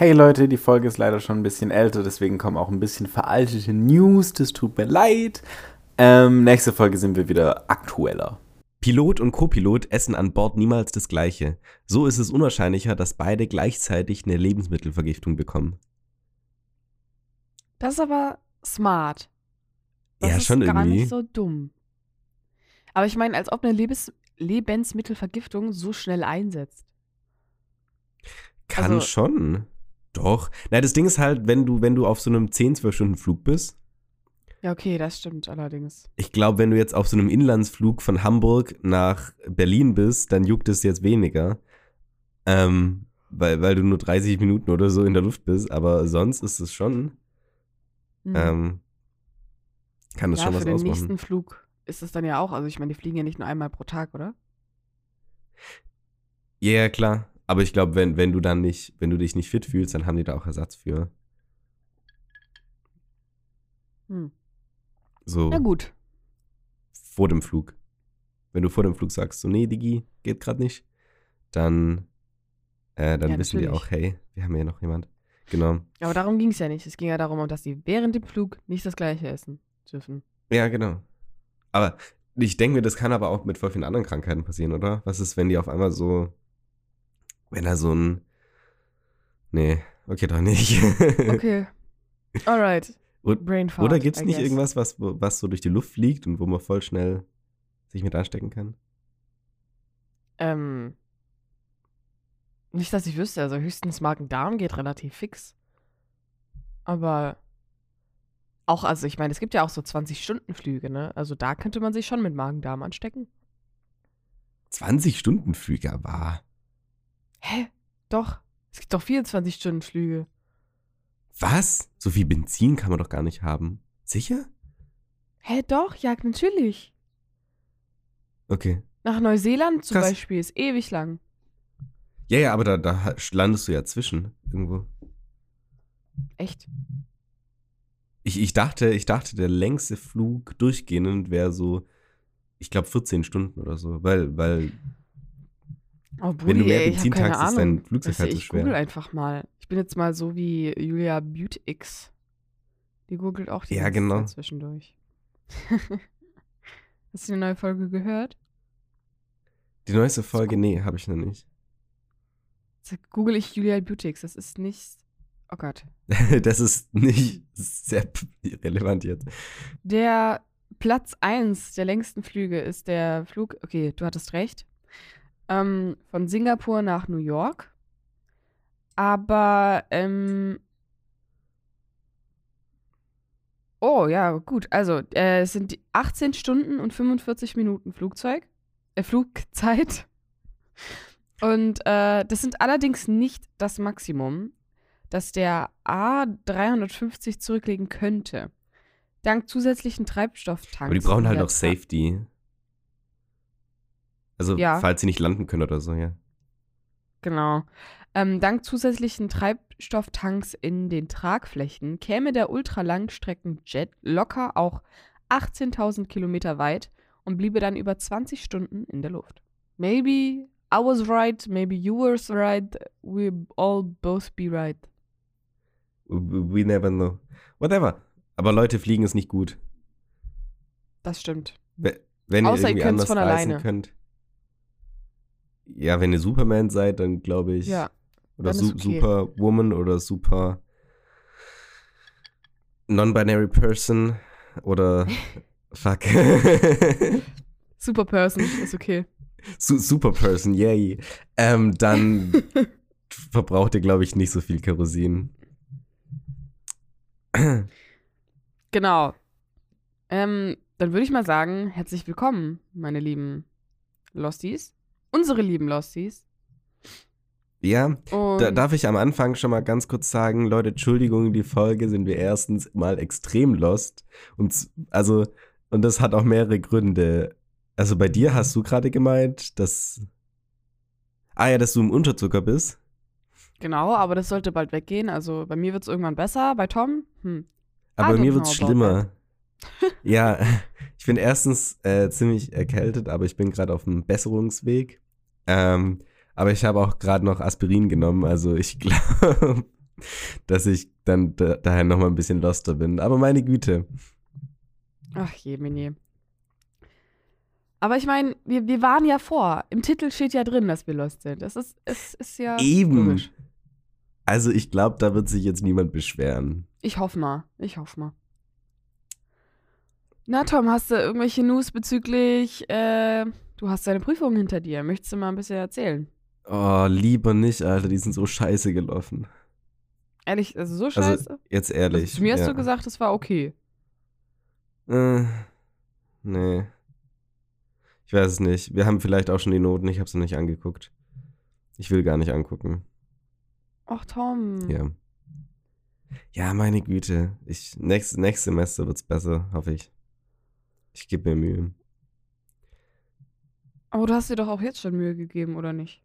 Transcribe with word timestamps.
Hey 0.00 0.12
Leute, 0.12 0.48
die 0.48 0.56
Folge 0.56 0.88
ist 0.88 0.96
leider 0.96 1.20
schon 1.20 1.40
ein 1.40 1.42
bisschen 1.42 1.70
älter, 1.70 2.02
deswegen 2.02 2.38
kommen 2.38 2.56
auch 2.56 2.70
ein 2.70 2.80
bisschen 2.80 3.06
veraltete 3.06 3.74
News. 3.74 4.32
Das 4.32 4.54
tut 4.54 4.78
mir 4.78 4.86
leid. 4.86 5.42
Ähm, 5.98 6.42
nächste 6.42 6.72
Folge 6.72 6.96
sind 6.96 7.16
wir 7.16 7.28
wieder 7.28 7.70
aktueller. 7.70 8.40
Pilot 8.80 9.20
und 9.20 9.30
Copilot 9.30 9.92
essen 9.92 10.14
an 10.14 10.32
Bord 10.32 10.56
niemals 10.56 10.90
das 10.90 11.06
Gleiche. 11.06 11.58
So 11.84 12.06
ist 12.06 12.16
es 12.16 12.30
unwahrscheinlicher, 12.30 12.96
dass 12.96 13.12
beide 13.12 13.46
gleichzeitig 13.46 14.24
eine 14.24 14.38
Lebensmittelvergiftung 14.38 15.36
bekommen. 15.36 15.78
Das 17.78 17.92
ist 17.92 18.00
aber 18.00 18.38
smart. 18.64 19.28
Das 20.18 20.30
ja, 20.30 20.36
ist 20.38 20.46
schon 20.46 20.60
gar 20.60 20.76
irgendwie. 20.76 21.00
nicht 21.00 21.10
so 21.10 21.20
dumm. 21.20 21.72
Aber 22.94 23.04
ich 23.04 23.18
meine, 23.18 23.36
als 23.36 23.52
ob 23.52 23.64
eine 23.64 23.74
Lebens 23.74 24.10
Lebensmittelvergiftung 24.38 25.74
so 25.74 25.92
schnell 25.92 26.24
einsetzt. 26.24 26.86
Kann 28.66 28.84
also- 28.84 29.00
schon. 29.02 29.66
Doch. 30.12 30.50
Na, 30.70 30.80
das 30.80 30.92
Ding 30.92 31.06
ist 31.06 31.18
halt, 31.18 31.46
wenn 31.46 31.66
du, 31.66 31.80
wenn 31.82 31.94
du 31.94 32.06
auf 32.06 32.20
so 32.20 32.30
einem 32.30 32.50
10, 32.52 32.74
12 32.76 32.94
Stunden 32.94 33.16
Flug 33.16 33.44
bist, 33.44 33.76
Ja, 34.62 34.72
okay, 34.72 34.98
das 34.98 35.18
stimmt 35.18 35.48
allerdings. 35.48 36.08
ich 36.16 36.32
glaube, 36.32 36.58
wenn 36.58 36.70
du 36.70 36.76
jetzt 36.76 36.94
auf 36.94 37.08
so 37.08 37.16
einem 37.16 37.28
Inlandsflug 37.28 38.02
von 38.02 38.22
Hamburg 38.22 38.78
nach 38.82 39.32
Berlin 39.48 39.94
bist, 39.94 40.32
dann 40.32 40.44
juckt 40.44 40.68
es 40.68 40.82
jetzt 40.82 41.02
weniger. 41.02 41.58
Ähm, 42.46 43.06
weil, 43.30 43.62
weil 43.62 43.74
du 43.76 43.82
nur 43.84 43.98
30 43.98 44.40
Minuten 44.40 44.70
oder 44.70 44.90
so 44.90 45.04
in 45.04 45.14
der 45.14 45.22
Luft 45.22 45.44
bist, 45.44 45.70
aber 45.72 46.08
sonst 46.08 46.42
ist 46.44 46.60
es 46.60 46.72
schon, 46.72 47.12
Hm. 48.24 48.34
ähm, 48.36 48.80
kann 50.16 50.30
das 50.30 50.40
ja, 50.40 50.44
schon 50.44 50.54
für 50.54 50.58
was 50.58 50.64
den 50.64 50.74
ausmachen. 50.74 50.88
nächsten 50.88 51.18
Flug 51.18 51.66
ist 51.84 52.02
es 52.02 52.12
dann 52.12 52.24
ja 52.24 52.38
auch. 52.40 52.52
Also 52.52 52.66
ich 52.68 52.78
meine, 52.78 52.92
die 52.92 52.98
fliegen 53.00 53.16
ja 53.16 53.22
nicht 53.22 53.38
nur 53.38 53.48
einmal 53.48 53.70
pro 53.70 53.84
Tag, 53.84 54.14
oder? 54.14 54.34
Ja, 56.60 56.72
ja, 56.72 56.88
klar. 56.88 57.26
Aber 57.50 57.62
ich 57.62 57.72
glaube, 57.72 57.96
wenn, 57.96 58.16
wenn 58.16 58.30
du 58.30 58.38
dann 58.38 58.60
nicht, 58.60 58.94
wenn 59.00 59.10
du 59.10 59.16
dich 59.18 59.34
nicht 59.34 59.50
fit 59.50 59.66
fühlst, 59.66 59.92
dann 59.92 60.06
haben 60.06 60.16
die 60.16 60.22
da 60.22 60.36
auch 60.36 60.46
Ersatz 60.46 60.76
für. 60.76 61.10
Hm. 64.06 64.30
So 65.24 65.48
Na 65.48 65.58
gut. 65.58 65.92
vor 66.92 67.26
dem 67.26 67.42
Flug. 67.42 67.74
Wenn 68.52 68.62
du 68.62 68.68
vor 68.68 68.84
dem 68.84 68.94
Flug 68.94 69.10
sagst, 69.10 69.40
so, 69.40 69.48
nee, 69.48 69.66
Digi, 69.66 70.06
geht 70.22 70.38
gerade 70.38 70.62
nicht, 70.62 70.86
dann, 71.50 72.06
äh, 72.94 73.18
dann 73.18 73.32
Ja, 73.32 73.38
wissen 73.40 73.58
die 73.58 73.64
natürlich. 73.64 73.82
auch, 73.82 73.90
hey, 73.90 74.18
wir 74.34 74.44
haben 74.44 74.54
ja 74.54 74.62
noch 74.62 74.80
jemand. 74.80 75.08
Genau. 75.50 75.80
Aber 75.98 76.14
darum 76.14 76.38
ging 76.38 76.50
es 76.50 76.60
ja 76.60 76.68
nicht. 76.68 76.86
Es 76.86 76.96
ging 76.96 77.08
ja 77.08 77.18
darum, 77.18 77.48
dass 77.48 77.64
sie 77.64 77.82
während 77.84 78.14
dem 78.14 78.22
Flug 78.22 78.58
nicht 78.68 78.86
das 78.86 78.94
gleiche 78.94 79.26
essen 79.26 79.58
dürfen. 79.90 80.22
Ja, 80.52 80.68
genau. 80.68 81.02
Aber 81.72 81.96
ich 82.36 82.56
denke 82.56 82.76
mir, 82.76 82.82
das 82.82 82.94
kann 82.94 83.12
aber 83.12 83.28
auch 83.28 83.44
mit 83.44 83.58
voll 83.58 83.72
vielen 83.72 83.82
anderen 83.82 84.06
Krankheiten 84.06 84.44
passieren, 84.44 84.72
oder? 84.72 85.02
Was 85.04 85.18
ist, 85.18 85.36
wenn 85.36 85.48
die 85.48 85.58
auf 85.58 85.68
einmal 85.68 85.90
so, 85.90 86.32
wenn 87.50 87.64
da 87.64 87.76
so 87.76 87.92
ein, 87.94 88.22
nee, 89.52 89.82
okay, 90.06 90.26
doch 90.26 90.40
nicht. 90.40 90.80
Okay. 91.28 91.66
Alright. 92.46 92.94
Und- 93.22 93.44
Brain 93.44 93.68
fart, 93.70 93.84
Oder 93.86 93.98
gibt 93.98 94.16
es 94.16 94.22
nicht 94.22 94.36
guess. 94.36 94.44
irgendwas, 94.44 94.76
was, 94.76 94.94
was 94.98 95.40
so 95.40 95.48
durch 95.48 95.60
die 95.60 95.68
Luft 95.68 95.90
fliegt 95.90 96.26
und 96.26 96.38
wo 96.38 96.46
man 96.46 96.60
voll 96.60 96.80
schnell 96.82 97.24
sich 97.88 98.02
mit 98.02 98.14
anstecken 98.14 98.50
kann? 98.50 98.74
Ähm. 100.38 100.96
Nicht, 102.72 102.92
dass 102.92 103.06
ich 103.06 103.16
wüsste. 103.16 103.42
Also 103.42 103.56
höchstens 103.58 104.00
Magen-Darm 104.00 104.56
geht 104.56 104.76
relativ 104.76 105.12
fix. 105.14 105.56
Aber 106.84 107.36
auch, 108.66 108.84
also 108.84 109.06
ich 109.08 109.18
meine, 109.18 109.32
es 109.32 109.40
gibt 109.40 109.54
ja 109.54 109.64
auch 109.64 109.68
so 109.68 109.80
20-Stunden-Flüge, 109.80 110.88
ne? 110.88 111.14
Also 111.16 111.34
da 111.34 111.56
könnte 111.56 111.80
man 111.80 111.92
sich 111.92 112.06
schon 112.06 112.22
mit 112.22 112.32
Magen-Darm 112.34 112.82
anstecken. 112.84 113.26
20 114.70 115.18
Stunden 115.18 115.54
Flüge 115.54 115.98
war. 116.02 116.44
Hä? 117.40 117.68
Doch. 118.08 118.40
Es 118.72 118.80
gibt 118.80 118.92
doch 118.92 119.02
24-Stunden-Flüge. 119.02 120.26
Was? 121.38 121.90
So 121.98 122.10
viel 122.10 122.26
Benzin 122.26 122.76
kann 122.76 122.90
man 122.90 122.98
doch 122.98 123.08
gar 123.08 123.22
nicht 123.22 123.42
haben. 123.42 123.80
Sicher? 124.04 124.46
Hä, 125.38 125.62
doch? 125.66 125.94
Ja, 125.96 126.14
natürlich. 126.22 126.94
Okay. 128.48 128.82
Nach 129.04 129.20
Neuseeland 129.20 129.84
zum 129.84 129.96
Krass. 129.96 130.10
Beispiel 130.10 130.38
ist 130.38 130.56
ewig 130.56 130.90
lang. 130.90 131.18
Ja, 132.28 132.38
ja, 132.38 132.52
aber 132.52 132.64
da, 132.64 132.76
da 132.76 133.14
landest 133.32 133.66
du 133.66 133.72
ja 133.72 133.84
zwischen 133.84 134.34
irgendwo. 134.52 134.86
Echt? 136.36 136.68
Ich, 138.22 138.38
ich, 138.38 138.52
dachte, 138.52 138.90
ich 138.90 139.06
dachte, 139.06 139.34
der 139.34 139.48
längste 139.48 139.96
Flug 139.96 140.56
durchgehend 140.58 141.30
wäre 141.30 141.52
so, 141.52 141.86
ich 142.58 142.70
glaube, 142.70 142.86
14 142.88 143.24
Stunden 143.24 143.60
oder 143.60 143.78
so. 143.78 144.02
Weil, 144.02 144.36
weil, 144.36 144.72
Oh, 146.22 146.28
Wenn 146.28 146.36
du 146.38 146.44
Brudi, 146.44 146.64
mehr 146.64 146.80
ey, 146.80 146.88
ich 146.90 146.94
Benzin 146.96 147.12
tankst, 147.12 147.42
ist 147.42 147.56
dein. 147.56 147.84
Flugzeug 147.84 148.18
halt 148.18 148.30
so 148.32 148.36
ich 148.36 148.44
schwer. 148.44 148.60
google 148.60 148.74
einfach 148.74 149.12
mal. 149.12 149.48
Ich 149.58 149.68
bin 149.68 149.78
jetzt 149.78 149.96
mal 149.96 150.14
so 150.14 150.34
wie 150.34 150.72
Julia 150.78 151.20
BeautyX. 151.20 152.12
Die 153.08 153.16
googelt 153.16 153.48
auch 153.50 153.64
die 153.64 153.74
Ja, 153.74 153.88
genau. 153.90 154.24
Zwischendurch. 154.24 154.96
Hast 157.12 157.28
du 157.28 157.32
die 157.32 157.38
neue 157.38 157.56
Folge 157.56 157.88
gehört? 157.88 158.36
die 159.88 159.96
neueste 159.96 160.22
Folge, 160.22 160.56
nee, 160.56 160.82
habe 160.82 160.96
ich 160.98 161.08
noch 161.08 161.16
nicht. 161.16 161.46
Jetzt 162.84 163.10
google 163.10 163.34
ich 163.34 163.56
Julia 163.56 163.80
BeautyX. 163.80 164.20
Das 164.20 164.36
ist 164.36 164.58
nicht. 164.58 164.98
Oh 165.50 165.56
Gott. 165.56 165.84
das 166.42 166.60
ist 166.60 166.94
nicht 166.94 167.42
sehr 167.54 168.04
relevant 168.62 169.02
jetzt. 169.04 169.26
Der 169.82 170.44
Platz 170.78 171.16
1 171.20 171.74
der 171.74 171.84
längsten 171.86 172.22
Flüge 172.22 172.60
ist 172.60 172.86
der 172.86 173.26
Flug. 173.26 173.56
Okay, 173.62 173.92
du 173.96 174.04
hattest 174.04 174.32
recht. 174.32 174.64
Ähm, 175.50 175.96
von 176.10 176.28
Singapur 176.28 176.80
nach 176.80 177.08
New 177.08 177.18
York. 177.18 177.74
Aber, 178.94 179.84
ähm. 179.90 180.60
Oh, 183.80 184.06
ja, 184.06 184.30
gut. 184.32 184.68
Also, 184.70 185.02
äh, 185.14 185.40
es 185.40 185.52
sind 185.52 185.72
die 185.72 185.82
18 185.92 186.34
Stunden 186.34 186.78
und 186.78 186.92
45 186.92 187.56
Minuten 187.56 187.92
Flugzeug. 187.92 188.46
Äh, 188.94 189.02
Flugzeit. 189.02 190.06
Und 191.40 191.80
äh, 191.86 192.24
das 192.24 192.42
sind 192.42 192.60
allerdings 192.60 193.08
nicht 193.08 193.44
das 193.58 193.78
Maximum, 193.78 194.52
das 195.08 195.32
der 195.32 195.70
A350 195.84 197.38
zurücklegen 197.40 197.88
könnte. 197.88 198.50
Dank 199.22 199.48
zusätzlichen 199.48 200.06
Treibstofftanks. 200.06 200.82
Aber 200.82 200.94
die 200.94 201.00
brauchen 201.00 201.26
halt 201.26 201.38
noch 201.38 201.48
Safety. 201.48 202.20
Also, 204.40 204.56
Ja. 204.56 204.80
falls 204.80 205.00
sie 205.00 205.06
nicht 205.06 205.18
landen 205.20 205.46
können 205.46 205.62
oder 205.62 205.80
so, 205.80 205.92
ja. 205.94 206.12
Genau. 207.22 207.62
Ähm, 208.14 208.40
dank 208.40 208.64
zusätzlichen 208.64 209.28
Treibstofftanks 209.28 210.54
in 210.54 210.88
den 210.88 211.08
Tragflächen 211.08 212.00
käme 212.00 212.32
der 212.32 212.50
Ultralangstreckenjet 212.50 213.90
locker 214.02 214.56
auch 214.56 214.82
18.000 215.28 216.08
Kilometer 216.08 216.58
weit 216.58 216.90
und 217.24 217.36
bliebe 217.36 217.60
dann 217.60 217.76
über 217.76 217.98
20 217.98 218.42
Stunden 218.42 218.84
in 218.84 219.02
der 219.02 219.10
Luft. 219.12 219.42
Maybe 219.76 220.48
I 220.72 220.76
was 220.76 221.08
right, 221.08 221.46
maybe 221.46 221.74
you 221.74 221.96
were 221.98 222.16
right, 222.34 222.76
we 223.02 223.30
all 223.56 223.82
both 223.82 224.34
be 224.34 224.50
right. 224.50 224.76
We 226.06 226.64
never 226.64 226.88
know. 226.88 227.18
Whatever. 227.58 228.00
Aber 228.36 228.52
Leute, 228.52 228.78
fliegen 228.78 229.04
ist 229.04 229.14
nicht 229.14 229.28
gut. 229.28 229.58
Das 231.02 231.20
stimmt. 231.20 231.54
We- 231.76 232.00
Wenn 232.26 232.46
Außer 232.46 232.70
ihr 232.70 232.76
ihr 232.76 232.82
könnt's 232.82 233.02
anders 233.02 233.06
von 233.08 233.18
alleine. 233.18 233.58
könnt. 233.58 233.92
Ja, 235.76 236.00
wenn 236.00 236.12
ihr 236.12 236.20
Superman 236.20 236.70
seid, 236.70 237.00
dann 237.00 237.22
glaube 237.22 237.54
ich. 237.54 237.66
Ja, 237.66 237.90
Oder 238.38 238.54
Su 238.54 238.70
okay. 238.70 238.78
Superwoman 238.78 239.72
oder 239.72 239.98
Super 239.98 240.60
Non-Binary 242.88 243.48
Person 243.48 244.16
oder 244.62 245.06
Fuck. 245.72 246.00
Super 247.78 248.04
Person, 248.04 248.42
ist 248.62 248.74
okay. 248.74 249.04
Su 249.58 249.78
Super 249.78 250.12
Person, 250.12 250.52
yay. 250.52 250.98
Ähm, 251.36 251.72
dann 251.74 252.32
verbraucht 253.30 253.74
ihr, 253.74 253.80
glaube 253.80 254.04
ich, 254.04 254.16
nicht 254.16 254.30
so 254.30 254.40
viel 254.40 254.60
Kerosin. 254.60 255.30
Genau. 258.72 259.14
Ähm, 260.08 260.56
dann 260.78 260.92
würde 260.92 261.04
ich 261.04 261.10
mal 261.10 261.24
sagen, 261.24 261.68
herzlich 261.68 262.06
willkommen, 262.06 262.58
meine 262.72 263.00
lieben 263.00 263.44
Losties. 264.12 264.74
Unsere 265.10 265.42
lieben 265.42 265.68
Losties. 265.68 266.24
Ja, 267.62 267.98
da 268.10 268.50
darf 268.50 268.72
ich 268.72 268.86
am 268.86 268.96
Anfang 268.96 269.34
schon 269.34 269.50
mal 269.50 269.60
ganz 269.60 269.86
kurz 269.86 270.10
sagen, 270.10 270.46
Leute, 270.46 270.70
Entschuldigung, 270.70 271.34
die 271.34 271.42
Folge 271.42 271.90
sind 271.90 272.06
wir 272.06 272.16
erstens 272.16 272.70
mal 272.72 272.98
extrem 272.98 273.54
lost. 273.54 274.06
Und 274.38 274.70
also, 274.88 275.26
und 275.68 275.82
das 275.82 276.00
hat 276.00 276.14
auch 276.14 276.24
mehrere 276.24 276.58
Gründe. 276.58 277.36
Also 277.76 277.96
bei 277.96 278.08
dir 278.08 278.34
hast 278.34 278.56
du 278.56 278.62
gerade 278.62 278.90
gemeint, 278.90 279.58
dass. 279.58 280.00
Ah 281.34 281.48
ja, 281.48 281.58
dass 281.58 281.74
du 281.74 281.80
im 281.80 281.90
Unterzucker 281.90 282.40
bist. 282.40 282.78
genau, 283.60 283.94
aber 283.94 284.14
das 284.14 284.30
sollte 284.30 284.52
bald 284.52 284.72
weggehen. 284.72 285.10
Also 285.10 285.44
bei 285.46 285.56
mir 285.56 285.74
wird 285.74 285.82
es 285.82 285.88
irgendwann 285.88 286.16
besser. 286.16 286.54
Bei 286.54 286.66
Tom? 286.66 287.04
Hm. 287.22 287.44
Aber 287.96 288.14
bei 288.14 288.20
mir 288.20 288.34
wird 288.34 288.46
es 288.46 288.54
schlimmer. 288.54 289.10
ja, 290.02 290.38
ich 290.98 291.04
bin 291.04 291.16
erstens 291.16 291.78
äh, 291.82 292.08
ziemlich 292.08 292.54
erkältet, 292.54 293.10
aber 293.10 293.26
ich 293.26 293.36
bin 293.36 293.50
gerade 293.50 293.74
auf 293.74 293.84
dem 293.84 294.04
Besserungsweg. 294.04 294.99
Ähm, 295.50 295.98
aber 296.36 296.52
ich 296.52 296.64
habe 296.64 296.78
auch 296.80 297.00
gerade 297.00 297.24
noch 297.24 297.40
Aspirin 297.40 297.88
genommen, 297.88 298.24
also 298.24 298.54
ich 298.54 298.78
glaube, 298.78 299.64
dass 300.46 300.66
ich 300.66 300.88
dann 301.04 301.34
da, 301.34 301.56
daher 301.56 301.84
nochmal 301.84 302.06
ein 302.06 302.14
bisschen 302.14 302.40
loster 302.40 302.74
bin. 302.74 303.00
Aber 303.00 303.18
meine 303.18 303.42
Güte. 303.42 303.86
Ach 305.14 305.32
je, 305.34 305.56
Mini. 305.56 305.92
Aber 307.80 307.96
ich 307.96 308.06
meine, 308.06 308.36
wir, 308.44 308.68
wir 308.68 308.80
waren 308.80 309.04
ja 309.06 309.18
vor. 309.18 309.64
Im 309.70 309.82
Titel 309.82 310.10
steht 310.12 310.34
ja 310.34 310.44
drin, 310.44 310.68
dass 310.68 310.86
wir 310.86 310.94
lost 310.94 311.22
sind. 311.22 311.42
Das 311.42 311.56
ist, 311.56 311.76
es 311.84 312.14
ist 312.14 312.38
ja 312.38 312.58
Eben. 312.60 313.06
logisch. 313.06 313.30
Also 314.24 314.52
ich 314.52 314.70
glaube, 314.70 314.98
da 314.98 315.14
wird 315.14 315.28
sich 315.28 315.42
jetzt 315.42 315.62
niemand 315.64 315.90
beschweren. 315.90 316.66
Ich 316.82 316.98
hoffe 316.98 317.18
mal. 317.18 317.44
Ich 317.58 317.78
hoffe 317.78 317.98
mal. 317.98 318.12
Na, 320.26 320.44
Tom, 320.44 320.68
hast 320.68 320.92
du 320.92 320.94
irgendwelche 320.94 321.42
News 321.42 321.72
bezüglich, 321.72 322.70
äh, 322.70 323.24
du 323.60 323.68
hast 323.68 323.86
deine 323.86 324.00
Prüfungen 324.00 324.36
hinter 324.36 324.60
dir. 324.60 324.82
Möchtest 324.82 325.12
du 325.12 325.16
mal 325.16 325.28
ein 325.28 325.36
bisschen 325.36 325.56
erzählen? 325.56 326.08
Oh, 326.46 326.86
lieber 326.88 327.34
nicht, 327.34 327.62
Alter. 327.62 327.88
Die 327.88 327.98
sind 327.98 328.14
so 328.14 328.24
scheiße 328.24 328.72
gelaufen. 328.72 329.26
Ehrlich, 330.24 330.58
also 330.58 330.74
so 330.74 330.90
scheiße? 330.90 331.30
Also, 331.30 331.42
jetzt 331.50 331.70
ehrlich. 331.70 332.02
also, 332.02 332.16
zu 332.16 332.22
mir 332.22 332.32
hast 332.32 332.40
ja. 332.40 332.48
du 332.48 332.54
gesagt, 332.54 332.86
es 332.86 332.98
war 332.98 333.12
okay. 333.12 333.52
Äh, 334.88 335.24
nee. 336.22 336.64
Ich 338.06 338.12
weiß 338.12 338.32
es 338.32 338.40
nicht. 338.40 338.74
Wir 338.74 338.86
haben 338.86 339.00
vielleicht 339.00 339.30
auch 339.30 339.38
schon 339.38 339.52
die 339.52 339.58
Noten. 339.58 339.88
Ich 339.88 340.00
habe 340.00 340.08
sie 340.08 340.18
noch 340.18 340.24
nicht 340.24 340.36
angeguckt. 340.36 340.90
Ich 341.76 341.90
will 341.90 342.02
gar 342.02 342.16
nicht 342.16 342.32
angucken. 342.32 342.84
Ach, 343.86 344.04
Tom. 344.04 344.68
Ja. 344.68 344.90
Ja, 346.32 346.54
meine 346.54 346.80
Güte. 346.80 347.36
Ich, 347.44 347.76
nächstes, 347.76 348.18
nächstes 348.18 348.44
Semester 348.44 348.86
wird's 348.86 349.02
besser, 349.02 349.50
hoffe 349.52 349.72
ich. 349.72 349.92
Ich 350.92 351.06
gebe 351.06 351.28
mir 351.30 351.36
Mühe. 351.36 351.74
Aber 353.90 354.06
du 354.06 354.14
hast 354.14 354.30
dir 354.30 354.36
doch 354.36 354.48
auch 354.48 354.60
jetzt 354.60 354.80
schon 354.80 354.96
Mühe 354.96 355.16
gegeben, 355.16 355.56
oder 355.56 355.72
nicht? 355.72 356.02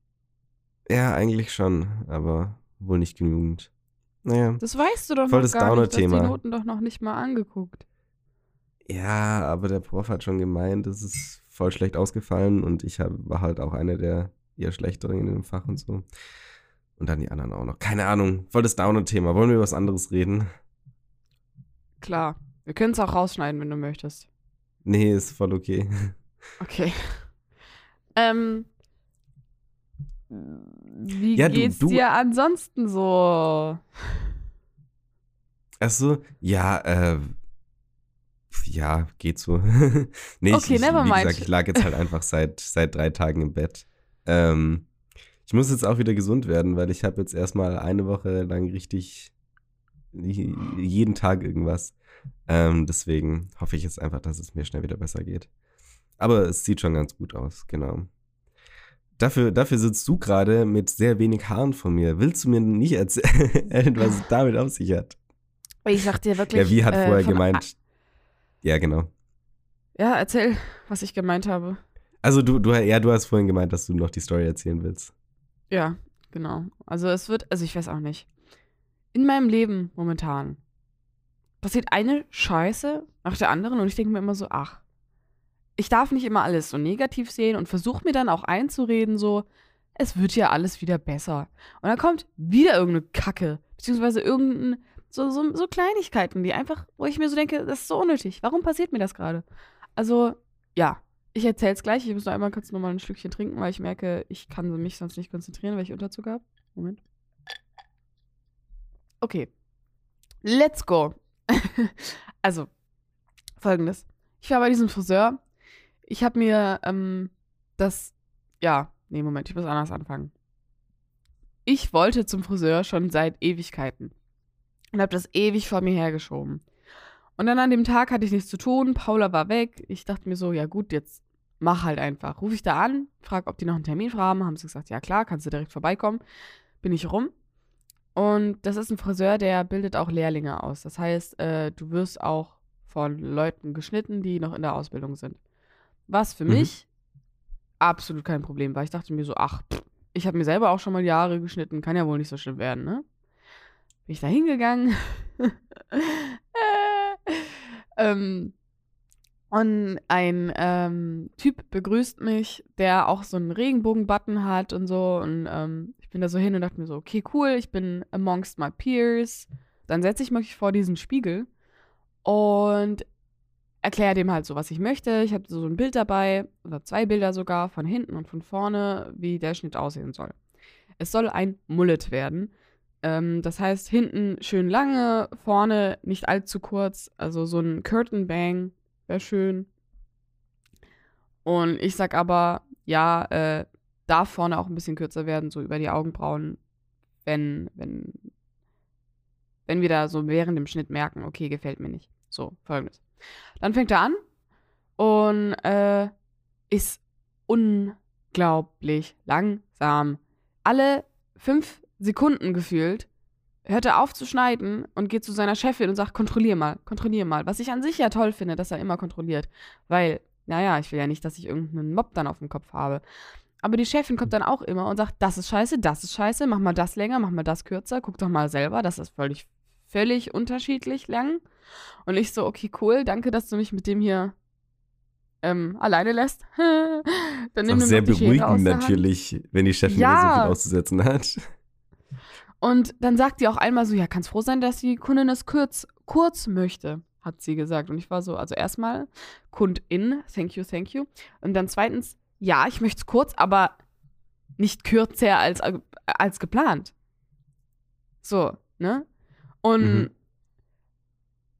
Ja, 0.90 1.14
eigentlich 1.14 1.54
schon, 1.54 1.88
aber 2.08 2.58
wohl 2.80 3.00
nicht 3.00 3.18
genügend. 3.18 3.72
Naja. 4.24 4.56
Das 4.60 4.78
weißt 4.78 5.10
du 5.10 5.16
doch 5.16 5.30
Voll 5.30 5.40
noch 5.40 5.44
das 5.44 5.54
gar 5.54 5.70
nicht. 5.76 5.78
Du 5.78 5.82
hast 5.82 5.98
die 5.98 6.08
Noten 6.08 6.52
doch 6.52 6.64
noch 6.64 6.80
nicht 6.80 7.02
mal 7.02 7.14
angeguckt. 7.22 7.86
Ja, 8.88 9.42
aber 9.46 9.68
der 9.68 9.80
Prof 9.80 10.10
hat 10.10 10.24
schon 10.24 10.38
gemeint, 10.38 10.88
es 10.88 11.02
ist 11.04 11.44
voll 11.48 11.72
schlecht 11.72 11.96
ausgefallen 11.96 12.64
und 12.64 12.84
ich 12.84 13.00
hab, 13.00 13.12
war 13.18 13.42
halt 13.42 13.60
auch 13.60 13.74
einer 13.74 13.98
der 13.98 14.32
eher 14.58 14.72
schlechteren 14.72 15.20
in 15.20 15.28
dem 15.28 15.44
Fach 15.44 15.68
und 15.68 15.78
so. 15.80 16.04
Und 16.98 17.10
dann 17.10 17.20
die 17.20 17.30
anderen 17.30 17.54
auch 17.54 17.66
noch. 17.66 17.80
Keine 17.80 18.06
Ahnung. 18.08 18.46
Voll 18.50 18.62
das 18.62 18.76
Downer-Thema. 18.76 19.36
Wollen 19.36 19.50
wir 19.50 19.56
über 19.56 19.64
was 19.64 19.74
anderes 19.74 20.12
reden? 20.12 20.48
Klar. 22.00 22.36
Wir 22.64 22.74
können 22.74 22.94
es 22.94 23.00
auch 23.00 23.14
rausschneiden, 23.14 23.60
wenn 23.60 23.70
du 23.70 23.76
möchtest. 23.76 24.28
Nee, 24.84 25.14
ist 25.14 25.32
voll 25.32 25.54
okay. 25.54 25.90
Okay. 26.60 26.94
Ähm. 28.16 28.66
Wie 30.30 31.36
Ja, 31.36 31.50
du- 31.50 31.56
geht's 31.56 31.78
du- 31.80 31.88
dir 31.88 32.12
ansonsten 32.12 32.88
so? 32.90 33.78
Ach 35.80 35.90
so, 35.90 36.24
ja, 36.40 36.78
äh, 36.80 37.20
ja, 38.66 39.08
geht 39.20 39.38
so. 39.38 39.58
nee, 40.40 40.54
Okay, 40.54 40.76
ich, 40.76 40.82
never 40.82 41.04
wie 41.06 41.10
mind. 41.10 41.24
gesagt, 41.24 41.40
ich 41.42 41.48
lag 41.48 41.68
jetzt 41.68 41.84
halt 41.84 41.94
einfach 41.94 42.22
seit, 42.24 42.60
seit 42.62 42.96
drei 42.96 43.10
Tagen 43.10 43.42
im 43.42 43.54
Bett. 43.54 43.86
Ähm, 44.26 44.88
ich 45.46 45.54
muss 45.54 45.70
jetzt 45.70 45.86
auch 45.86 45.98
wieder 46.00 46.14
gesund 46.16 46.48
werden, 46.48 46.76
weil 46.76 46.90
ich 46.90 47.04
habe 47.04 47.22
jetzt 47.22 47.34
erstmal 47.36 47.78
eine 47.78 48.06
Woche 48.08 48.44
lang 48.44 48.70
richtig 48.72 49.32
jeden 50.14 51.14
Tag 51.14 51.44
irgendwas. 51.44 51.94
Ähm, 52.48 52.86
deswegen 52.88 53.50
hoffe 53.60 53.76
ich 53.76 53.84
jetzt 53.84 54.02
einfach, 54.02 54.22
dass 54.22 54.40
es 54.40 54.56
mir 54.56 54.66
schnell 54.66 54.82
wieder 54.82 54.98
besser 54.98 55.24
geht. 55.24 55.50
Aber 56.18 56.44
es 56.48 56.64
sieht 56.64 56.82
schon 56.82 56.94
ganz 56.94 57.16
gut 57.18 57.36
aus, 57.36 57.68
genau. 57.68 58.04
Dafür, 59.18 59.52
dafür 59.52 59.78
sitzt 59.78 60.08
du 60.08 60.18
gerade 60.18 60.66
mit 60.66 60.90
sehr 60.90 61.20
wenig 61.20 61.48
Haaren 61.48 61.74
von 61.74 61.94
mir. 61.94 62.20
Willst 62.20 62.44
du 62.44 62.50
mir 62.50 62.60
nicht 62.60 62.94
erzählen, 62.94 63.96
was 63.98 64.16
es 64.16 64.28
damit 64.28 64.58
auf 64.58 64.70
sich 64.70 64.92
hat? 64.92 65.18
Ich 65.88 66.04
sag 66.04 66.22
dir 66.22 66.38
wirklich. 66.38 66.62
Ja, 66.64 66.70
wie 66.70 66.84
hat 66.84 66.96
äh, 66.96 67.06
vorher 67.06 67.24
von- 67.24 67.34
gemeint? 67.34 67.78
Ja, 68.62 68.78
genau. 68.78 69.10
Ja, 69.98 70.16
erzähl, 70.18 70.58
was 70.90 71.02
ich 71.02 71.14
gemeint 71.14 71.48
habe. 71.48 71.78
Also 72.22 72.42
du, 72.42 72.60
du, 72.60 72.74
ja, 72.74 73.00
du 73.00 73.12
hast 73.12 73.26
vorhin 73.26 73.48
gemeint, 73.48 73.72
dass 73.72 73.86
du 73.86 73.94
noch 73.94 74.10
die 74.10 74.20
Story 74.20 74.46
erzählen 74.46 74.84
willst. 74.84 75.14
Ja, 75.70 75.96
genau. 76.32 76.66
Also 76.86 77.08
es 77.08 77.30
wird, 77.30 77.50
also 77.52 77.64
ich 77.64 77.76
weiß 77.76 77.88
auch 77.88 78.00
nicht. 78.00 78.28
In 79.14 79.26
meinem 79.26 79.48
Leben 79.48 79.92
momentan 79.96 80.58
passiert 81.62 81.86
eine 81.92 82.26
Scheiße 82.32 83.06
nach 83.24 83.38
der 83.38 83.50
anderen 83.50 83.80
und 83.80 83.88
ich 83.88 83.96
denke 83.96 84.12
mir 84.12 84.20
immer 84.20 84.36
so, 84.36 84.48
ach, 84.50 84.82
ich 85.76 85.90
darf 85.90 86.12
nicht 86.12 86.26
immer 86.26 86.44
alles 86.44 86.70
so 86.70 86.78
negativ 86.78 87.32
sehen 87.32 87.56
und 87.56 87.68
versuche 87.68 88.04
mir 88.04 88.14
dann 88.14 88.30
auch 88.30 88.44
einzureden, 88.44 89.18
so, 89.18 89.44
es 89.94 90.18
wird 90.18 90.36
ja 90.36 90.50
alles 90.50 90.82
wieder 90.82 90.98
besser. 90.98 91.48
Und 91.82 91.90
dann 91.90 91.98
kommt 91.98 92.26
wieder 92.38 92.74
irgendeine 92.74 93.02
Kacke, 93.14 93.60
beziehungsweise 93.78 94.22
irgendein, 94.22 94.84
so, 95.10 95.30
so, 95.30 95.56
so 95.56 95.68
Kleinigkeiten, 95.68 96.44
die 96.44 96.54
einfach, 96.54 96.86
wo 96.98 97.06
ich 97.06 97.18
mir 97.18 97.30
so 97.30 97.36
denke, 97.36 97.66
das 97.66 97.82
ist 97.82 97.88
so 97.88 98.02
unnötig. 98.02 98.44
Warum 98.44 98.62
passiert 98.62 98.92
mir 98.92 99.00
das 99.00 99.14
gerade? 99.14 99.44
Also, 99.96 100.36
ja, 100.78 101.02
ich 101.34 101.46
erzähl's 101.46 101.84
gleich. 101.84 102.08
Ich 102.08 102.14
muss 102.14 102.26
noch 102.26 102.34
einmal 102.34 102.52
kurz 102.52 102.72
noch 102.72 102.80
mal 102.80 102.90
ein 102.90 103.00
Stückchen 103.00 103.32
trinken, 103.32 103.60
weil 103.60 103.70
ich 103.70 103.80
merke, 103.80 104.26
ich 104.30 104.50
kann 104.50 104.70
mich 104.82 104.98
sonst 104.98 105.18
nicht 105.18 105.32
konzentrieren, 105.32 105.76
weil 105.76 105.84
ich 105.84 105.94
Unterzucker 105.94 106.34
habe. 106.34 106.44
Moment. 106.76 107.02
Okay. 109.20 109.50
Let's 110.42 110.86
go. 110.86 111.14
also, 112.42 112.68
folgendes. 113.60 114.06
Ich 114.42 114.50
war 114.52 114.60
bei 114.60 114.70
diesem 114.70 114.90
Friseur. 114.90 115.40
Ich 116.08 116.24
habe 116.24 116.40
mir 116.40 116.80
ähm, 116.84 117.30
das. 117.78 118.14
Ja, 118.62 118.92
nee, 119.10 119.24
Moment, 119.24 119.50
ich 119.50 119.56
muss 119.56 119.66
anders 119.66 119.92
anfangen. 119.92 120.32
Ich 121.66 121.94
wollte 121.94 122.26
zum 122.26 122.44
Friseur 122.44 122.84
schon 122.84 123.10
seit 123.10 123.38
Ewigkeiten. 123.42 124.12
Und 124.92 125.02
habe 125.02 125.12
das 125.12 125.28
ewig 125.34 125.68
vor 125.68 125.82
mir 125.82 125.94
hergeschoben. 125.94 126.62
Und 127.38 127.48
dann 127.48 127.60
an 127.60 127.72
dem 127.72 127.84
Tag 127.84 128.12
hatte 128.12 128.24
ich 128.24 128.32
nichts 128.32 128.50
zu 128.50 128.58
tun. 128.58 128.94
Paula 128.94 129.34
war 129.34 129.50
weg. 129.50 129.84
Ich 129.88 130.06
dachte 130.06 130.30
mir 130.30 130.36
so, 130.36 130.54
ja 130.54 130.68
gut, 130.68 130.94
jetzt 130.94 131.22
mach 131.60 131.84
halt 131.84 132.00
einfach. 132.00 132.42
Ruf 132.42 132.54
ich 132.54 132.64
da 132.64 132.82
an, 132.82 133.08
frag, 133.20 133.50
ob 133.50 133.58
die 133.58 133.66
noch 133.66 133.76
einen 133.76 133.84
Termin 133.84 134.14
haben. 134.14 134.46
Haben 134.46 134.56
sie 134.56 134.68
gesagt, 134.68 134.90
ja 134.90 135.02
klar, 135.02 135.26
kannst 135.26 135.46
du 135.46 135.50
direkt 135.50 135.72
vorbeikommen. 135.72 136.20
Bin 136.82 136.94
ich 136.94 137.12
rum. 137.12 137.30
Und 138.14 138.60
das 138.62 138.78
ist 138.78 138.92
ein 138.92 138.98
Friseur, 138.98 139.38
der 139.38 139.66
bildet 139.66 139.98
auch 139.98 140.10
Lehrlinge 140.10 140.64
aus. 140.64 140.84
Das 140.84 140.98
heißt, 140.98 141.38
äh, 141.40 141.72
du 141.72 141.92
wirst 141.92 142.22
auch 142.22 142.56
von 142.88 143.20
Leuten 143.20 143.74
geschnitten, 143.74 144.22
die 144.22 144.40
noch 144.40 144.54
in 144.54 144.62
der 144.62 144.74
Ausbildung 144.74 145.16
sind. 145.16 145.36
Was 146.08 146.34
für 146.34 146.46
Mhm. 146.46 146.52
mich 146.52 146.88
absolut 147.80 148.24
kein 148.24 148.42
Problem 148.42 148.76
war. 148.76 148.84
Ich 148.84 148.90
dachte 148.90 149.14
mir 149.14 149.26
so, 149.26 149.36
ach, 149.36 149.62
pff, 149.72 149.84
ich 150.14 150.28
habe 150.28 150.38
mir 150.38 150.46
selber 150.46 150.70
auch 150.72 150.80
schon 150.80 150.94
mal 150.94 151.04
die 151.04 151.12
Haare 151.12 151.40
geschnitten, 151.42 151.82
kann 151.82 151.96
ja 151.96 152.08
wohl 152.08 152.18
nicht 152.18 152.30
so 152.30 152.38
schlimm 152.38 152.58
werden, 152.58 152.84
ne? 152.84 153.04
Bin 154.06 154.14
ich 154.14 154.20
da 154.20 154.28
hingegangen. 154.28 154.96
äh, 155.40 155.50
ähm, 157.98 158.54
und 159.50 160.00
ein 160.08 160.52
ähm, 160.56 161.30
Typ 161.38 161.70
begrüßt 161.70 162.20
mich, 162.22 162.64
der 162.78 163.08
auch 163.08 163.24
so 163.24 163.38
einen 163.38 163.52
Regenbogen-Button 163.52 164.44
hat 164.44 164.74
und 164.74 164.88
so. 164.88 165.18
Und 165.18 165.48
ähm, 165.50 165.94
ich 166.02 166.10
bin 166.10 166.22
da 166.22 166.30
so 166.30 166.38
hin 166.38 166.56
und 166.56 166.62
dachte 166.62 166.80
mir 166.80 166.88
so, 166.88 166.96
okay, 166.96 167.24
cool, 167.34 167.50
ich 167.58 167.72
bin 167.72 168.04
amongst 168.12 168.60
my 168.60 168.70
peers. 168.72 169.48
Dann 169.88 170.02
setze 170.02 170.24
ich 170.24 170.32
mich 170.32 170.56
vor 170.56 170.72
diesen 170.72 170.98
Spiegel 170.98 171.48
und 172.24 173.06
erkläre 173.86 174.16
dem 174.16 174.32
halt 174.32 174.48
so, 174.48 174.56
was 174.56 174.72
ich 174.72 174.80
möchte. 174.80 175.22
Ich 175.24 175.32
habe 175.32 175.44
so 175.48 175.64
ein 175.64 175.78
Bild 175.78 175.96
dabei, 175.96 176.48
oder 176.64 176.84
zwei 176.84 177.06
Bilder 177.06 177.34
sogar, 177.34 177.70
von 177.70 177.86
hinten 177.86 178.16
und 178.16 178.28
von 178.28 178.42
vorne, 178.42 179.14
wie 179.16 179.38
der 179.38 179.54
Schnitt 179.54 179.78
aussehen 179.78 180.12
soll. 180.12 180.32
Es 180.98 181.12
soll 181.12 181.30
ein 181.30 181.60
Mullet 181.68 182.10
werden. 182.10 182.52
Ähm, 183.04 183.44
das 183.44 183.60
heißt, 183.60 183.88
hinten 183.88 184.38
schön 184.42 184.70
lange, 184.70 185.30
vorne 185.44 186.00
nicht 186.02 186.28
allzu 186.28 186.60
kurz. 186.60 187.12
Also 187.18 187.46
so 187.46 187.60
ein 187.60 187.84
Curtain 187.84 188.26
Bang 188.26 188.72
wäre 189.06 189.20
schön. 189.20 189.68
Und 191.44 191.80
ich 191.80 191.96
sag 191.96 192.16
aber, 192.16 192.64
ja, 192.86 193.26
äh, 193.26 193.66
darf 194.08 194.30
vorne 194.30 194.58
auch 194.58 194.68
ein 194.68 194.74
bisschen 194.74 194.96
kürzer 194.96 195.28
werden, 195.28 195.52
so 195.52 195.62
über 195.62 195.78
die 195.78 195.90
Augenbrauen, 195.90 196.58
wenn, 197.24 197.70
wenn, 197.76 198.14
wenn 199.68 199.82
wir 199.82 199.90
da 199.90 200.08
so 200.08 200.28
während 200.28 200.58
dem 200.58 200.66
Schnitt 200.66 200.90
merken, 200.90 201.24
okay, 201.24 201.50
gefällt 201.50 201.80
mir 201.80 201.90
nicht. 201.90 202.10
So, 202.30 202.58
folgendes. 202.64 203.05
Dann 203.60 203.74
fängt 203.74 203.92
er 203.92 204.00
an 204.00 204.16
und 204.96 205.54
äh, 205.64 206.10
ist 206.70 207.02
unglaublich 207.48 209.16
langsam. 209.26 210.18
Alle 210.64 211.04
fünf 211.38 211.82
Sekunden 212.00 212.54
gefühlt 212.54 213.08
hört 213.64 213.86
er 213.86 214.02
auf 214.02 214.14
zu 214.14 214.26
schneiden 214.26 214.86
und 214.96 215.10
geht 215.10 215.24
zu 215.24 215.32
seiner 215.32 215.56
Chefin 215.56 215.90
und 215.90 215.96
sagt, 215.96 216.14
kontrollier 216.14 216.56
mal, 216.56 216.78
kontrollier 216.86 217.26
mal. 217.26 217.46
Was 217.46 217.60
ich 217.60 217.72
an 217.72 217.82
sich 217.82 217.98
ja 217.98 218.10
toll 218.10 218.32
finde, 218.32 218.56
dass 218.56 218.72
er 218.72 218.80
immer 218.80 218.98
kontrolliert. 218.98 219.50
Weil, 219.88 220.22
naja, 220.46 220.78
ich 220.80 220.92
will 220.92 221.00
ja 221.00 221.08
nicht, 221.08 221.26
dass 221.26 221.38
ich 221.38 221.48
irgendeinen 221.48 221.94
Mob 221.94 222.14
dann 222.14 222.28
auf 222.28 222.40
dem 222.40 222.50
Kopf 222.50 222.74
habe. 222.74 223.02
Aber 223.62 223.78
die 223.78 223.86
Chefin 223.86 224.18
kommt 224.18 224.34
dann 224.34 224.44
auch 224.44 224.62
immer 224.62 224.88
und 224.88 224.98
sagt, 224.98 225.16
das 225.20 225.40
ist 225.40 225.50
scheiße, 225.50 225.80
das 225.80 226.04
ist 226.04 226.14
scheiße, 226.14 226.46
mach 226.46 226.60
mal 226.60 226.74
das 226.74 226.96
länger, 226.96 227.18
mach 227.18 227.32
mal 227.32 227.44
das 227.44 227.66
kürzer, 227.66 228.00
guck 228.00 228.18
doch 228.20 228.30
mal 228.30 228.48
selber, 228.48 228.84
das 228.84 229.00
ist 229.00 229.16
völlig, 229.16 229.48
völlig 229.96 230.34
unterschiedlich 230.34 231.08
lang. 231.08 231.40
Und 232.06 232.18
ich 232.18 232.34
so, 232.34 232.46
okay, 232.46 232.70
cool, 232.82 233.06
danke, 233.06 233.32
dass 233.32 233.48
du 233.48 233.56
mich 233.56 233.72
mit 233.72 233.88
dem 233.88 234.02
hier 234.02 234.34
ähm, 235.42 235.78
alleine 235.80 236.12
lässt. 236.12 236.42
dann 236.58 237.66
Ist 237.66 237.72
auch 237.72 237.76
mir 237.78 237.86
sehr 237.86 238.02
beruhigend 238.02 238.64
natürlich, 238.64 239.42
wenn 239.54 239.64
die 239.64 239.74
Chefin 239.74 240.00
Ja. 240.00 240.18
so 240.18 240.42
viel 240.42 240.52
auszusetzen 240.52 241.04
hat. 241.06 241.38
Und 242.60 242.94
dann 243.00 243.16
sagt 243.16 243.40
die 243.40 243.48
auch 243.48 243.56
einmal 243.56 243.86
so, 243.86 243.96
ja, 243.96 244.06
kannst 244.06 244.28
froh 244.28 244.42
sein, 244.42 244.60
dass 244.60 244.82
die 244.82 244.98
Kundin 244.98 245.30
es 245.30 245.46
kurz, 245.46 245.88
kurz 246.06 246.48
möchte, 246.48 247.02
hat 247.22 247.42
sie 247.42 247.56
gesagt. 247.56 247.90
Und 247.90 247.98
ich 247.98 248.10
war 248.10 248.22
so, 248.22 248.36
also 248.36 248.54
erstmal, 248.54 249.08
Kundin, 249.50 250.24
thank 250.34 250.58
you, 250.58 250.66
thank 250.66 250.94
you. 250.94 251.06
Und 251.40 251.54
dann 251.54 251.70
zweitens, 251.70 252.18
ja, 252.40 252.68
ich 252.68 252.82
möchte 252.82 253.00
es 253.00 253.06
kurz, 253.06 253.34
aber 253.38 253.78
nicht 254.58 254.84
kürzer 254.84 255.38
als, 255.38 255.62
als 256.06 256.40
geplant. 256.40 256.94
So, 258.22 258.58
ne? 258.78 259.06
Und 259.66 259.82
Mhm. 259.82 260.10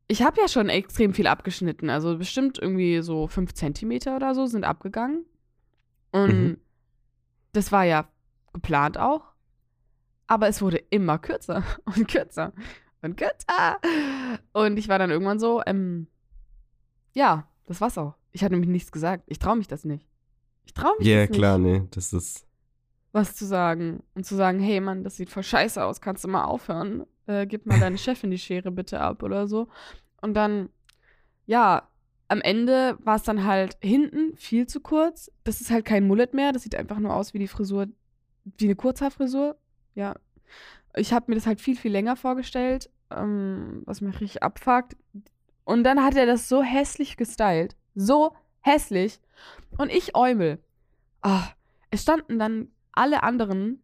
ich 0.08 0.22
habe 0.22 0.40
ja 0.40 0.48
schon 0.48 0.70
extrem 0.70 1.14
viel 1.14 1.28
abgeschnitten. 1.28 1.90
Also 1.90 2.18
bestimmt 2.18 2.60
irgendwie 2.60 3.02
so 3.02 3.28
fünf 3.28 3.54
Zentimeter 3.54 4.16
oder 4.16 4.36
so 4.36 4.46
sind 4.46 4.64
abgegangen. 4.64 5.26
Und 6.12 6.28
Mhm. 6.44 6.58
das 7.54 7.72
war 7.72 7.84
ja 7.84 8.08
geplant 8.54 8.98
auch. 9.00 9.24
Aber 10.28 10.48
es 10.48 10.62
wurde 10.62 10.78
immer 10.78 11.18
kürzer 11.18 11.64
und 11.86 12.08
kürzer 12.08 12.54
und 13.02 13.18
kürzer. 13.18 13.80
Und 14.54 14.78
ich 14.78 14.88
war 14.88 15.00
dann 15.00 15.10
irgendwann 15.12 15.40
so, 15.40 15.62
ähm, 15.66 16.08
ja, 17.14 17.48
das 17.66 17.82
war's 17.82 17.98
auch. 17.98 18.16
Ich 18.32 18.44
hatte 18.44 18.54
nämlich 18.54 18.70
nichts 18.72 18.92
gesagt. 18.92 19.24
Ich 19.28 19.40
traue 19.40 19.56
mich 19.56 19.68
das 19.68 19.84
nicht. 19.86 20.08
Ich 20.66 20.74
traue 20.74 20.94
mich 21.00 21.08
Ja, 21.08 21.22
das 21.22 21.30
nicht, 21.30 21.38
klar, 21.40 21.58
nee, 21.58 21.84
das 21.92 22.14
ist. 22.14 22.46
was 23.12 23.36
zu 23.36 23.46
sagen. 23.46 24.04
Und 24.14 24.26
zu 24.26 24.36
sagen, 24.36 24.60
hey 24.60 24.80
Mann, 24.82 25.04
das 25.04 25.16
sieht 25.16 25.30
voll 25.30 25.44
scheiße 25.44 25.84
aus, 25.84 26.02
kannst 26.02 26.24
du 26.24 26.28
mal 26.28 26.44
aufhören? 26.44 27.06
Äh, 27.28 27.48
gib 27.48 27.66
mal 27.66 27.80
deine 27.80 27.98
Chefin 27.98 28.32
die 28.32 28.38
Schere 28.38 28.72
bitte 28.72 29.00
ab 29.02 29.24
oder 29.24 29.48
so. 29.48 29.68
Und 30.22 30.34
dann, 30.34 30.70
ja, 31.46 31.88
am 32.28 32.42
Ende 32.42 32.98
war 33.04 33.16
es 33.16 33.24
dann 33.24 33.46
halt 33.46 33.78
hinten 33.82 34.36
viel 34.36 34.68
zu 34.68 34.80
kurz. 34.80 35.32
Das 35.44 35.62
ist 35.62 35.72
halt 35.72 35.86
kein 35.86 36.08
Mullet 36.08 36.34
mehr. 36.34 36.52
Das 36.52 36.64
sieht 36.64 36.76
einfach 36.76 37.00
nur 37.00 37.14
aus 37.14 37.34
wie 37.34 37.40
die 37.40 37.48
Frisur, 37.48 37.88
wie 38.58 38.66
eine 38.66 38.76
Kurzhaarfrisur. 38.76 39.56
Ja. 39.94 40.16
Ich 40.96 41.14
habe 41.14 41.26
mir 41.28 41.36
das 41.36 41.46
halt 41.46 41.62
viel, 41.62 41.76
viel 41.76 41.92
länger 41.92 42.16
vorgestellt, 42.16 42.90
ähm, 43.12 43.84
was 43.86 44.02
mich 44.02 44.20
richtig 44.22 44.44
abfuckt. 44.44 44.96
Und 45.66 45.84
dann 45.84 46.04
hat 46.04 46.16
er 46.16 46.26
das 46.26 46.48
so 46.48 46.64
hässlich 46.64 47.18
gestylt. 47.18 47.76
So 47.96 48.34
hässlich. 48.62 49.20
Und 49.78 49.92
ich 49.92 50.16
Eumel. 50.16 50.60
Ah, 51.22 51.50
es 51.92 52.04
standen 52.04 52.40
dann 52.40 52.70
alle 52.92 53.24
anderen 53.24 53.84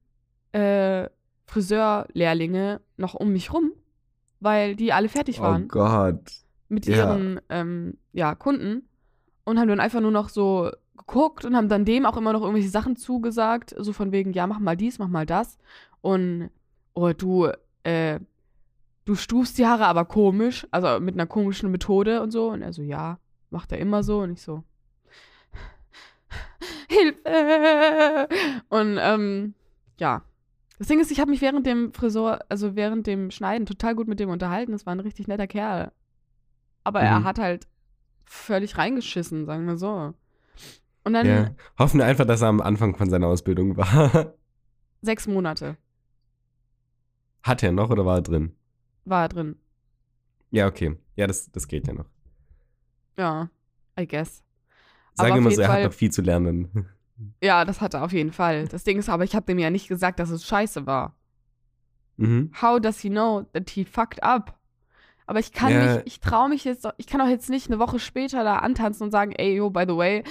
äh, 0.54 1.10
Friseurlehrlinge 1.52 2.80
noch 2.98 3.14
um 3.14 3.34
mich 3.34 3.52
rum, 3.54 3.72
weil 4.40 4.76
die 4.78 4.94
alle 4.94 5.10
fertig 5.10 5.40
Oh 5.40 5.44
waren 5.44 5.68
Gott. 5.68 6.32
mit 6.70 6.86
Ja. 6.86 6.96
ihren 6.96 7.42
ähm, 7.50 7.98
ja, 8.14 8.36
Kunden 8.36 8.88
und 9.44 9.60
haben 9.60 9.68
dann 9.68 9.82
einfach 9.82 10.00
nur 10.00 10.12
noch 10.12 10.30
so 10.30 10.72
geguckt 10.98 11.44
und 11.44 11.56
haben 11.56 11.68
dann 11.68 11.84
dem 11.84 12.06
auch 12.06 12.16
immer 12.16 12.32
noch 12.32 12.42
irgendwelche 12.42 12.70
Sachen 12.70 12.96
zugesagt, 12.96 13.76
so 13.78 13.92
von 13.92 14.12
wegen, 14.14 14.32
ja, 14.32 14.48
mach 14.48 14.60
mal 14.60 14.78
dies, 14.78 14.98
mach 14.98 15.10
mal 15.10 15.26
das. 15.26 15.58
Und 16.00 16.50
oh, 16.94 17.12
du, 17.12 17.50
äh, 17.84 18.20
du 19.04 19.16
stufst 19.16 19.58
die 19.58 19.66
Haare 19.66 19.88
aber 19.88 20.06
komisch, 20.06 20.66
also 20.72 21.00
mit 21.02 21.16
einer 21.16 21.28
komischen 21.28 21.70
Methode 21.70 22.22
und 22.22 22.32
so. 22.32 22.50
Und 22.50 22.62
er 22.62 22.72
so, 22.72 22.82
ja, 22.82 23.18
macht 23.50 23.72
er 23.74 23.80
immer 23.80 24.04
so. 24.04 24.20
Und 24.22 24.32
ich 24.32 24.42
so, 24.42 24.64
Hilfe! 26.88 28.30
Und 28.70 28.98
ähm, 29.02 29.54
ja. 30.00 30.22
Das 30.82 30.88
Ding 30.88 31.00
ist, 31.00 31.12
ich 31.12 31.20
habe 31.20 31.30
mich 31.30 31.42
während 31.42 31.68
dem 31.68 31.94
Friseur, 31.94 32.40
also 32.50 32.76
während 32.76 33.06
dem 33.06 33.30
Schneiden 33.30 33.68
total 33.68 33.94
gut 33.94 34.08
mit 34.08 34.20
dem 34.20 34.30
unterhalten. 34.32 34.72
Das 34.72 34.88
war 34.88 34.96
ein 34.96 35.00
richtig 35.00 35.28
netter 35.28 35.46
Kerl. 35.46 35.92
Aber 36.84 37.02
er 37.02 37.20
Mhm. 37.20 37.24
hat 37.24 37.38
halt 37.38 37.68
völlig 38.26 38.80
reingeschissen, 38.80 39.46
sagen 39.46 39.68
wir 39.68 39.78
so. 39.78 40.16
Und 41.04 41.14
dann 41.14 41.28
Ja. 41.28 41.52
Hoffen 41.78 42.00
wir 42.00 42.08
einfach, 42.08 42.26
dass 42.26 42.42
er 42.42 42.48
am 42.48 42.62
Anfang 42.62 42.96
von 42.96 43.12
seiner 43.12 43.28
Ausbildung 43.28 43.78
war. 43.78 44.34
sechs 45.04 45.28
Monate 45.28 45.78
Hat 47.44 47.62
er 47.62 47.72
noch 47.74 47.92
oder 47.92 48.04
war 48.04 48.16
er 48.18 48.22
drin? 48.24 48.56
war 49.06 49.26
er 49.26 49.30
drin. 49.30 49.56
Ja, 50.50 50.66
okay. 50.66 50.98
Ja, 51.16 51.28
das, 51.28 51.52
das 51.52 51.68
geht 51.68 51.86
ja 51.86 51.94
noch. 51.94 52.10
Ja, 53.20 53.52
I 54.00 54.08
guess. 54.08 54.44
Aber 55.16 55.28
Sag 55.28 55.32
auf 55.34 55.38
immer 55.38 55.50
jeden 55.52 55.56
so, 55.58 55.62
er 55.62 55.68
Fall- 55.68 55.84
hat 55.84 55.92
noch 55.92 55.96
viel 55.96 56.12
zu 56.12 56.24
lernen. 56.24 56.88
Ja, 57.42 57.66
das 57.66 57.82
hat 57.82 57.94
er 57.94 58.04
auf 58.04 58.12
jeden 58.14 58.32
Fall. 58.32 58.68
Das 58.68 58.84
Ding 58.84 58.98
ist 59.00 59.10
aber, 59.10 59.24
ich 59.24 59.36
habe 59.36 59.46
dem 59.46 59.60
ja 59.60 59.70
nicht 59.70 59.88
gesagt, 59.88 60.20
dass 60.20 60.30
es 60.30 60.46
scheiße 60.46 60.86
war. 60.86 61.16
mhm. 62.18 62.52
How 62.62 62.80
does 62.80 63.00
he 63.00 63.10
know 63.10 63.44
that 63.54 63.70
he 63.70 63.86
fucked 63.86 64.22
up? 64.24 64.58
Aber 65.28 65.40
ich 65.40 65.52
kann 65.54 65.72
Ja. 65.72 65.96
mich, 65.96 66.02
ich 66.06 66.20
traue 66.20 66.50
mich 66.50 66.64
jetzt, 66.66 66.88
ich 66.98 67.08
kann 67.08 67.22
auch 67.22 67.28
jetzt 67.30 67.50
nicht 67.50 67.68
eine 67.68 67.80
Woche 67.80 68.00
später 68.00 68.44
da 68.44 68.58
antanzen 68.58 69.04
und 69.06 69.12
sagen, 69.12 69.32
ey, 69.34 69.56
yo, 69.56 69.70
by 69.70 69.86
the 69.88 69.96
way, 69.96 70.24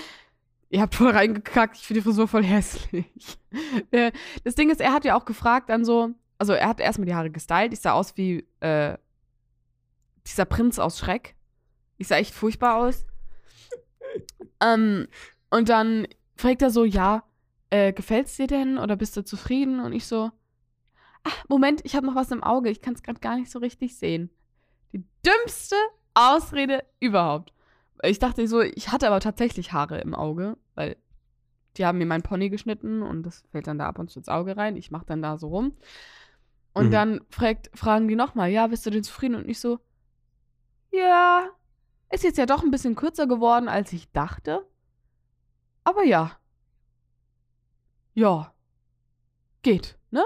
ihr 0.68 0.80
habt 0.82 0.94
voll 0.94 1.10
reingekackt, 1.10 1.76
ich 1.76 1.86
finde 1.86 2.00
die 2.00 2.04
Frisur 2.04 2.28
voll 2.28 2.44
hässlich. 2.44 3.06
Äh, 3.90 4.12
das 4.44 4.54
Ding 4.54 4.70
ist, 4.70 4.80
er 4.80 4.92
hat 4.92 5.04
ja 5.04 5.16
auch 5.16 5.24
gefragt 5.24 5.70
dann 5.70 5.84
so, 5.84 6.10
also 6.38 6.52
er 6.52 6.68
hat 6.68 6.78
erstmal 6.80 7.06
die 7.06 7.14
Haare 7.14 7.30
gestylt, 7.30 7.72
ich 7.72 7.80
sah 7.80 7.92
aus 7.92 8.16
wie 8.16 8.46
äh, 8.60 8.96
dieser 10.26 10.44
Prinz 10.44 10.78
aus 10.78 10.98
Schreck. 10.98 11.34
Ich 11.98 12.06
sah 12.08 12.16
echt 12.16 12.32
furchtbar 12.34 12.76
aus. 12.76 13.04
ähm, 14.60 15.08
und 15.50 15.68
dann 15.68 16.06
fragt 16.40 16.62
er 16.62 16.70
so, 16.70 16.84
ja, 16.84 17.22
äh, 17.70 17.92
gefällt's 17.92 18.36
dir 18.36 18.46
denn 18.46 18.78
oder 18.78 18.96
bist 18.96 19.16
du 19.16 19.24
zufrieden? 19.24 19.80
Und 19.80 19.92
ich 19.92 20.06
so, 20.06 20.30
ach, 21.22 21.44
Moment, 21.48 21.80
ich 21.84 21.94
habe 21.94 22.06
noch 22.06 22.14
was 22.14 22.30
im 22.30 22.42
Auge, 22.42 22.70
ich 22.70 22.80
kann 22.80 22.94
es 22.94 23.02
gerade 23.02 23.20
gar 23.20 23.36
nicht 23.36 23.50
so 23.50 23.58
richtig 23.58 23.96
sehen. 23.96 24.30
Die 24.92 25.04
dümmste 25.24 25.76
Ausrede 26.14 26.84
überhaupt. 26.98 27.52
Ich 28.02 28.18
dachte 28.18 28.46
so, 28.48 28.60
ich 28.60 28.90
hatte 28.90 29.06
aber 29.06 29.20
tatsächlich 29.20 29.72
Haare 29.72 30.00
im 30.00 30.14
Auge, 30.14 30.56
weil 30.74 30.96
die 31.76 31.86
haben 31.86 31.98
mir 31.98 32.06
meinen 32.06 32.22
Pony 32.22 32.50
geschnitten 32.50 33.02
und 33.02 33.22
das 33.22 33.44
fällt 33.52 33.66
dann 33.66 33.78
da 33.78 33.86
ab 33.86 33.98
und 33.98 34.10
zu 34.10 34.18
ins 34.18 34.28
Auge 34.28 34.56
rein. 34.56 34.76
Ich 34.76 34.90
mache 34.90 35.06
dann 35.06 35.22
da 35.22 35.38
so 35.38 35.48
rum. 35.48 35.76
Und 36.72 36.86
Mhm. 36.86 36.90
dann 36.90 37.20
fragt, 37.30 37.70
fragen 37.74 38.08
die 38.08 38.16
nochmal, 38.16 38.50
ja, 38.50 38.66
bist 38.66 38.86
du 38.86 38.90
denn 38.90 39.04
zufrieden? 39.04 39.36
Und 39.36 39.48
ich 39.48 39.60
so, 39.60 39.78
ja, 40.90 41.48
ist 42.10 42.24
jetzt 42.24 42.38
ja 42.38 42.46
doch 42.46 42.62
ein 42.64 42.70
bisschen 42.70 42.96
kürzer 42.96 43.26
geworden, 43.26 43.68
als 43.68 43.92
ich 43.92 44.10
dachte. 44.10 44.66
Aber 45.90 46.04
ja. 46.04 46.30
Ja. 48.14 48.54
Geht, 49.62 49.98
ne? 50.12 50.22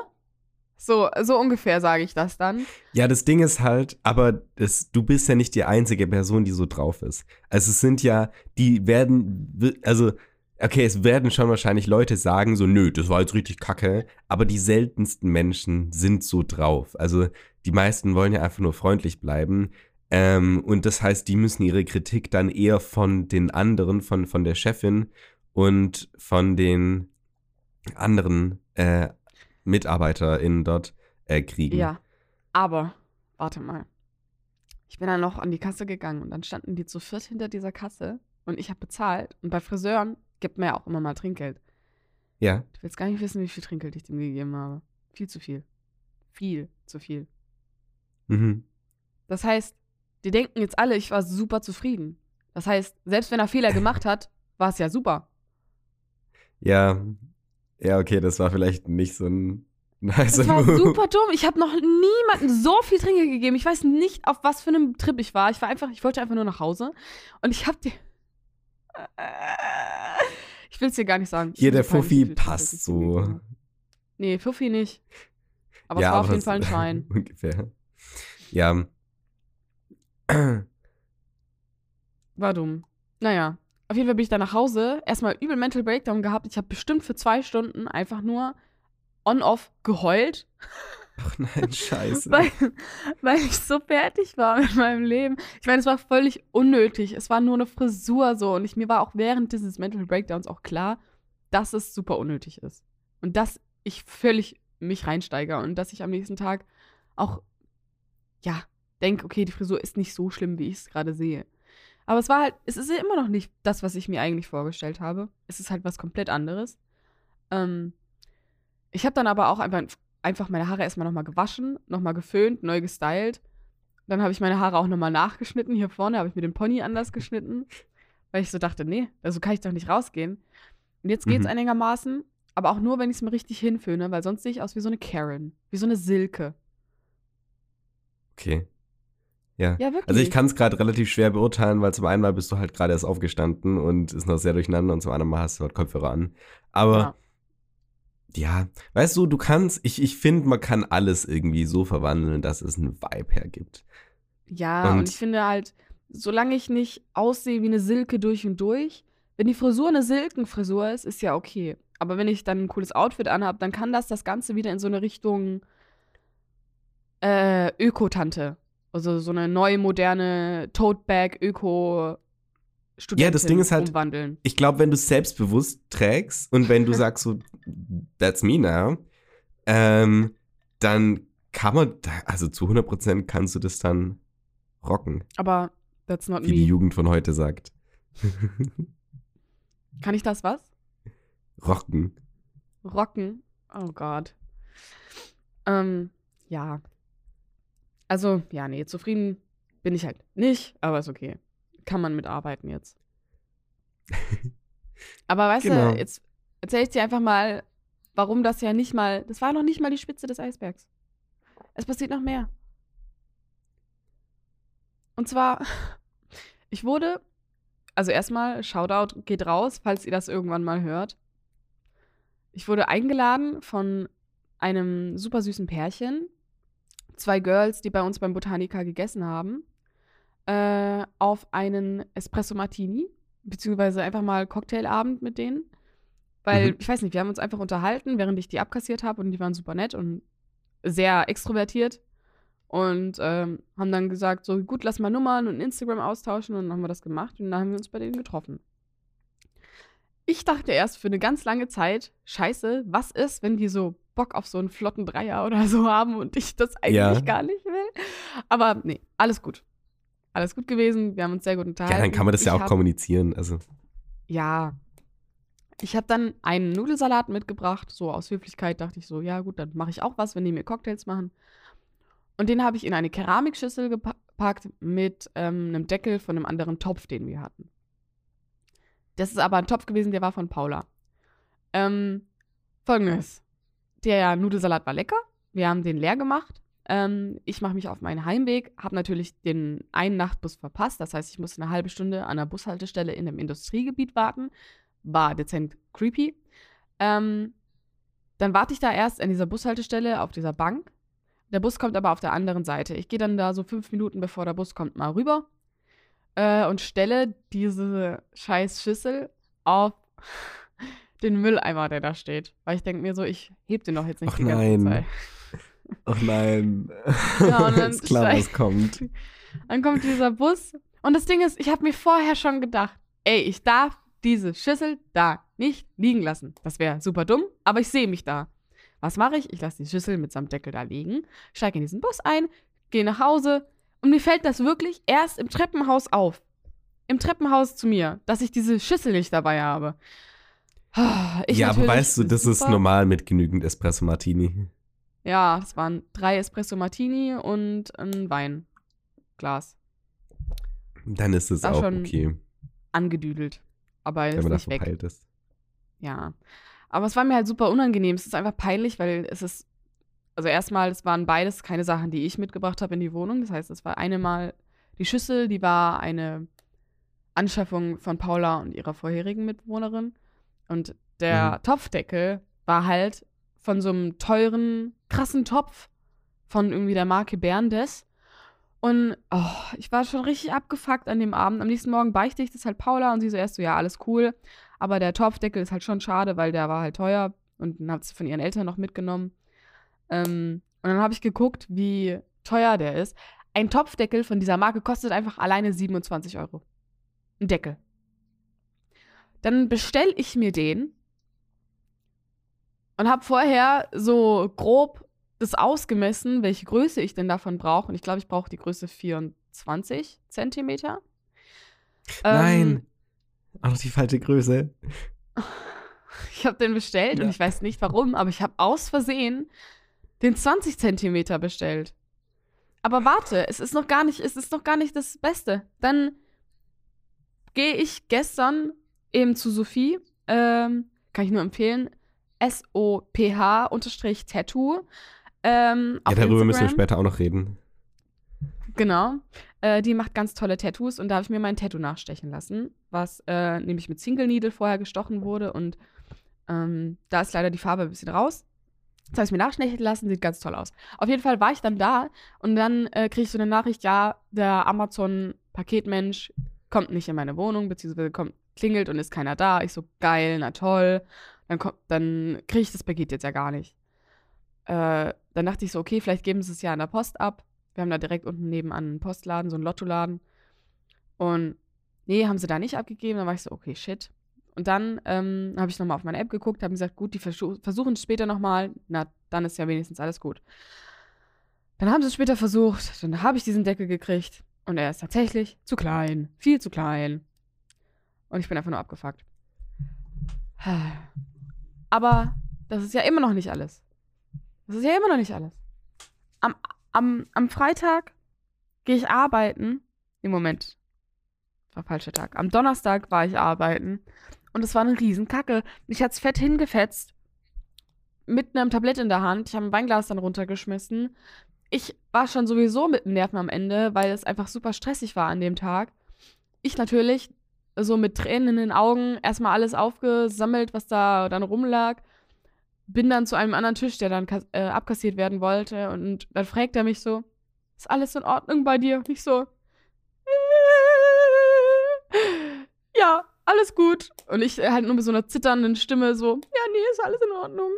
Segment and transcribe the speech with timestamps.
[0.76, 2.66] So, so ungefähr sage ich das dann.
[2.92, 6.50] Ja, das Ding ist halt, aber das, du bist ja nicht die einzige Person, die
[6.50, 7.24] so drauf ist.
[7.48, 10.12] Also es sind ja, die werden, also,
[10.58, 14.44] okay, es werden schon wahrscheinlich Leute sagen, so, nö, das war jetzt richtig kacke, aber
[14.44, 16.94] die seltensten Menschen sind so drauf.
[17.00, 17.28] Also
[17.64, 19.70] die meisten wollen ja einfach nur freundlich bleiben.
[20.10, 24.44] Ähm, und das heißt, die müssen ihre Kritik dann eher von den anderen, von, von
[24.44, 25.10] der Chefin
[25.54, 27.08] und von den
[27.94, 29.08] anderen äh,
[29.64, 30.94] MitarbeiterInnen dort
[31.24, 31.78] äh, kriegen.
[31.78, 32.00] Ja.
[32.52, 32.94] Aber,
[33.38, 33.86] warte mal.
[34.88, 37.48] Ich bin dann noch an die Kasse gegangen und dann standen die zu viert hinter
[37.48, 39.36] dieser Kasse und ich habe bezahlt.
[39.42, 41.60] Und bei Friseuren gibt man ja auch immer mal Trinkgeld.
[42.38, 42.58] Ja.
[42.58, 44.82] Du willst gar nicht wissen, wie viel Trinkgeld ich dem gegeben habe.
[45.12, 45.64] Viel zu viel.
[46.30, 47.26] Viel zu viel.
[48.26, 48.64] Mhm.
[49.26, 49.74] Das heißt,
[50.24, 52.18] die denken jetzt alle, ich war super zufrieden.
[52.52, 55.28] Das heißt, selbst wenn er Fehler gemacht hat, war es ja super.
[56.60, 57.04] Ja,
[57.78, 59.66] ja, okay, das war vielleicht nicht so ein
[60.00, 60.76] nice Das war Move.
[60.76, 61.30] super dumm.
[61.32, 63.56] Ich habe noch niemandem so viel Trinkgeld gegeben.
[63.56, 65.50] Ich weiß nicht, auf was für einem Trip ich war.
[65.50, 66.92] Ich war einfach, ich wollte einfach nur nach Hause.
[67.42, 67.92] Und ich habe dir.
[70.70, 71.52] Ich will es dir gar nicht sagen.
[71.54, 73.40] Hier, der Fuffi passt so.
[74.18, 75.02] Nee, Fuffi nicht.
[75.86, 77.06] Aber ja, es war auf jeden Fall ein Schein.
[77.10, 77.70] Ungefähr.
[78.50, 78.84] Ja.
[82.36, 82.84] War dumm.
[83.20, 83.56] Naja.
[83.88, 85.02] Auf jeden Fall bin ich dann nach Hause.
[85.06, 86.46] Erstmal übel Mental Breakdown gehabt.
[86.46, 88.54] Ich habe bestimmt für zwei Stunden einfach nur
[89.24, 90.46] on-off geheult.
[91.18, 92.30] Ach nein, scheiße.
[92.30, 92.50] weil,
[93.20, 95.36] weil ich so fertig war mit meinem Leben.
[95.60, 97.12] Ich meine, es war völlig unnötig.
[97.12, 98.54] Es war nur eine Frisur so.
[98.54, 100.98] Und ich, mir war auch während dieses Mental Breakdowns auch klar,
[101.50, 102.84] dass es super unnötig ist.
[103.20, 106.64] Und dass ich völlig mich reinsteige und dass ich am nächsten Tag
[107.16, 107.42] auch,
[108.42, 108.62] ja,
[109.00, 111.46] denke, okay, die Frisur ist nicht so schlimm, wie ich es gerade sehe.
[112.06, 114.46] Aber es war halt, es ist ja immer noch nicht das, was ich mir eigentlich
[114.46, 115.28] vorgestellt habe.
[115.46, 116.78] Es ist halt was komplett anderes.
[117.50, 117.92] Ähm,
[118.90, 119.82] ich habe dann aber auch einfach,
[120.22, 123.40] einfach meine Haare erstmal nochmal gewaschen, nochmal geföhnt, neu gestylt.
[124.06, 125.74] Dann habe ich meine Haare auch nochmal nachgeschnitten.
[125.74, 127.66] Hier vorne habe ich mir den Pony anders geschnitten,
[128.32, 130.42] weil ich so dachte, nee, also kann ich doch nicht rausgehen.
[131.02, 131.50] Und jetzt geht's Mhm.
[131.50, 134.76] einigermaßen, aber auch nur, wenn ich es mir richtig hinföhne, weil sonst sehe ich aus
[134.76, 136.54] wie so eine Karen, wie so eine Silke.
[138.36, 138.66] Okay.
[139.56, 139.76] Ja.
[139.78, 140.08] Ja, wirklich.
[140.08, 142.74] Also ich kann es gerade relativ schwer beurteilen, weil zum einen Mal bist du halt
[142.74, 145.74] gerade erst aufgestanden und ist noch sehr durcheinander und zum anderen Mal hast du halt
[145.74, 146.34] Kopfhörer an.
[146.72, 147.14] Aber
[148.34, 148.60] Ja.
[148.62, 152.62] ja, weißt du, du kannst, ich, ich finde, man kann alles irgendwie so verwandeln, dass
[152.62, 153.84] es einen Vibe hergibt.
[154.48, 155.72] Ja, und, Und- ich finde halt,
[156.10, 159.04] solange ich nicht aussehe wie eine Silke durch und durch,
[159.36, 161.76] wenn die Frisur eine Silkenfrisur ist, ist ja okay.
[162.00, 164.78] Aber wenn ich dann ein cooles Outfit anhabe, dann kann das das Ganze wieder in
[164.80, 165.60] so eine Richtung
[167.20, 168.56] äh, Öko-Tante.
[168.94, 172.16] Also so eine neue, moderne Tote-Bag-Öko-
[173.16, 174.38] Ja, das Ding ist halt- umwandeln.
[174.44, 177.40] Ich glaube, wenn du es selbstbewusst trägst und wenn du sagst so,
[178.18, 178.96] that's me now,
[179.66, 180.36] ähm,
[180.78, 184.20] dann kann man, also zu 100% kannst du das dann
[184.86, 185.72] rocken, Aber
[186.06, 186.66] that's not wie die me.
[186.66, 187.72] Jugend von heute sagt.
[190.02, 190.60] Kann ich das was?
[191.66, 192.12] rocken.
[192.84, 193.42] Rocken.
[193.74, 194.34] Oh Gott.
[195.66, 196.10] Ähm,
[196.48, 196.80] ja.
[198.14, 199.42] Also, ja, nee, zufrieden
[199.82, 201.36] bin ich halt nicht, aber ist okay.
[201.84, 202.96] Kann man mitarbeiten jetzt.
[205.26, 205.90] aber weißt Genau.
[205.90, 206.22] du, jetzt
[206.60, 207.64] erzähle ich dir einfach mal,
[208.14, 210.86] warum das ja nicht mal, das war noch nicht mal die Spitze des Eisbergs.
[211.74, 212.48] Es passiert noch mehr.
[215.16, 215.66] Und zwar,
[216.70, 217.20] ich wurde,
[217.96, 221.18] also erstmal, Shoutout geht raus, falls ihr das irgendwann mal hört.
[222.52, 224.08] Ich wurde eingeladen von
[224.60, 226.28] einem super süßen Pärchen,
[227.16, 229.64] zwei Girls, die bei uns beim Botanica gegessen haben,
[230.46, 233.08] äh, auf einen Espresso Martini,
[233.42, 235.64] beziehungsweise einfach mal Cocktailabend mit denen.
[236.42, 236.76] Weil, Mhm.
[236.78, 239.40] ich weiß nicht, wir haben uns einfach unterhalten, während ich die abkassiert habe und die
[239.40, 240.22] waren super nett und
[240.82, 242.00] sehr extrovertiert
[242.68, 246.72] und ähm, haben dann gesagt, so gut, lass mal Nummern und Instagram austauschen und dann
[246.72, 248.60] haben wir das gemacht und dann haben wir uns bei denen getroffen.
[250.26, 254.34] Ich dachte erst für eine ganz lange Zeit, scheiße, was ist, wenn die so Bock
[254.34, 257.20] auf so einen flotten Dreier oder so haben und ich das eigentlich Ja.
[257.20, 258.02] gar nicht will.
[258.48, 259.64] Aber nee, alles gut.
[260.32, 261.96] Alles gut gewesen, wir haben uns sehr gut unterhalten.
[261.96, 263.34] Ja, dann kann man das ja Ich auch hab- kommunizieren.
[263.34, 263.58] Also,
[264.26, 264.74] ja.
[265.80, 267.90] Ich habe dann einen Nudelsalat mitgebracht.
[267.90, 270.52] So aus Höflichkeit dachte ich so, ja gut, dann mache ich auch was, wenn die
[270.52, 271.30] mir Cocktails machen.
[272.36, 276.78] Und den habe ich in eine Keramikschüssel gepackt mit ähm, einem Deckel von einem anderen
[276.80, 277.70] Topf, den wir hatten.
[279.16, 280.86] Das ist aber ein Topf gewesen, der war von Paula.
[281.72, 282.26] Ähm,
[282.84, 283.42] Folgendes.
[284.04, 285.16] Der Nudelsalat war lecker.
[285.52, 286.60] Wir haben den leer gemacht.
[286.86, 291.00] Ähm, ich mache mich auf meinen Heimweg, habe natürlich den einen Nachtbus verpasst.
[291.00, 294.50] Das heißt, ich musste eine halbe Stunde an der Bushaltestelle in einem Industriegebiet warten.
[295.02, 296.36] War dezent creepy.
[296.98, 297.54] Ähm,
[298.38, 300.90] dann warte ich da erst an dieser Bushaltestelle auf dieser Bank.
[301.52, 302.94] Der Bus kommt aber auf der anderen Seite.
[302.94, 305.46] Ich gehe dann da so fünf Minuten, bevor der Bus kommt, mal rüber
[306.34, 309.30] äh, und stelle diese scheiß Schüssel
[309.62, 309.94] auf
[311.24, 312.54] den Mülleimer, der da steht.
[312.64, 314.82] Weil ich denke mir so, ich heb den doch jetzt nicht Ach die ganze nein.
[314.84, 315.04] Zeit.
[316.04, 316.90] ach nein.
[317.40, 319.04] Ja, und dann ist klar, was kommt.
[319.68, 320.72] Dann kommt dieser Bus.
[321.02, 324.98] Und das Ding ist, ich habe mir vorher schon gedacht, ey, ich darf diese Schüssel
[325.12, 326.54] da nicht liegen lassen.
[326.64, 328.48] Das wäre super dumm, aber ich sehe mich da.
[329.00, 329.52] Was mache ich?
[329.52, 332.48] Ich lasse die Schüssel mitsamt Deckel da liegen, steige in diesen Bus ein,
[332.90, 333.68] gehe nach Hause
[334.00, 336.42] und mir fällt das wirklich erst im Treppenhaus auf.
[337.06, 339.94] Im Treppenhaus zu mir, dass ich diese Schüssel nicht dabei habe.
[341.46, 344.68] Ich ja, aber weißt du, das ist super- normal mit genügend Espresso Martini.
[345.24, 349.76] Ja, es waren drei Espresso Martini und ein Weinglas.
[351.04, 352.36] Dann ist es auch schon okay,
[352.92, 353.60] Angedüdelt.
[354.04, 354.82] Aber wenn ist man nicht das weg.
[354.82, 355.26] verpeilt ist.
[356.00, 356.32] Ja.
[356.90, 358.14] Aber es war mir halt super unangenehm.
[358.14, 359.66] Es ist einfach peinlich, weil es ist.
[360.36, 363.40] Also erstmal, es waren beides keine Sachen, die ich mitgebracht habe in die Wohnung.
[363.40, 364.54] Das heißt, es war eine Mal
[364.98, 366.46] die Schüssel, die war eine
[367.34, 370.14] Anschaffung von Paula und ihrer vorherigen Mitbewohnerin.
[370.68, 371.62] Und der Mhm.
[371.62, 373.26] Topfdeckel war halt
[373.60, 375.88] von so einem teuren, krassen Topf
[376.48, 378.06] von irgendwie der Marke Berndes.
[378.80, 381.62] Und oh, ich war schon richtig abgefuckt an dem Abend.
[381.62, 383.98] Am nächsten Morgen beichte ich das halt Paula und sie so erst so, ja, alles
[384.06, 384.34] cool.
[384.78, 388.04] Aber der Topfdeckel ist halt schon schade, weil der war halt teuer und dann hat
[388.04, 389.32] sie von ihren Eltern noch mitgenommen.
[390.10, 393.16] Ähm, und dann habe ich geguckt, wie teuer der ist.
[393.54, 396.60] Ein Topfdeckel von dieser Marke kostet einfach alleine 27 Euro.
[397.40, 397.78] Ein Deckel.
[399.44, 400.94] Dann bestelle ich mir den
[402.96, 405.06] und habe vorher so grob
[405.38, 407.88] das ausgemessen, welche Größe ich denn davon brauche.
[407.88, 411.02] Und ich glaube, ich brauche die Größe 24 Zentimeter.
[412.22, 412.60] Nein.
[412.70, 412.86] Ähm,
[413.60, 414.70] Auch noch die falsche Größe.
[416.32, 417.30] ich habe den bestellt und Ja.
[417.30, 419.50] ich weiß nicht warum, aber ich habe aus Versehen
[420.22, 421.92] den 20 Zentimeter bestellt.
[422.80, 425.66] Aber warte, es ist noch gar nicht, es ist noch gar nicht das Beste.
[425.80, 426.12] Dann
[427.52, 428.72] gehe ich gestern
[429.14, 431.88] eben zu Sophie, ähm, kann ich nur empfehlen,
[433.74, 434.80] S-O-P-H-Tattoo.
[435.42, 436.70] Ähm, Ja, darüber müssen wir Instagram.
[436.70, 437.58] später auch noch reden.
[438.76, 439.14] Genau.
[439.60, 442.74] Äh, die macht ganz tolle Tattoos und da habe ich mir mein Tattoo nachstechen lassen,
[442.90, 445.78] was äh, nämlich mit Single Needle vorher gestochen wurde und
[446.48, 448.44] ähm, da ist leider die Farbe ein bisschen raus.
[449.10, 450.72] Das habe ich mir nachstechen lassen, sieht ganz toll aus.
[450.98, 452.08] Auf jeden Fall war ich dann da
[452.40, 456.32] und dann äh, kriege ich so eine Nachricht, ja, der Amazon-Paketmensch
[456.70, 459.62] kommt nicht in meine Wohnung, beziehungsweise kommt, klingelt und ist keiner da.
[459.62, 461.02] Ich so, geil, na toll.
[461.48, 463.76] Dann, dann kriege ich das Paket jetzt ja gar nicht.
[464.66, 467.44] Äh, dann dachte ich so, okay, vielleicht geben sie es ja an der Post ab.
[467.74, 470.20] Wir haben da direkt unten nebenan einen Postladen, so einen Lottoladen.
[471.16, 471.56] Und
[472.06, 473.18] nee, haben sie da nicht abgegeben.
[473.18, 474.10] Dann war ich so, okay, shit.
[474.54, 477.62] Und dann ähm, habe ich nochmal auf meine App geguckt, haben gesagt, gut, die versu-
[477.62, 478.70] versuchen es später nochmal.
[478.86, 480.40] Na, dann ist ja wenigstens alles gut.
[481.78, 483.02] Dann haben sie es später versucht.
[483.02, 484.44] Dann habe ich diesen Deckel gekriegt.
[484.64, 486.30] Und er ist tatsächlich zu klein.
[486.38, 487.26] Viel zu klein.
[488.34, 489.24] Und ich bin einfach nur abgefuckt.
[491.88, 492.34] Aber
[492.68, 493.80] das ist ja immer noch nicht alles.
[494.66, 495.52] Das ist ja immer noch nicht alles.
[496.40, 496.56] Am,
[496.90, 498.10] am, am Freitag
[498.84, 499.82] gehe ich arbeiten.
[500.20, 500.76] Im Moment.
[501.74, 502.36] War falscher Tag.
[502.36, 504.00] Am Donnerstag war ich arbeiten.
[504.52, 505.62] Und es war eine Riesenkacke.
[505.86, 507.14] Ich hatte es fett hingefetzt.
[508.26, 509.50] Mit einem Tablett in der Hand.
[509.50, 511.14] Ich habe ein Weinglas dann runtergeschmissen.
[511.70, 515.28] Ich war schon sowieso mit den Nerven am Ende, weil es einfach super stressig war
[515.28, 515.92] an dem Tag.
[516.62, 517.30] Ich natürlich
[517.76, 521.96] so mit Tränen in den Augen erstmal alles aufgesammelt, was da dann rumlag.
[522.86, 525.90] Bin dann zu einem anderen Tisch, der dann äh, abkassiert werden wollte.
[525.90, 527.24] Und dann fragt er mich so:
[527.76, 528.98] Ist alles in Ordnung bei dir?
[528.98, 529.46] Und ich so:
[532.96, 534.10] Ja, alles gut.
[534.26, 537.20] Und ich äh, halt nur mit so einer zitternden Stimme so: Ja, nee, ist alles
[537.22, 537.70] in Ordnung.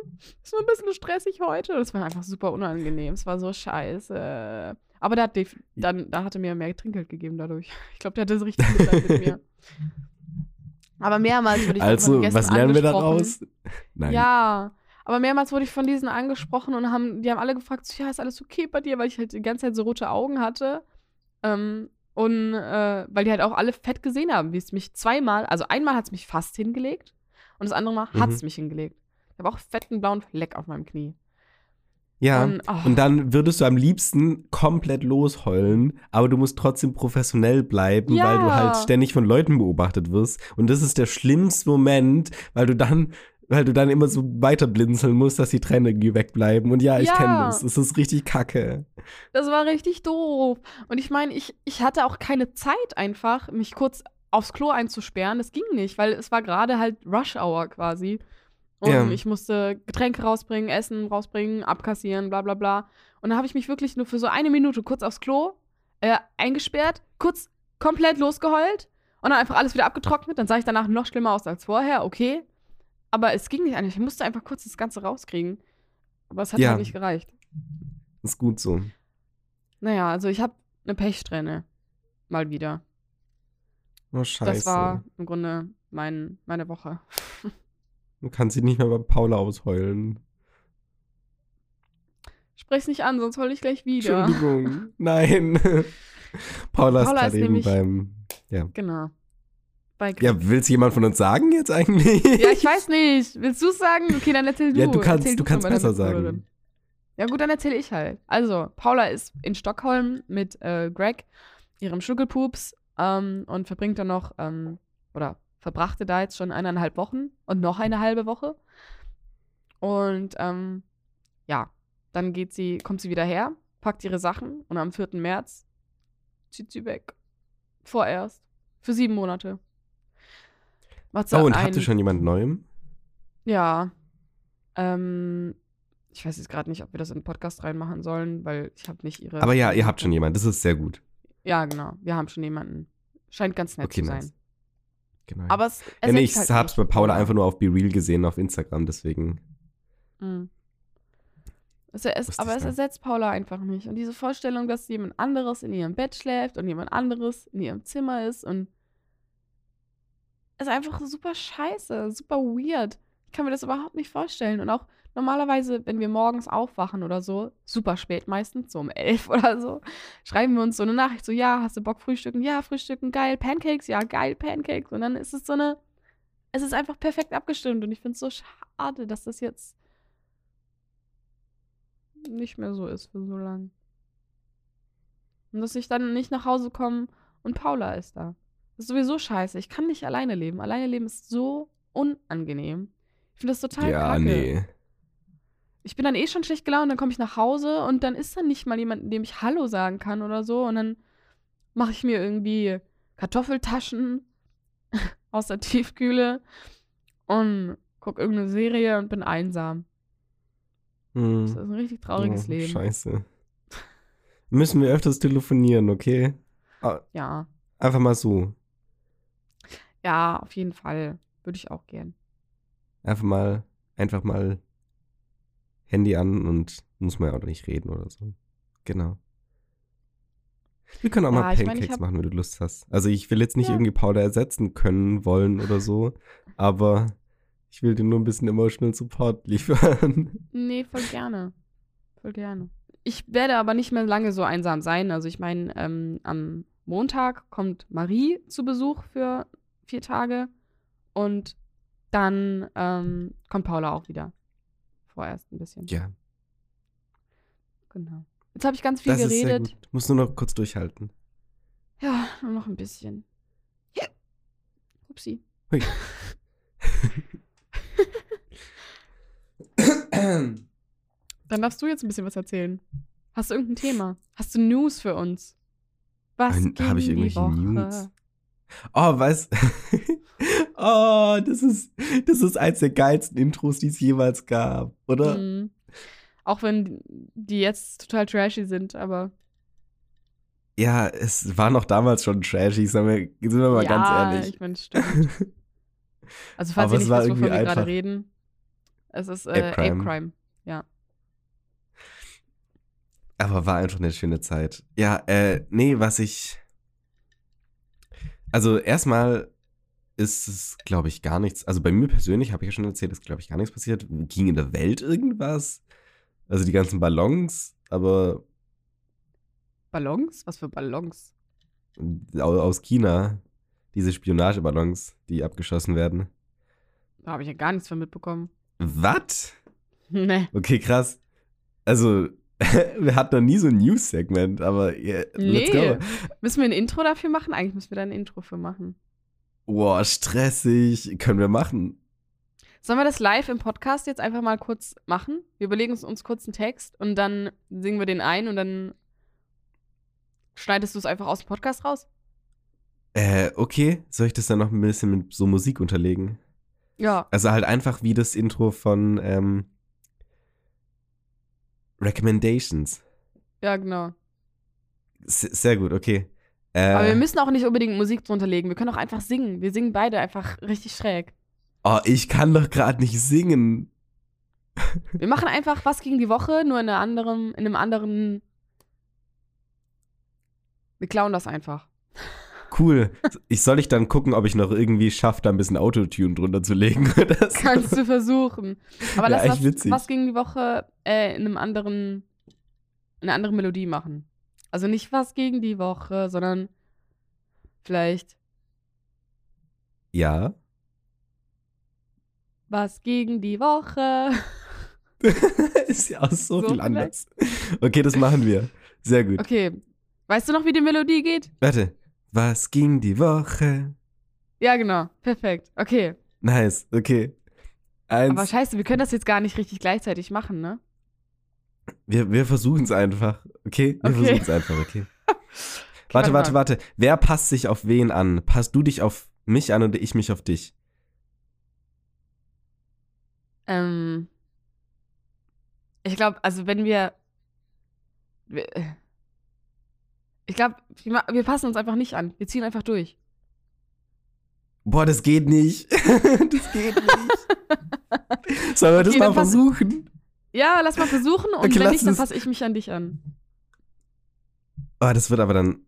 [0.43, 1.73] Ist nur ein bisschen stressig heute.
[1.73, 3.13] Das war einfach super unangenehm.
[3.13, 4.75] Es war so scheiße.
[4.99, 5.37] Aber der hat
[5.75, 7.69] dann, da hat er mir mehr Trinkgeld gegeben dadurch.
[7.93, 9.39] Ich glaube, der hatte so richtig Mitleid mit mir.
[10.99, 13.39] Aber mehrmals wurde ich von Also, den Gästen was lernen wir daraus?
[13.93, 14.13] Nein.
[14.13, 14.71] Ja,
[15.05, 18.09] aber mehrmals wurde ich von diesen angesprochen und haben, die haben alle gefragt, so, ja,
[18.09, 20.83] ist alles okay bei dir, weil ich halt die ganze Zeit so rote Augen hatte.
[21.43, 25.45] Ähm, und äh, weil die halt auch alle fett gesehen haben, wie es mich zweimal,
[25.45, 27.13] also einmal hat es mich fast hingelegt
[27.59, 28.47] und das andere Mal hat es Mhm.
[28.47, 28.95] mich hingelegt.
[29.33, 31.13] Ich habe auch fetten blauen Fleck auf meinem Knie.
[32.19, 32.43] Ja.
[32.45, 37.61] Und, oh, Und dann würdest du am liebsten komplett losheulen, aber du musst trotzdem professionell
[37.63, 38.25] bleiben, Ja.
[38.25, 40.39] weil du halt ständig von Leuten beobachtet wirst.
[40.55, 43.13] Und das ist der schlimmste Moment, weil du dann,
[43.49, 46.71] weil du dann immer so weiter blinzeln musst, dass die Tränen wegbleiben.
[46.71, 47.15] Und ja, ich Ja.
[47.17, 47.61] kenne das.
[47.63, 48.85] Es ist richtig kacke.
[49.31, 50.57] Das war richtig doof.
[50.87, 55.37] Und ich meine, ich, ich hatte auch keine Zeit einfach, mich kurz aufs Klo einzusperren.
[55.37, 58.19] Das ging nicht, weil es war gerade halt Rush Hour quasi.
[58.79, 59.07] Und Ja.
[59.09, 62.87] ich musste Getränke rausbringen, Essen rausbringen, abkassieren, bla bla bla.
[63.21, 65.53] Und dann habe ich mich wirklich nur für so eine Minute kurz aufs Klo
[66.01, 68.87] äh, eingesperrt, kurz komplett losgeheult
[69.21, 70.37] und dann einfach alles wieder abgetrocknet.
[70.37, 72.43] Dann sah ich danach noch schlimmer aus als vorher, okay.
[73.09, 73.95] Aber es ging nicht eigentlich.
[73.95, 75.57] Ich musste einfach kurz das Ganze rauskriegen.
[76.29, 76.69] Aber es hat Ja.
[76.69, 77.33] halt nicht gereicht.
[78.21, 78.81] Ist gut so.
[79.79, 80.53] Naja, also ich habe
[80.85, 81.63] eine Pechsträhne.
[82.29, 82.81] Mal wieder.
[84.11, 84.51] Oh, scheiße.
[84.53, 86.99] Das war im Grunde mein, meine Woche.
[88.21, 90.19] Du kannst dich nicht mehr bei Paula ausheulen.
[92.55, 94.25] Sprech's nicht an, sonst heul ich gleich wieder.
[94.25, 94.87] Entschuldigung.
[94.97, 95.59] Nein.
[96.73, 98.13] Paula, ist Paula gerade ist eben nämlich- beim.
[98.49, 98.67] Ja.
[98.73, 99.09] Genau.
[99.97, 102.23] Bei Ja, will's jemand von uns sagen jetzt eigentlich?
[102.23, 103.39] Ja, ich weiß nicht.
[103.41, 104.05] Willst du sagen?
[104.15, 104.79] Okay, dann erzähl du.
[104.79, 106.45] Ja, du kannst- Erzähl du kannst besser sagen.
[107.15, 108.19] Ja, gut, dann erzähle ich halt.
[108.27, 111.25] Also, Paula ist in Stockholm mit äh, Greg,
[111.79, 114.77] ihrem Schuggelpups, ähm, und verbringt dann noch, ähm,
[115.15, 118.55] oder verbrachte da jetzt schon eineinhalb Wochen und noch eine halbe Woche.
[119.79, 120.83] Und ähm,
[121.47, 121.69] ja,
[122.11, 125.09] dann geht sie, kommt sie wieder her, packt ihre Sachen und am 4.
[125.13, 125.65] März
[126.49, 127.13] zieht sie weg.
[127.83, 128.41] Vorerst.
[128.81, 129.59] Für sieben Monate.
[131.11, 132.65] Macht Oh, und einen- habt ihr schon jemand Neuem?
[133.45, 133.91] ja.
[134.79, 135.55] Ähm,
[136.11, 138.87] ich weiß jetzt gerade nicht, ob wir das in den Podcast reinmachen sollen, weil ich
[138.87, 139.41] habe nicht ihre.
[139.41, 140.35] Aber ja, ihr habt schon jemanden.
[140.35, 141.01] Das ist sehr gut.
[141.43, 141.93] Ja, genau.
[142.01, 142.87] Wir haben schon jemanden.
[143.31, 144.17] Scheint ganz nett Okay, zu sein.
[144.19, 144.33] nice.
[145.27, 145.45] Genau.
[145.49, 147.67] Aber es ja, nee, ersetzt ich halt hab's bei nicht Paula einfach nur auf Be
[147.67, 149.39] Real gesehen auf Instagram, deswegen.
[150.19, 150.49] Mhm.
[151.91, 153.87] Es, es, aber es ersetzt Paula einfach nicht.
[153.87, 157.83] Und diese Vorstellung, dass jemand anderes in ihrem Bett schläft und jemand anderes in ihrem
[157.83, 158.67] Zimmer ist und
[160.59, 162.97] ist einfach super scheiße, super weird.
[163.25, 164.59] Ich kann mir das überhaupt nicht vorstellen.
[164.59, 164.85] Und auch
[165.17, 169.81] normalerweise, wenn wir morgens aufwachen oder so, super spät meistens, so um elf oder so,
[170.23, 172.41] schreiben wir uns so eine Nachricht, so, ja, hast du Bock frühstücken?
[172.41, 174.91] Ja, frühstücken, geil, Pancakes, ja, geil, Pancakes.
[174.91, 175.77] Und dann ist es so eine,
[176.51, 179.75] es ist einfach perfekt abgestimmt und ich finde es so schade, dass das jetzt
[182.29, 183.71] nicht mehr so ist für so lang.
[185.51, 187.07] Und dass ich dann nicht nach Hause komme
[187.41, 188.35] und Paula ist da.
[188.75, 189.57] Das ist sowieso scheiße.
[189.57, 190.61] Ich kann nicht alleine leben.
[190.61, 192.91] Alleine leben ist so unangenehm.
[193.33, 194.23] Ich finde das total ja, kacke.
[194.23, 194.65] nee.
[195.87, 198.35] Ich bin dann eh schon schlecht gelaunt, dann komme ich nach Hause und dann ist
[198.35, 200.65] dann nicht mal jemand, dem ich Hallo sagen kann oder so.
[200.65, 200.97] Und dann
[201.73, 202.79] mache ich mir irgendwie
[203.15, 204.25] Kartoffeltaschen
[205.31, 206.41] aus der Tiefkühle
[207.25, 209.85] und gucke irgendeine Serie und bin einsam.
[211.13, 211.43] Hm.
[211.43, 212.67] Das ist ein richtig trauriges Oh, Leben.
[212.67, 213.25] Scheiße.
[214.49, 216.33] Müssen wir öfters telefonieren, okay?
[217.13, 217.47] Ja.
[217.79, 218.53] Einfach mal so.
[220.03, 221.17] Ja, auf jeden Fall.
[221.45, 222.13] Würde ich auch gern.
[223.03, 223.63] Einfach mal,
[223.95, 224.59] einfach mal
[225.87, 228.33] Handy an und muss man ja auch nicht reden oder so.
[228.85, 229.17] Genau.
[231.01, 232.85] Wir können auch Ja, mal ich mein, Pancakes ich hab- machen, wenn du Lust hast.
[232.91, 233.73] Also ich will jetzt nicht Ja.
[233.75, 236.13] irgendwie Paula ersetzen können, wollen oder so,
[236.55, 237.07] aber
[237.71, 240.31] ich will dir nur ein bisschen emotional Support liefern.
[240.53, 241.53] Nee, voll gerne.
[242.21, 242.69] Voll gerne.
[243.03, 245.11] Ich werde aber nicht mehr lange so einsam sein.
[245.11, 249.45] Also ich meine, ähm, am Montag kommt Marie zu Besuch für
[249.85, 250.47] vier Tage
[251.13, 251.57] und
[252.11, 254.31] dann ähm, kommt Paula auch wieder.
[255.17, 255.87] Vorerst ein bisschen.
[255.87, 256.11] Ja,
[257.89, 258.23] Genau.
[258.53, 259.71] Jetzt habe ich ganz viel das geredet.
[259.81, 261.09] Du musst nur noch kurz durchhalten.
[261.99, 263.23] Ja, nur noch ein bisschen.
[265.09, 265.41] Upsi.
[265.71, 265.81] Hui.
[270.11, 270.67] Dann
[271.47, 272.79] darfst du jetzt ein bisschen was erzählen.
[273.33, 274.17] Hast du irgendein Thema?
[274.35, 275.57] Hast du News für uns?
[276.35, 277.55] Was Ein- ging hab ich die irgendwelche Woche?
[277.59, 278.09] News?
[278.93, 279.49] Oh, was?
[280.77, 281.91] oh, das ist,
[282.25, 285.37] das ist eins der geilsten Intros, die es jemals gab, oder?
[285.37, 285.71] Mhm.
[286.43, 287.01] Auch wenn
[287.35, 289.31] die jetzt total trashy sind, aber
[290.77, 294.53] Ja, es war noch damals schon trashy, sagen wir, sind wir mal ja, ganz ehrlich.
[294.53, 295.05] ich meine, stimmt.
[296.57, 298.31] Also falls Aber ihr nicht wisst, wovon wir gerade reden,
[299.09, 300.03] es ist äh, Ape Ape Crime.
[300.03, 300.31] Crime.
[300.65, 300.83] Ja.
[303.37, 304.83] Aber war einfach eine schöne Zeit.
[304.97, 306.57] Ja, äh, nee, was ich.
[308.51, 309.49] Also, erstmal
[310.17, 311.63] ist es, glaube ich, gar nichts.
[311.65, 314.05] Also, bei mir persönlich, habe ich ja schon erzählt, ist, glaube ich, gar nichts passiert.
[314.09, 315.81] Ging in der Welt irgendwas?
[316.49, 318.43] Also, die ganzen Ballons, aber
[319.91, 320.45] Ballons?
[320.45, 321.33] Was für Ballons?
[322.35, 323.39] au- aus China,
[323.95, 326.27] diese Spionageballons, die abgeschossen werden.
[327.19, 328.49] Da habe ich ja gar nichts von mitbekommen.
[328.79, 329.53] Was?
[330.09, 330.47] nee.
[330.53, 331.19] Okay, krass.
[331.85, 332.27] Also,
[332.99, 335.95] wir hatten noch nie so ein News-Segment, aber yeah, let's Nee.
[335.95, 335.97] go.
[336.41, 337.53] Müssen wir ein Intro dafür machen?
[337.53, 338.95] Eigentlich müssen wir da ein Intro für machen.
[339.67, 341.19] Boah, stressig.
[341.19, 342.01] Können wir machen.
[342.81, 345.43] Sollen wir das live im Podcast jetzt einfach mal kurz machen?
[345.57, 348.93] Wir überlegen uns, uns kurz einen Text und dann singen wir den ein und dann
[350.55, 352.07] schneidest du es einfach aus dem Podcast raus?
[353.13, 354.03] Äh, okay.
[354.09, 356.39] Soll ich das dann noch ein bisschen mit so Musik unterlegen?
[356.95, 357.27] Ja.
[357.29, 359.65] Also halt einfach wie das Intro von ähm,
[361.99, 363.03] Recommendations.
[363.61, 364.13] Ja, genau.
[365.25, 366.29] S sehr gut, okay.
[366.77, 368.69] Äh, Aber wir müssen auch nicht unbedingt Musik drunter legen.
[368.69, 369.61] Wir können auch einfach singen.
[369.61, 371.33] Wir singen beide einfach richtig schräg.
[371.83, 373.89] oh, ich kann doch gerade nicht singen.
[375.13, 378.43] Wir machen einfach was gegen die Woche, nur in, einer anderen, in einem anderen.
[380.99, 381.87] Wir klauen das einfach.
[382.77, 383.09] Cool.
[383.47, 386.61] Ich soll ich dann gucken, ob ich noch irgendwie schaffe, da ein bisschen Autotune drunter
[386.61, 387.59] zu legen oder so.
[387.59, 388.77] Kannst du versuchen.
[389.17, 392.21] Aber Ja, lass was, was gegen die Woche äh, in einem anderen,
[393.21, 394.25] eine andere Melodie machen.
[394.77, 396.69] Also nicht was gegen die Woche, sondern
[397.83, 398.37] vielleicht
[400.11, 400.53] Ja.
[402.69, 404.37] was gegen die Woche.
[405.87, 406.85] ist ja auch so, So viel vielleicht?
[406.85, 407.25] anders.
[407.81, 408.69] Okay, das machen wir.
[409.01, 409.39] Sehr gut.
[409.39, 409.71] Okay.
[410.27, 411.49] Weißt du noch, wie die Melodie geht?
[411.59, 411.95] Warte.
[412.31, 413.95] Was ging die Woche?
[414.59, 415.09] Ja, genau.
[415.23, 415.71] Perfekt.
[415.75, 416.13] Okay.
[416.41, 417.35] Nice, okay.
[418.09, 418.29] Eins.
[418.29, 420.77] Aber scheiße, wir können das jetzt gar nicht richtig gleichzeitig machen, ne?
[422.05, 423.45] Wir wir versuchen es einfach.
[423.65, 423.99] Okay?
[424.01, 424.13] Wir Okay.
[424.13, 425.05] versuchen es einfach, okay.
[426.13, 426.77] Warte, warte, warte.
[426.95, 428.41] Wer passt sich auf wen an?
[428.45, 430.73] Passt du dich auf mich an oder ich mich auf dich?
[433.67, 434.29] Ähm,
[436.03, 437.13] ich glaube, also wenn wir,
[438.47, 438.65] wir
[440.45, 442.33] ich glaube, wir, passen uns einfach nicht an.
[442.37, 443.17] Wir ziehen einfach durch.
[444.85, 445.91] Boah, das geht nicht.
[445.91, 447.47] das geht nicht.
[448.77, 450.09] Sollen wir das Okay, mal versuchen?
[450.57, 453.21] Ja, lass mal versuchen und Okay, wenn nicht, dann passe ich mich an dich an.
[454.99, 455.85] Oh, das wird aber dann.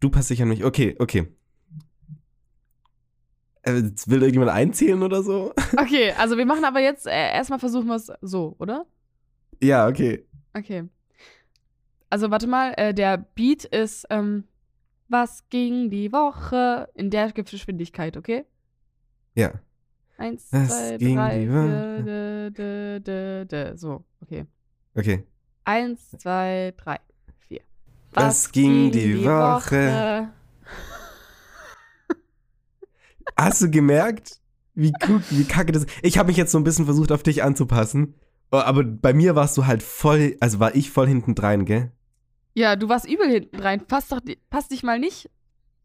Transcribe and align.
Du 0.00 0.10
passt 0.10 0.28
dich 0.28 0.42
an 0.42 0.48
mich. 0.48 0.64
Okay, 0.64 0.96
okay. 0.98 1.34
Äh, 3.62 3.84
will 4.06 4.20
irgendjemand 4.20 4.50
einzählen 4.50 5.02
oder 5.02 5.22
so? 5.22 5.54
Okay, 5.78 6.12
also 6.18 6.36
wir 6.36 6.44
machen 6.44 6.66
aber 6.66 6.80
jetzt 6.80 7.06
äh, 7.06 7.32
erstmal 7.32 7.58
versuchen 7.58 7.86
wir 7.86 7.94
es 7.96 8.12
so, 8.20 8.54
oder? 8.58 8.84
Ja, 9.62 9.88
okay. 9.88 10.26
Okay. 10.52 10.88
Also 12.10 12.30
warte 12.30 12.46
mal, 12.46 12.74
äh, 12.76 12.92
der 12.92 13.16
Beat 13.16 13.64
ist, 13.64 14.04
ähm, 14.10 14.44
was 15.08 15.48
ging 15.48 15.88
die 15.88 16.12
Woche 16.12 16.90
in 16.92 17.08
der 17.08 17.32
Geschwindigkeit, 17.32 18.18
okay? 18.18 18.44
Ja. 19.34 19.52
Eins, 20.18 20.46
Was 20.50 20.68
zwei, 20.68 20.96
ging 20.98 21.16
drei, 21.16 21.38
die 21.38 21.46
vier, 21.46 21.54
Woche? 21.54 22.02
dä, 22.04 22.50
dä, 22.50 23.00
dä, 23.00 23.44
dä. 23.44 23.76
So, 23.76 24.04
okay. 24.20 24.46
Okay. 24.94 25.24
Eins, 25.64 26.10
zwei, 26.18 26.74
drei, 26.76 26.98
vier. 27.48 27.60
Was 28.12 28.52
ging 28.52 28.90
die 28.92 29.24
Woche? 29.24 30.28
Hast 33.36 33.62
du 33.62 33.70
gemerkt, 33.70 34.40
wie 34.74 34.92
gut, 34.92 35.22
wie 35.30 35.44
kacke 35.44 35.72
das 35.72 35.86
Ich 36.02 36.18
habe 36.18 36.28
mich 36.28 36.36
jetzt 36.36 36.52
so 36.52 36.58
ein 36.58 36.64
bisschen 36.64 36.84
versucht, 36.84 37.12
auf 37.12 37.22
dich 37.22 37.42
anzupassen. 37.42 38.14
Oh, 38.50 38.58
Aber 38.58 38.84
bei 38.84 39.14
mir 39.14 39.34
warst 39.34 39.56
du 39.56 39.66
halt 39.66 39.82
voll, 39.82 40.36
also 40.40 40.60
war 40.60 40.74
ich 40.74 40.90
voll 40.90 41.08
hinten 41.08 41.34
dran, 41.34 41.64
gell? 41.64 41.90
Ja, 42.54 42.76
du 42.76 42.88
warst 42.88 43.08
übel 43.08 43.28
hinten 43.30 43.58
rein. 43.60 43.86
Pass, 43.86 44.08
doch, 44.08 44.20
pass 44.50 44.68
dich 44.68 44.82
mal 44.82 44.98
nicht. 44.98 45.30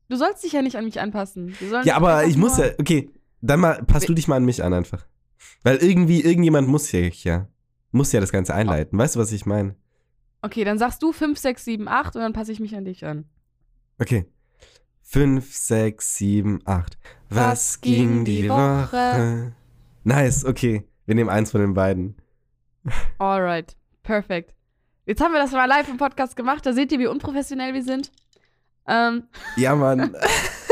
Du 0.09 0.17
sollst 0.17 0.43
dich 0.43 0.51
ja 0.53 0.61
nicht 0.61 0.75
an 0.75 0.83
mich 0.85 0.99
anpassen. 0.99 1.55
Ja, 1.83 1.95
aber 1.95 2.25
ich 2.25 2.37
muss 2.37 2.57
ja, 2.57 2.65
okay, 2.77 3.09
dann 3.41 3.59
mal, 3.59 3.83
pass 3.83 4.05
du 4.05 4.13
dich 4.13 4.27
mal 4.27 4.37
an 4.37 4.45
mich 4.45 4.63
an 4.63 4.73
einfach. 4.73 5.05
Weil 5.63 5.77
irgendwie, 5.77 6.21
irgendjemand 6.21 6.67
muss 6.67 6.91
ja, 6.91 7.01
ja, 7.01 7.47
muss 7.91 8.11
ja 8.11 8.19
das 8.19 8.31
Ganze 8.31 8.53
einleiten. 8.53 8.97
Weißt 8.97 9.15
du, 9.15 9.19
was 9.19 9.31
ich 9.31 9.45
meine? 9.45 9.75
Okay, 10.41 10.63
dann 10.63 10.77
sagst 10.77 11.01
du 11.03 11.11
5, 11.11 11.37
6, 11.37 11.65
7, 11.65 11.87
8 11.87 12.15
und 12.15 12.21
dann 12.21 12.33
passe 12.33 12.51
ich 12.51 12.59
mich 12.59 12.75
an 12.75 12.85
dich 12.85 13.05
an. 13.05 13.25
Okay. 13.99 14.25
Fünf, 15.09 15.55
sechs, 15.55 16.17
sieben, 16.17 16.59
acht. 16.65 16.97
Was, 17.29 17.79
ging 17.79 18.25
die 18.25 18.49
Woche? 18.49 19.53
Nice, 20.03 20.43
okay. 20.43 20.83
Wir 21.05 21.15
nehmen 21.15 21.29
eins 21.29 21.51
von 21.51 21.61
den 21.61 21.73
beiden. 21.73 22.17
Alright, 23.17 23.77
perfekt. 24.03 24.53
Jetzt 25.05 25.21
haben 25.21 25.31
wir 25.31 25.39
das 25.39 25.53
mal 25.53 25.65
live 25.65 25.87
im 25.87 25.95
Podcast 25.95 26.35
gemacht. 26.35 26.65
Da 26.65 26.73
seht 26.73 26.91
ihr, 26.91 26.99
wie 26.99 27.07
unprofessionell 27.07 27.73
wir 27.73 27.83
sind. 27.83 28.11
Ähm, 28.85 29.23
Ja, 29.55 29.75
Mann. 29.75 30.13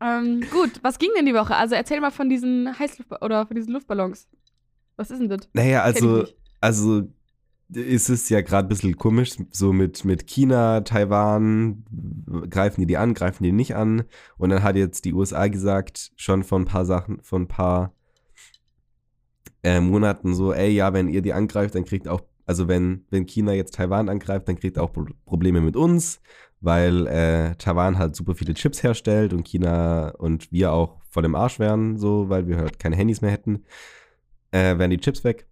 ähm, 0.00 0.42
gut, 0.50 0.80
was 0.82 0.98
ging 0.98 1.10
denn 1.16 1.26
die 1.26 1.34
Woche? 1.34 1.56
Also 1.56 1.74
erzähl 1.74 2.00
mal 2.00 2.10
von 2.10 2.28
diesen 2.28 2.78
Heißluft 2.78 3.10
oder 3.22 3.46
von 3.46 3.56
diesen 3.56 3.72
Luftballons. 3.72 4.28
Was 4.96 5.10
ist 5.10 5.20
denn 5.20 5.28
das? 5.28 5.48
naja, 5.52 5.82
also, 5.82 6.24
also 6.60 7.08
ist 7.72 8.08
es 8.08 8.28
ja 8.28 8.40
gerade 8.40 8.66
ein 8.66 8.68
bisschen 8.68 8.96
komisch, 8.96 9.36
so 9.50 9.72
mit, 9.72 10.04
mit 10.04 10.26
China, 10.26 10.80
Taiwan, 10.80 11.84
greifen 12.48 12.80
die 12.80 12.86
die 12.86 12.96
an, 12.96 13.14
greifen 13.14 13.44
die 13.44 13.52
nicht 13.52 13.76
an. 13.76 14.04
Und 14.38 14.50
dann 14.50 14.62
hat 14.62 14.76
jetzt 14.76 15.04
die 15.04 15.12
USA 15.12 15.48
gesagt, 15.48 16.12
schon 16.16 16.44
von 16.44 16.62
ein 16.62 16.66
paar 16.66 16.86
Sachen, 16.86 17.20
von 17.22 17.42
ein 17.42 17.48
paar 17.48 17.92
äh, 19.62 19.80
Monaten 19.80 20.34
so, 20.34 20.52
ey, 20.52 20.70
ja, 20.70 20.92
wenn 20.94 21.08
ihr 21.08 21.20
die 21.20 21.34
angreift, 21.34 21.74
dann 21.74 21.84
kriegt 21.84 22.08
auch, 22.08 22.22
also 22.46 22.68
wenn, 22.68 23.04
wenn 23.10 23.26
China 23.26 23.52
jetzt 23.52 23.74
Taiwan 23.74 24.08
angreift, 24.08 24.48
dann 24.48 24.58
kriegt 24.58 24.78
auch 24.78 24.92
Pro 24.92 25.06
Probleme 25.26 25.60
mit 25.60 25.76
uns, 25.76 26.20
weil 26.60 27.06
äh, 27.06 27.54
Taiwan 27.56 27.98
halt 27.98 28.16
super 28.16 28.34
viele 28.34 28.54
Chips 28.54 28.82
herstellt 28.82 29.32
und 29.32 29.46
China 29.46 30.10
und 30.18 30.50
wir 30.52 30.72
auch 30.72 31.00
voll 31.10 31.24
im 31.24 31.34
Arsch 31.34 31.58
wären, 31.58 31.96
so, 31.96 32.28
weil 32.28 32.46
wir 32.48 32.56
halt 32.58 32.78
keine 32.78 32.96
Handys 32.96 33.20
mehr 33.20 33.30
hätten, 33.30 33.64
äh, 34.50 34.78
wären 34.78 34.90
die 34.90 34.98
Chips 34.98 35.24
weg. 35.24 35.46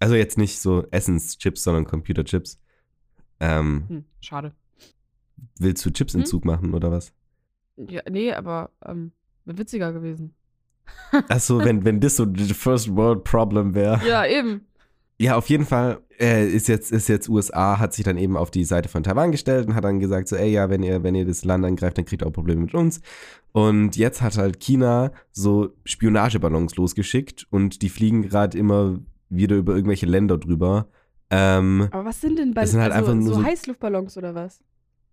Also 0.00 0.14
jetzt 0.14 0.38
nicht 0.38 0.60
so 0.60 0.86
Essenschips, 0.90 1.62
sondern 1.62 1.84
Computerchips. 1.84 2.60
Ähm, 3.40 3.84
Hm, 3.88 4.04
schade. 4.20 4.52
willst 5.58 5.84
du 5.84 5.90
Chipsentzug 5.90 6.44
machen 6.44 6.74
oder 6.74 6.90
was? 6.90 7.12
Ja, 7.76 8.02
nee, 8.10 8.32
aber 8.32 8.70
ähm, 8.84 9.12
wäre 9.44 9.58
witziger 9.58 9.92
gewesen. 9.92 10.34
Achso, 11.28 11.62
wenn, 11.64 11.84
wenn 11.84 12.00
das 12.00 12.16
so 12.16 12.26
the 12.32 12.54
first 12.54 12.94
world 12.94 13.22
problem 13.24 13.74
wäre. 13.74 14.00
Ja, 14.06 14.24
eben. 14.26 14.66
Ja, 15.20 15.36
auf 15.36 15.48
jeden 15.48 15.66
Fall 15.66 16.00
äh, 16.20 16.46
ist 16.48 16.68
jetzt 16.68 16.92
ist 16.92 17.08
jetzt 17.08 17.28
USA 17.28 17.78
hat 17.80 17.92
sich 17.92 18.04
dann 18.04 18.16
eben 18.18 18.36
auf 18.36 18.50
die 18.52 18.64
Seite 18.64 18.88
von 18.88 19.02
Taiwan 19.02 19.32
gestellt 19.32 19.66
und 19.66 19.74
hat 19.74 19.82
dann 19.84 19.98
gesagt 19.98 20.28
so, 20.28 20.36
ey 20.36 20.50
ja, 20.50 20.70
wenn 20.70 20.82
ihr 20.84 21.02
wenn 21.02 21.14
ihr 21.16 21.24
das 21.24 21.44
Land 21.44 21.64
angreift, 21.64 21.98
dann 21.98 22.04
kriegt 22.04 22.22
ihr 22.22 22.26
auch 22.26 22.32
Probleme 22.32 22.60
mit 22.62 22.74
uns. 22.74 23.00
Und 23.52 23.96
jetzt 23.96 24.22
hat 24.22 24.36
halt 24.36 24.60
China 24.60 25.10
so 25.32 25.70
Spionageballons 25.84 26.76
losgeschickt 26.76 27.46
und 27.50 27.82
die 27.82 27.88
fliegen 27.88 28.22
gerade 28.22 28.56
immer 28.56 29.00
wieder 29.28 29.56
über 29.56 29.74
irgendwelche 29.74 30.06
Länder 30.06 30.38
drüber. 30.38 30.88
Ähm, 31.30 31.88
Aber 31.90 32.04
was 32.06 32.20
sind 32.20 32.38
denn 32.38 32.54
bei 32.54 32.60
Das 32.62 32.70
sind 32.70 32.80
halt 32.80 32.92
also, 32.92 33.10
einfach 33.10 33.22
nur 33.22 33.34
so 33.34 33.40
so- 33.40 33.44
Heißluftballons 33.44 34.16
oder 34.16 34.34
was? 34.34 34.62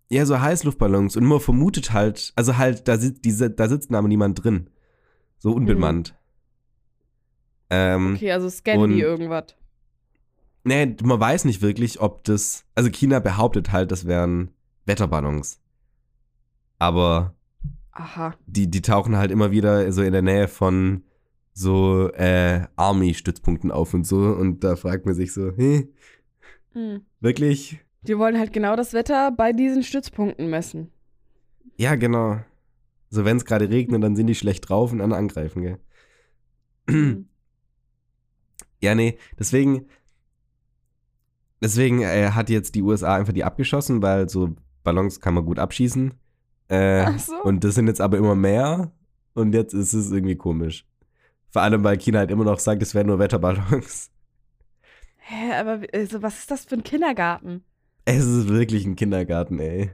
ja, 0.08 0.24
so 0.24 0.40
Heißluftballons 0.40 1.16
und 1.16 1.24
man 1.24 1.40
vermutet 1.40 1.92
halt, 1.92 2.32
also 2.36 2.56
halt 2.56 2.86
da 2.86 2.96
sitzt 2.96 3.24
diese 3.24 3.50
da 3.50 3.68
sitzt 3.68 3.92
aber 3.92 4.06
niemand 4.06 4.42
drin. 4.44 4.70
So 5.38 5.52
unbemannt. 5.52 6.14
Ähm, 7.70 8.14
Okay, 8.14 8.30
also 8.30 8.48
scannen 8.48 8.90
die 8.90 9.00
irgendwas. 9.00 9.56
Nee, 10.66 10.96
man 11.04 11.20
weiß 11.20 11.44
nicht 11.44 11.62
wirklich, 11.62 12.00
ob 12.00 12.24
das. 12.24 12.64
Also 12.74 12.90
China 12.90 13.20
behauptet 13.20 13.70
halt, 13.70 13.92
das 13.92 14.04
wären 14.04 14.50
Wetterballons. 14.84 15.60
Aber 16.80 17.36
Aha. 17.92 18.34
die, 18.46 18.68
die 18.68 18.82
tauchen 18.82 19.16
halt 19.16 19.30
immer 19.30 19.52
wieder 19.52 19.92
so 19.92 20.02
in 20.02 20.12
der 20.12 20.22
Nähe 20.22 20.48
von 20.48 21.04
so 21.52 22.10
äh, 22.14 22.66
Army-Stützpunkten 22.74 23.70
auf 23.70 23.94
und 23.94 24.08
so. 24.08 24.16
Und 24.18 24.64
da 24.64 24.74
fragt 24.74 25.06
man 25.06 25.14
sich 25.14 25.32
so, 25.32 25.52
hä, 25.56 25.88
Hm. 26.72 27.02
wirklich? 27.20 27.78
Die 28.02 28.18
wollen 28.18 28.36
halt 28.36 28.52
genau 28.52 28.74
das 28.74 28.92
Wetter 28.92 29.30
bei 29.30 29.52
diesen 29.52 29.84
Stützpunkten 29.84 30.50
messen. 30.50 30.90
Ja, 31.76 31.94
genau. 31.94 32.40
So, 33.08 33.24
wenn 33.24 33.36
es 33.36 33.44
gerade 33.44 33.70
regnet, 33.70 34.02
dann 34.02 34.16
sind 34.16 34.26
die 34.26 34.34
schlecht 34.34 34.68
drauf 34.68 34.90
und 34.90 34.98
dann 34.98 35.12
angreifen, 35.12 35.62
gell? 35.62 35.78
Hm. 36.90 37.28
Ja, 38.82 38.94
nee, 38.94 39.16
deswegen, 39.38 39.86
deswegen 41.60 42.02
äh, 42.02 42.30
hat 42.30 42.50
jetzt 42.50 42.74
die 42.74 42.82
USA 42.82 43.16
einfach 43.16 43.32
die 43.32 43.44
abgeschossen, 43.44 44.02
weil 44.02 44.28
so 44.28 44.54
Ballons 44.84 45.20
kann 45.20 45.34
man 45.34 45.44
gut 45.44 45.58
abschießen. 45.58 46.14
Äh, 46.68 47.04
Ach 47.06 47.18
so. 47.18 47.34
Und 47.42 47.64
das 47.64 47.74
sind 47.74 47.86
jetzt 47.86 48.00
aber 48.00 48.18
immer 48.18 48.34
mehr 48.34 48.92
und 49.34 49.54
jetzt 49.54 49.74
ist 49.74 49.92
es 49.92 50.10
irgendwie 50.10 50.36
komisch. 50.36 50.86
Vor 51.50 51.62
allem, 51.62 51.84
weil 51.84 51.96
China 51.98 52.18
halt 52.20 52.30
immer 52.30 52.44
noch 52.44 52.58
sagt, 52.58 52.82
es 52.82 52.94
wären 52.94 53.06
nur 53.06 53.18
Wetterballons. 53.18 54.10
Hä, 55.16 55.52
aber 55.58 55.80
also, 55.92 56.22
was 56.22 56.38
ist 56.38 56.50
das 56.50 56.64
für 56.64 56.76
ein 56.76 56.84
Kindergarten? 56.84 57.64
Es 58.04 58.24
ist 58.24 58.48
wirklich 58.48 58.84
ein 58.86 58.94
Kindergarten, 58.94 59.58
ey. 59.58 59.90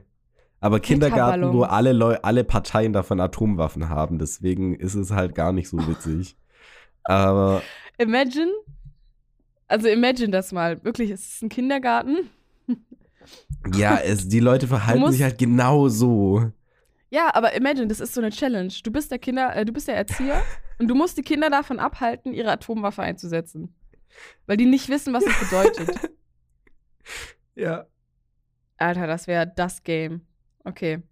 Aber 0.59 0.79
Kindergarten, 0.79 1.51
wo 1.51 1.63
alle, 1.63 1.91
Leu 1.91 2.17
alle 2.21 2.43
Parteien 2.43 2.93
davon 2.93 3.19
Atomwaffen 3.19 3.89
haben, 3.89 4.19
deswegen 4.19 4.75
ist 4.75 4.93
es 4.93 5.11
halt 5.11 5.35
gar 5.35 5.51
nicht 5.51 5.67
so 5.69 5.77
witzig. 5.87 6.37
aber 7.03 7.61
Imagine, 7.97 8.51
also 9.67 9.87
imagine 9.87 10.29
das 10.29 10.51
mal. 10.51 10.83
Wirklich, 10.83 11.09
es 11.11 11.33
ist 11.35 11.41
ein 11.43 11.49
Kindergarten. 11.49 12.29
ja, 13.75 13.97
es, 13.97 14.27
die 14.27 14.39
Leute 14.39 14.67
verhalten 14.67 15.01
musst- 15.01 15.13
sich 15.13 15.23
halt 15.23 15.37
genau 15.37 15.87
so. 15.89 16.51
Ja, 17.09 17.29
aber 17.35 17.53
imagine, 17.53 17.87
das 17.87 17.99
ist 17.99 18.13
so 18.15 18.21
eine 18.21 18.31
Challenge. 18.31 18.73
Du 18.83 18.91
bist 18.91 19.11
der 19.11 19.19
Kinder, 19.19 19.55
äh, 19.55 19.65
du 19.65 19.71
bist 19.71 19.87
der 19.87 19.95
Erzieher 19.95 20.41
und 20.79 20.87
du 20.87 20.95
musst 20.95 21.15
die 21.17 21.21
Kinder 21.21 21.49
davon 21.51 21.79
abhalten, 21.79 22.33
ihre 22.33 22.51
Atomwaffe 22.51 23.03
einzusetzen. 23.03 23.75
Weil 24.47 24.57
die 24.57 24.65
nicht 24.65 24.89
wissen, 24.89 25.13
was 25.13 25.23
das 25.25 25.39
bedeutet. 25.39 26.11
Ja. 27.55 27.85
Alter, 28.77 29.05
das 29.05 29.27
wäre 29.27 29.51
das 29.55 29.83
Game. 29.83 30.21
Okay. 30.63 31.03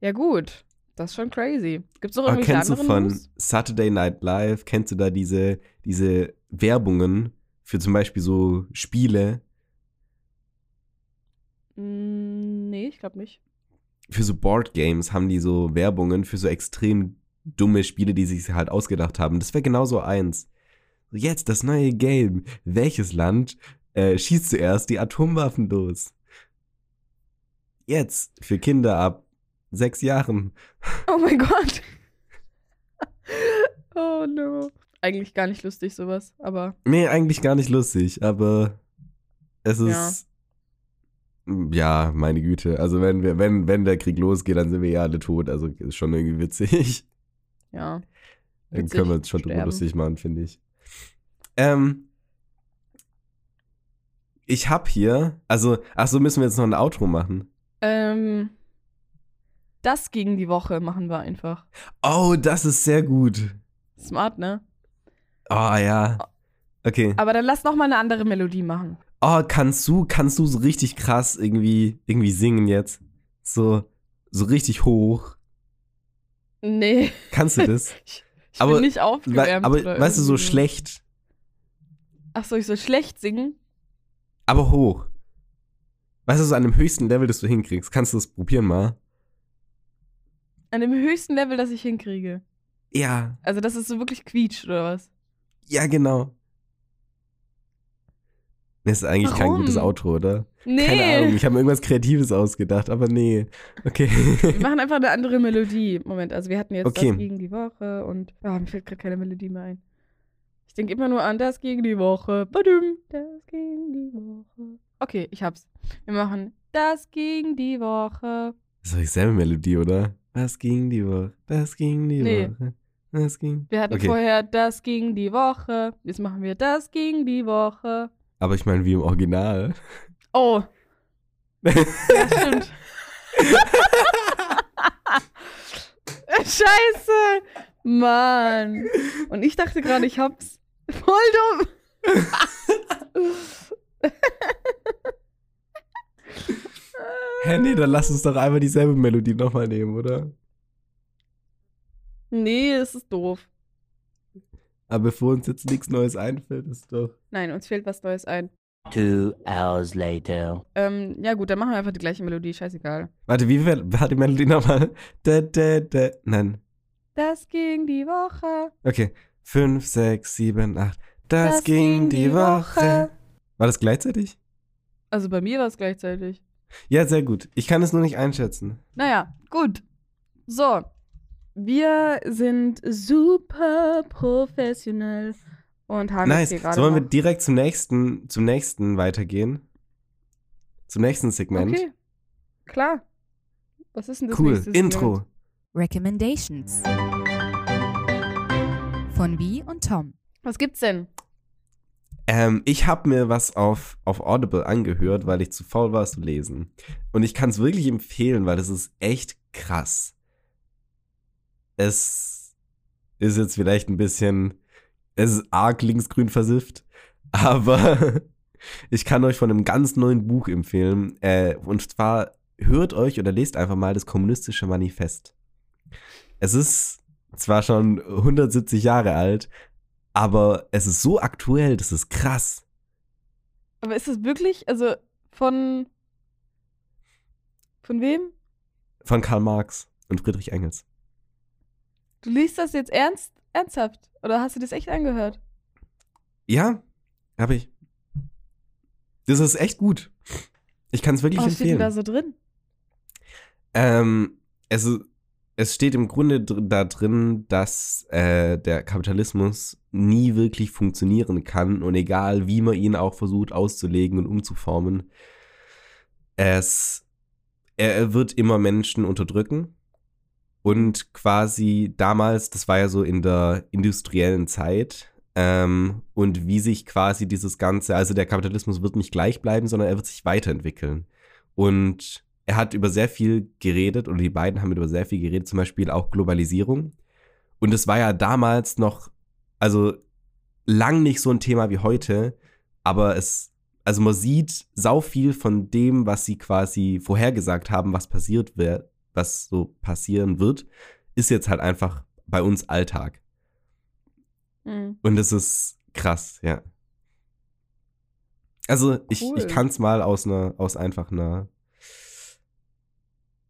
Ja, 0.00 0.12
gut. 0.12 0.64
Das 0.96 1.10
ist 1.10 1.16
schon 1.16 1.30
crazy. 1.30 1.82
Gibt's 2.00 2.16
noch 2.16 2.24
Aber 2.24 2.34
irgendwelche 2.34 2.52
kennst 2.52 2.70
du 2.70 2.76
von 2.84 3.04
News? 3.04 3.30
Saturday 3.36 3.90
Night 3.90 4.22
Live, 4.22 4.64
kennst 4.66 4.92
du 4.92 4.96
da 4.96 5.08
diese, 5.08 5.60
diese 5.84 6.34
Werbungen 6.50 7.32
für 7.72 7.78
zum 7.78 7.94
Beispiel 7.94 8.20
so 8.22 8.66
Spiele, 8.72 9.40
Mm, 11.74 12.68
nee, 12.68 12.88
ich 12.88 12.98
glaube 12.98 13.16
nicht. 13.16 13.40
für 14.10 14.22
so 14.22 14.34
Board 14.34 14.74
Games 14.74 15.14
haben 15.14 15.30
die 15.30 15.38
so 15.38 15.74
Werbungen 15.74 16.26
für 16.26 16.36
so 16.36 16.46
extrem 16.48 17.16
dumme 17.44 17.82
Spiele, 17.82 18.12
die 18.12 18.26
sich 18.26 18.50
halt 18.50 18.68
ausgedacht 18.68 19.18
haben. 19.18 19.40
Das 19.40 19.54
wäre 19.54 19.62
genauso 19.62 20.00
eins. 20.00 20.50
Jetzt 21.12 21.48
das 21.48 21.62
neue 21.62 21.94
Game. 21.94 22.44
Welches 22.66 23.14
Land 23.14 23.56
äh, 23.94 24.18
schießt 24.18 24.50
zuerst 24.50 24.90
die 24.90 24.98
Atomwaffen 24.98 25.70
los? 25.70 26.12
Jetzt 27.86 28.32
für 28.44 28.58
Kinder 28.58 28.98
ab 28.98 29.24
sechs 29.70 30.02
Jahren. 30.02 30.52
Oh 31.06 31.16
mein 31.16 31.38
Gott. 31.38 31.80
oh 33.94 34.26
no. 34.26 34.70
Eigentlich 35.02 35.34
gar 35.34 35.46
nicht 35.48 35.62
lustig, 35.64 35.94
sowas, 35.94 36.32
aber 36.38 36.74
Nee, 36.86 37.08
eigentlich 37.08 37.42
gar 37.42 37.54
nicht 37.54 37.68
lustig, 37.68 38.22
aber 38.22 38.78
es 39.64 39.78
Ja. 39.80 40.08
ist. 40.08 40.28
Ja, 41.72 42.12
meine 42.14 42.40
Güte. 42.40 42.78
Also 42.78 43.00
wenn 43.00 43.22
wir, 43.22 43.36
wenn, 43.36 43.66
wenn 43.66 43.84
der 43.84 43.98
Krieg 43.98 44.16
losgeht, 44.18 44.56
dann 44.56 44.70
sind 44.70 44.80
wir 44.80 44.90
ja 44.90 45.02
alle 45.02 45.18
tot. 45.18 45.48
Also 45.48 45.66
ist 45.66 45.96
schon 45.96 46.14
irgendwie 46.14 46.38
witzig. 46.38 47.04
ja. 47.72 48.00
Dann 48.70 48.84
Witzig, 48.84 48.96
können 48.96 49.08
wir 49.10 49.16
uns 49.16 49.28
schon 49.28 49.42
drüber 49.42 49.64
lustig 49.66 49.94
machen, 49.94 50.16
finde 50.16 50.42
ich. 50.42 50.60
Ähm, 51.56 52.04
ich 54.46 54.68
hab 54.70 54.88
hier, 54.88 55.40
also, 55.48 55.78
ach 55.94 56.06
so, 56.08 56.20
müssen 56.20 56.40
wir 56.40 56.46
jetzt 56.46 56.56
noch 56.56 56.64
ein 56.64 56.74
Outro 56.74 57.06
machen. 57.06 57.50
Ähm. 57.80 58.50
Das 59.82 60.12
gegen 60.12 60.36
die 60.36 60.48
Woche 60.48 60.78
machen 60.80 61.08
wir 61.10 61.18
einfach. 61.18 61.66
Oh, 62.02 62.36
das 62.38 62.64
ist 62.64 62.84
sehr 62.84 63.02
gut. 63.02 63.52
Smart, 63.98 64.38
ne? 64.38 64.60
Oh 65.54 65.76
ja. 65.76 66.18
Okay. 66.84 67.14
Aber 67.16 67.32
dann 67.32 67.44
lass 67.44 67.62
noch 67.64 67.74
mal 67.76 67.84
eine 67.84 67.98
andere 67.98 68.24
Melodie 68.24 68.62
machen. 68.62 68.96
Oh, 69.20 69.42
kannst 69.46 69.86
du, 69.86 70.04
kannst 70.04 70.38
du 70.38 70.46
so 70.46 70.58
richtig 70.58 70.96
krass 70.96 71.36
irgendwie, 71.36 72.00
irgendwie 72.06 72.32
singen 72.32 72.66
jetzt? 72.66 73.00
So, 73.42 73.84
so 74.30 74.46
richtig 74.46 74.84
hoch. 74.84 75.36
Nee, 76.60 77.12
Kannst 77.30 77.58
du 77.58 77.66
das? 77.66 77.92
ich 78.04 78.24
Aber- 78.60 78.74
bin 78.74 78.82
nicht 78.82 79.00
aufgewärmt. 79.00 79.64
aber 79.64 79.84
weißt 79.84 80.18
du, 80.18 80.22
so 80.22 80.36
schlecht, 80.36 81.02
Ach 82.34 82.44
so, 82.44 82.56
ich 82.56 82.66
soll 82.66 82.78
schlecht 82.78 83.20
singen? 83.20 83.56
aber 84.46 84.70
hoch. 84.70 85.06
Weißt 86.26 86.40
du, 86.40 86.44
so 86.44 86.54
an 86.54 86.62
dem 86.62 86.76
höchsten 86.76 87.08
Level, 87.08 87.26
das 87.26 87.40
du 87.40 87.46
hinkriegst. 87.46 87.90
Kannst 87.92 88.12
du 88.12 88.16
das 88.16 88.26
probieren 88.26 88.64
mal? 88.64 88.96
An 90.70 90.80
dem 90.80 90.92
höchsten 90.92 91.34
Level, 91.34 91.56
das 91.56 91.70
ich 91.70 91.82
hinkriege. 91.82 92.40
Ja, 92.92 93.36
Also, 93.42 93.60
dass 93.60 93.74
es 93.74 93.86
so 93.88 93.98
wirklich 93.98 94.24
quietscht, 94.24 94.64
oder 94.64 94.84
was? 94.84 95.10
Ja, 95.68 95.86
genau. 95.86 96.30
Das 98.84 98.98
ist 98.98 99.04
eigentlich 99.04 99.30
kein 99.32 99.48
Warum? 99.48 99.58
gutes 99.60 99.76
Outro, 99.76 100.16
oder? 100.16 100.44
Nee. 100.64 100.84
Keine 100.86 101.16
Ahnung, 101.18 101.36
ich 101.36 101.44
habe 101.44 101.52
mir 101.54 101.60
irgendwas 101.60 101.80
Kreatives 101.80 102.32
ausgedacht, 102.32 102.90
aber 102.90 103.06
nee. 103.08 103.46
Okay. 103.84 104.08
Wir 104.42 104.60
machen 104.60 104.80
einfach 104.80 104.96
eine 104.96 105.10
andere 105.10 105.38
Melodie. 105.38 106.00
Moment, 106.04 106.32
also 106.32 106.50
wir 106.50 106.58
hatten 106.58 106.74
jetzt 106.74 106.86
Okay. 106.86 107.08
das 107.10 107.18
gegen 107.18 107.38
die 107.38 107.50
Woche 107.52 108.04
und 108.04 108.32
ah, 108.42 108.58
mir 108.58 108.66
fällt 108.66 108.86
gerade 108.86 108.96
keine 109.00 109.16
Melodie 109.16 109.48
mehr 109.48 109.62
ein. 109.62 109.82
Ich 110.66 110.74
denke 110.74 110.92
immer 110.94 111.08
nur 111.08 111.22
an 111.22 111.38
das 111.38 111.60
gegen 111.60 111.82
die 111.82 111.96
Woche. 111.98 112.46
Badum, 112.46 112.96
das 113.08 113.24
gegen 113.46 113.92
die 113.92 114.10
Woche. 114.14 114.78
Okay, 114.98 115.28
ich 115.30 115.42
hab's. 115.42 115.68
Wir 116.04 116.14
machen 116.14 116.52
das 116.72 117.10
gegen 117.10 117.54
die 117.56 117.78
Woche. 117.78 118.54
Das 118.82 118.90
ist 118.90 118.94
doch 118.94 118.98
dieselbe 119.00 119.32
Melodie, 119.34 119.76
oder? 119.76 120.14
Was 120.32 120.58
ging 120.58 120.90
die 120.90 121.06
Woche? 121.06 121.32
Das 121.46 121.76
ging 121.76 122.08
die 122.08 122.22
Nee. 122.22 122.48
Woche. 122.48 122.72
Das 123.12 123.38
ging. 123.38 123.66
Wir 123.68 123.80
hatten 123.82 123.94
Okay. 123.94 124.06
vorher 124.06 124.42
das 124.42 124.82
gegen 124.82 125.14
die 125.14 125.32
Woche. 125.32 125.92
Jetzt 126.02 126.18
machen 126.18 126.42
wir 126.42 126.54
das 126.54 126.90
gegen 126.90 127.26
die 127.26 127.44
Woche. 127.46 128.10
Aber 128.38 128.54
ich 128.54 128.64
meine, 128.66 128.84
wie 128.84 128.94
im 128.94 129.02
Original. 129.02 129.74
Oh, 130.34 130.62
ja, 131.62 131.72
stimmt. 132.26 132.72
Scheiße! 136.38 137.42
Mann. 137.82 138.86
Und 139.28 139.42
ich 139.42 139.56
dachte 139.56 139.82
gerade, 139.82 140.06
ich 140.06 140.18
hab's. 140.18 140.58
Voll 140.88 141.20
dumm. 141.58 141.68
Hä, 147.44 147.58
nee, 147.58 147.74
dann 147.74 147.90
lass 147.90 148.10
uns 148.10 148.22
doch 148.22 148.36
einmal 148.36 148.60
dieselbe 148.60 148.94
Melodie 148.94 149.34
nochmal 149.34 149.66
nehmen, 149.66 149.96
oder? 149.96 150.30
Nee, 152.32 152.72
es 152.72 152.94
ist 152.94 153.12
doof. 153.12 153.46
Aber 154.88 155.04
bevor 155.04 155.34
uns 155.34 155.46
jetzt 155.46 155.70
nichts 155.70 155.90
Neues 155.90 156.16
einfällt, 156.16 156.66
ist 156.66 156.90
doch. 156.90 157.10
Nein, 157.30 157.52
uns 157.52 157.66
fehlt 157.66 157.84
was 157.84 158.02
Neues 158.02 158.24
ein. 158.24 158.48
Two 158.90 159.34
hours 159.44 159.94
later. 159.94 160.64
Ähm, 160.74 161.22
ja 161.22 161.34
gut, 161.34 161.50
dann 161.50 161.58
machen 161.58 161.72
wir 161.72 161.76
einfach 161.76 161.92
die 161.92 161.98
gleiche 161.98 162.24
Melodie, 162.24 162.54
scheißegal. 162.54 163.10
Warte, 163.26 163.48
wie 163.48 163.64
war 163.66 164.08
die 164.08 164.14
Melodie 164.14 164.46
nochmal? 164.46 164.90
Da, 165.22 165.42
da, 165.42 165.80
da. 165.80 166.10
Nein. 166.24 166.58
Das 167.14 167.46
ging 167.48 167.86
die 167.86 168.06
Woche. 168.06 168.72
Okay. 168.82 169.12
Fünf, 169.42 169.86
sechs, 169.86 170.34
sieben, 170.34 170.78
acht. 170.78 170.98
Das, 171.28 171.62
ging 171.64 172.08
die 172.08 172.32
Woche. 172.32 173.10
War 173.58 173.66
das 173.66 173.78
gleichzeitig? 173.78 174.38
Also 175.10 175.28
bei 175.28 175.42
mir 175.42 175.58
war 175.58 175.66
es 175.66 175.76
gleichzeitig. 175.76 176.42
Ja, 176.88 177.06
sehr 177.06 177.22
gut. 177.22 177.50
Ich 177.54 177.66
kann 177.66 177.82
es 177.82 177.92
nur 177.92 178.00
nicht 178.00 178.16
einschätzen. 178.16 178.78
Naja, 178.94 179.34
gut. 179.50 179.82
So. 180.46 180.82
Wir 181.54 182.20
sind 182.24 182.80
super 182.84 184.04
professionell 184.08 185.34
und 185.86 186.10
haben 186.12 186.28
nice. 186.28 186.40
jetzt 186.40 186.48
hier 186.50 186.58
gerade. 186.60 186.76
Sollen 186.76 186.94
wir 186.94 187.02
direkt 187.02 187.42
zum 187.42 187.54
nächsten, 187.54 188.28
zum 188.28 188.44
nächsten 188.44 188.96
weitergehen? 188.96 189.68
Zum 190.88 191.02
nächsten 191.02 191.30
Segment? 191.30 191.72
Okay. 191.76 191.92
Klar. 192.64 193.02
Was 193.92 194.08
ist 194.08 194.22
denn 194.22 194.28
das 194.28 194.38
cool. 194.38 194.52
nächste 194.52 194.70
Intro. 194.70 195.26
Recommendations 195.74 196.82
von 199.14 199.38
Wie 199.38 199.62
und 199.62 199.84
Tom. 199.84 200.14
Was 200.42 200.58
gibt's 200.58 200.80
denn? 200.80 201.06
Ähm, 202.26 202.62
ich 202.64 202.86
habe 202.86 203.08
mir 203.08 203.28
was 203.28 203.56
auf, 203.56 203.98
auf 204.04 204.20
Audible 204.20 204.66
angehört, 204.66 205.26
weil 205.26 205.42
ich 205.42 205.52
zu 205.52 205.64
faul 205.64 205.92
war, 205.92 206.02
es 206.02 206.12
zu 206.12 206.20
lesen. 206.20 206.72
Und 207.12 207.22
ich 207.22 207.34
kann 207.34 207.50
es 207.50 207.58
wirklich 207.58 207.86
empfehlen, 207.86 208.46
weil 208.46 208.58
es 208.58 208.68
ist 208.68 208.92
echt 209.00 209.36
krass. 209.52 210.14
Es 211.82 212.54
ist 213.18 213.38
jetzt 213.38 213.56
vielleicht 213.56 213.88
ein 213.88 213.96
bisschen, 213.96 214.54
es 215.16 215.32
ist 215.32 215.46
arg 215.50 215.82
linksgrün 215.82 216.28
versifft, 216.28 216.84
aber 217.32 218.20
ich 218.90 219.04
kann 219.04 219.24
euch 219.24 219.36
von 219.36 219.50
einem 219.50 219.64
ganz 219.64 219.96
neuen 219.96 220.28
Buch 220.28 220.48
empfehlen. 220.48 221.20
Äh, 221.22 221.56
und 221.56 221.90
zwar 221.90 222.32
hört 222.58 222.94
euch 222.94 223.18
oder 223.18 223.32
lest 223.32 223.56
einfach 223.56 223.74
mal 223.74 223.94
das 223.94 224.06
Kommunistische 224.06 224.66
Manifest. 224.66 225.34
Es 226.38 226.54
ist 226.54 227.00
zwar 227.36 227.62
schon 227.62 228.00
170 228.00 228.84
Jahre 228.84 229.14
alt, 229.14 229.48
aber 230.12 230.68
es 230.70 230.86
ist 230.86 231.02
so 231.02 231.20
aktuell, 231.20 231.76
das 231.76 231.90
ist 231.90 232.10
krass. 232.10 232.62
Aber 233.80 233.96
ist 233.96 234.06
es 234.06 234.22
wirklich, 234.22 234.68
also 234.68 234.94
von. 235.32 235.86
Von 237.82 238.00
wem? 238.00 238.20
Von 239.04 239.20
Karl 239.20 239.40
Marx 239.40 239.88
und 240.08 240.20
Friedrich 240.20 240.52
Engels. 240.52 240.84
Du 242.22 242.30
liest 242.30 242.56
das 242.58 242.72
jetzt 242.72 242.90
ernst, 242.90 243.32
ernsthaft? 243.52 244.08
Oder 244.22 244.40
hast 244.40 244.56
du 244.56 244.60
das 244.60 244.72
echt 244.72 244.88
angehört? 244.88 245.40
Ja, 246.46 246.82
habe 247.38 247.56
ich. 247.56 247.68
Das 249.26 249.40
ist 249.40 249.56
echt 249.56 249.78
gut. 249.78 250.10
Ich 250.90 251.02
kann 251.02 251.14
es 251.14 251.22
wirklich 251.22 251.40
Was 251.40 251.54
steht 251.54 251.66
denn 251.66 251.80
empfehlen. 251.80 251.90
da 251.90 251.90
so 251.90 252.02
drin? 252.02 252.34
Ähm, 253.74 254.38
es, 254.68 254.88
es 255.56 255.74
steht 255.74 255.94
im 255.94 256.06
Grunde 256.08 256.40
dr 256.40 256.62
da 256.62 256.84
drin, 256.84 257.46
dass 257.48 258.06
äh, 258.10 258.58
der 258.58 258.82
Kapitalismus 258.82 259.78
nie 259.90 260.34
wirklich 260.34 260.70
funktionieren 260.70 261.44
kann 261.44 261.82
und 261.82 261.94
egal 261.94 262.46
wie 262.46 262.60
man 262.60 262.74
ihn 262.74 262.94
auch 262.94 263.14
versucht 263.14 263.52
auszulegen 263.52 264.18
und 264.18 264.26
umzuformen, 264.26 265.10
es, 266.36 267.04
er, 267.76 267.94
er 267.94 268.14
wird 268.14 268.32
immer 268.32 268.58
Menschen 268.58 269.04
unterdrücken. 269.04 269.74
Und 270.62 271.12
quasi 271.12 271.92
damals, 271.96 272.50
das 272.50 272.68
war 272.68 272.78
ja 272.78 272.88
so 272.88 273.02
in 273.02 273.22
der 273.22 273.64
industriellen 273.70 274.46
Zeit, 274.46 275.12
ähm, 275.34 276.02
und 276.14 276.46
wie 276.46 276.60
sich 276.60 276.84
quasi 276.84 277.26
dieses 277.26 277.56
Ganze, 277.58 277.96
also 277.96 278.14
der 278.14 278.26
Kapitalismus 278.26 278.82
wird 278.82 278.96
nicht 278.96 279.12
gleich 279.12 279.40
bleiben, 279.40 279.66
sondern 279.66 279.88
er 279.88 279.96
wird 279.96 280.06
sich 280.06 280.24
weiterentwickeln. 280.24 281.06
Und 281.54 282.24
er 282.44 282.56
hat 282.56 282.74
über 282.74 282.90
sehr 282.90 283.08
viel 283.08 283.48
geredet, 283.60 284.08
oder 284.08 284.18
die 284.18 284.30
beiden 284.30 284.60
haben 284.60 284.72
über 284.72 284.88
sehr 284.88 285.06
viel 285.06 285.20
geredet, 285.20 285.48
zum 285.48 285.56
Beispiel 285.56 285.90
auch 285.90 286.10
Globalisierung. 286.10 286.92
Und 287.60 287.72
es 287.72 287.86
war 287.86 287.98
ja 287.98 288.12
damals 288.12 288.78
noch, 288.78 289.10
also 289.58 289.94
lang 290.66 291.02
nicht 291.02 291.20
so 291.20 291.30
ein 291.30 291.40
Thema 291.40 291.70
wie 291.70 291.78
heute, 291.78 292.36
aber 292.84 293.16
es, 293.16 293.52
also 293.84 294.02
man 294.02 294.14
sieht 294.14 294.66
sau 294.74 295.00
viel 295.00 295.32
von 295.32 295.70
dem, 295.70 296.04
was 296.04 296.24
sie 296.24 296.36
quasi 296.36 297.00
vorhergesagt 297.02 297.70
haben, 297.70 297.92
was 297.92 298.06
passiert 298.06 298.56
wird, 298.56 298.88
was 299.14 299.46
so 299.46 299.74
passieren 299.82 300.38
wird, 300.38 300.66
ist 301.14 301.30
jetzt 301.30 301.48
halt 301.48 301.60
einfach 301.60 302.04
bei 302.26 302.42
uns 302.42 302.68
Alltag. 302.68 303.20
Hm. 304.64 304.98
Und 305.02 305.18
es 305.18 305.32
ist 305.32 305.78
krass, 305.92 306.38
ja. 306.42 306.62
Also 308.68 309.00
ich, 309.08 309.22
Cool. 309.22 309.38
ich 309.38 309.48
kann 309.48 309.66
es 309.66 309.78
mal 309.78 310.02
aus 310.02 310.24
einer, 310.26 310.54
aus 310.56 310.76
einfach 310.76 311.10
einer, 311.10 311.48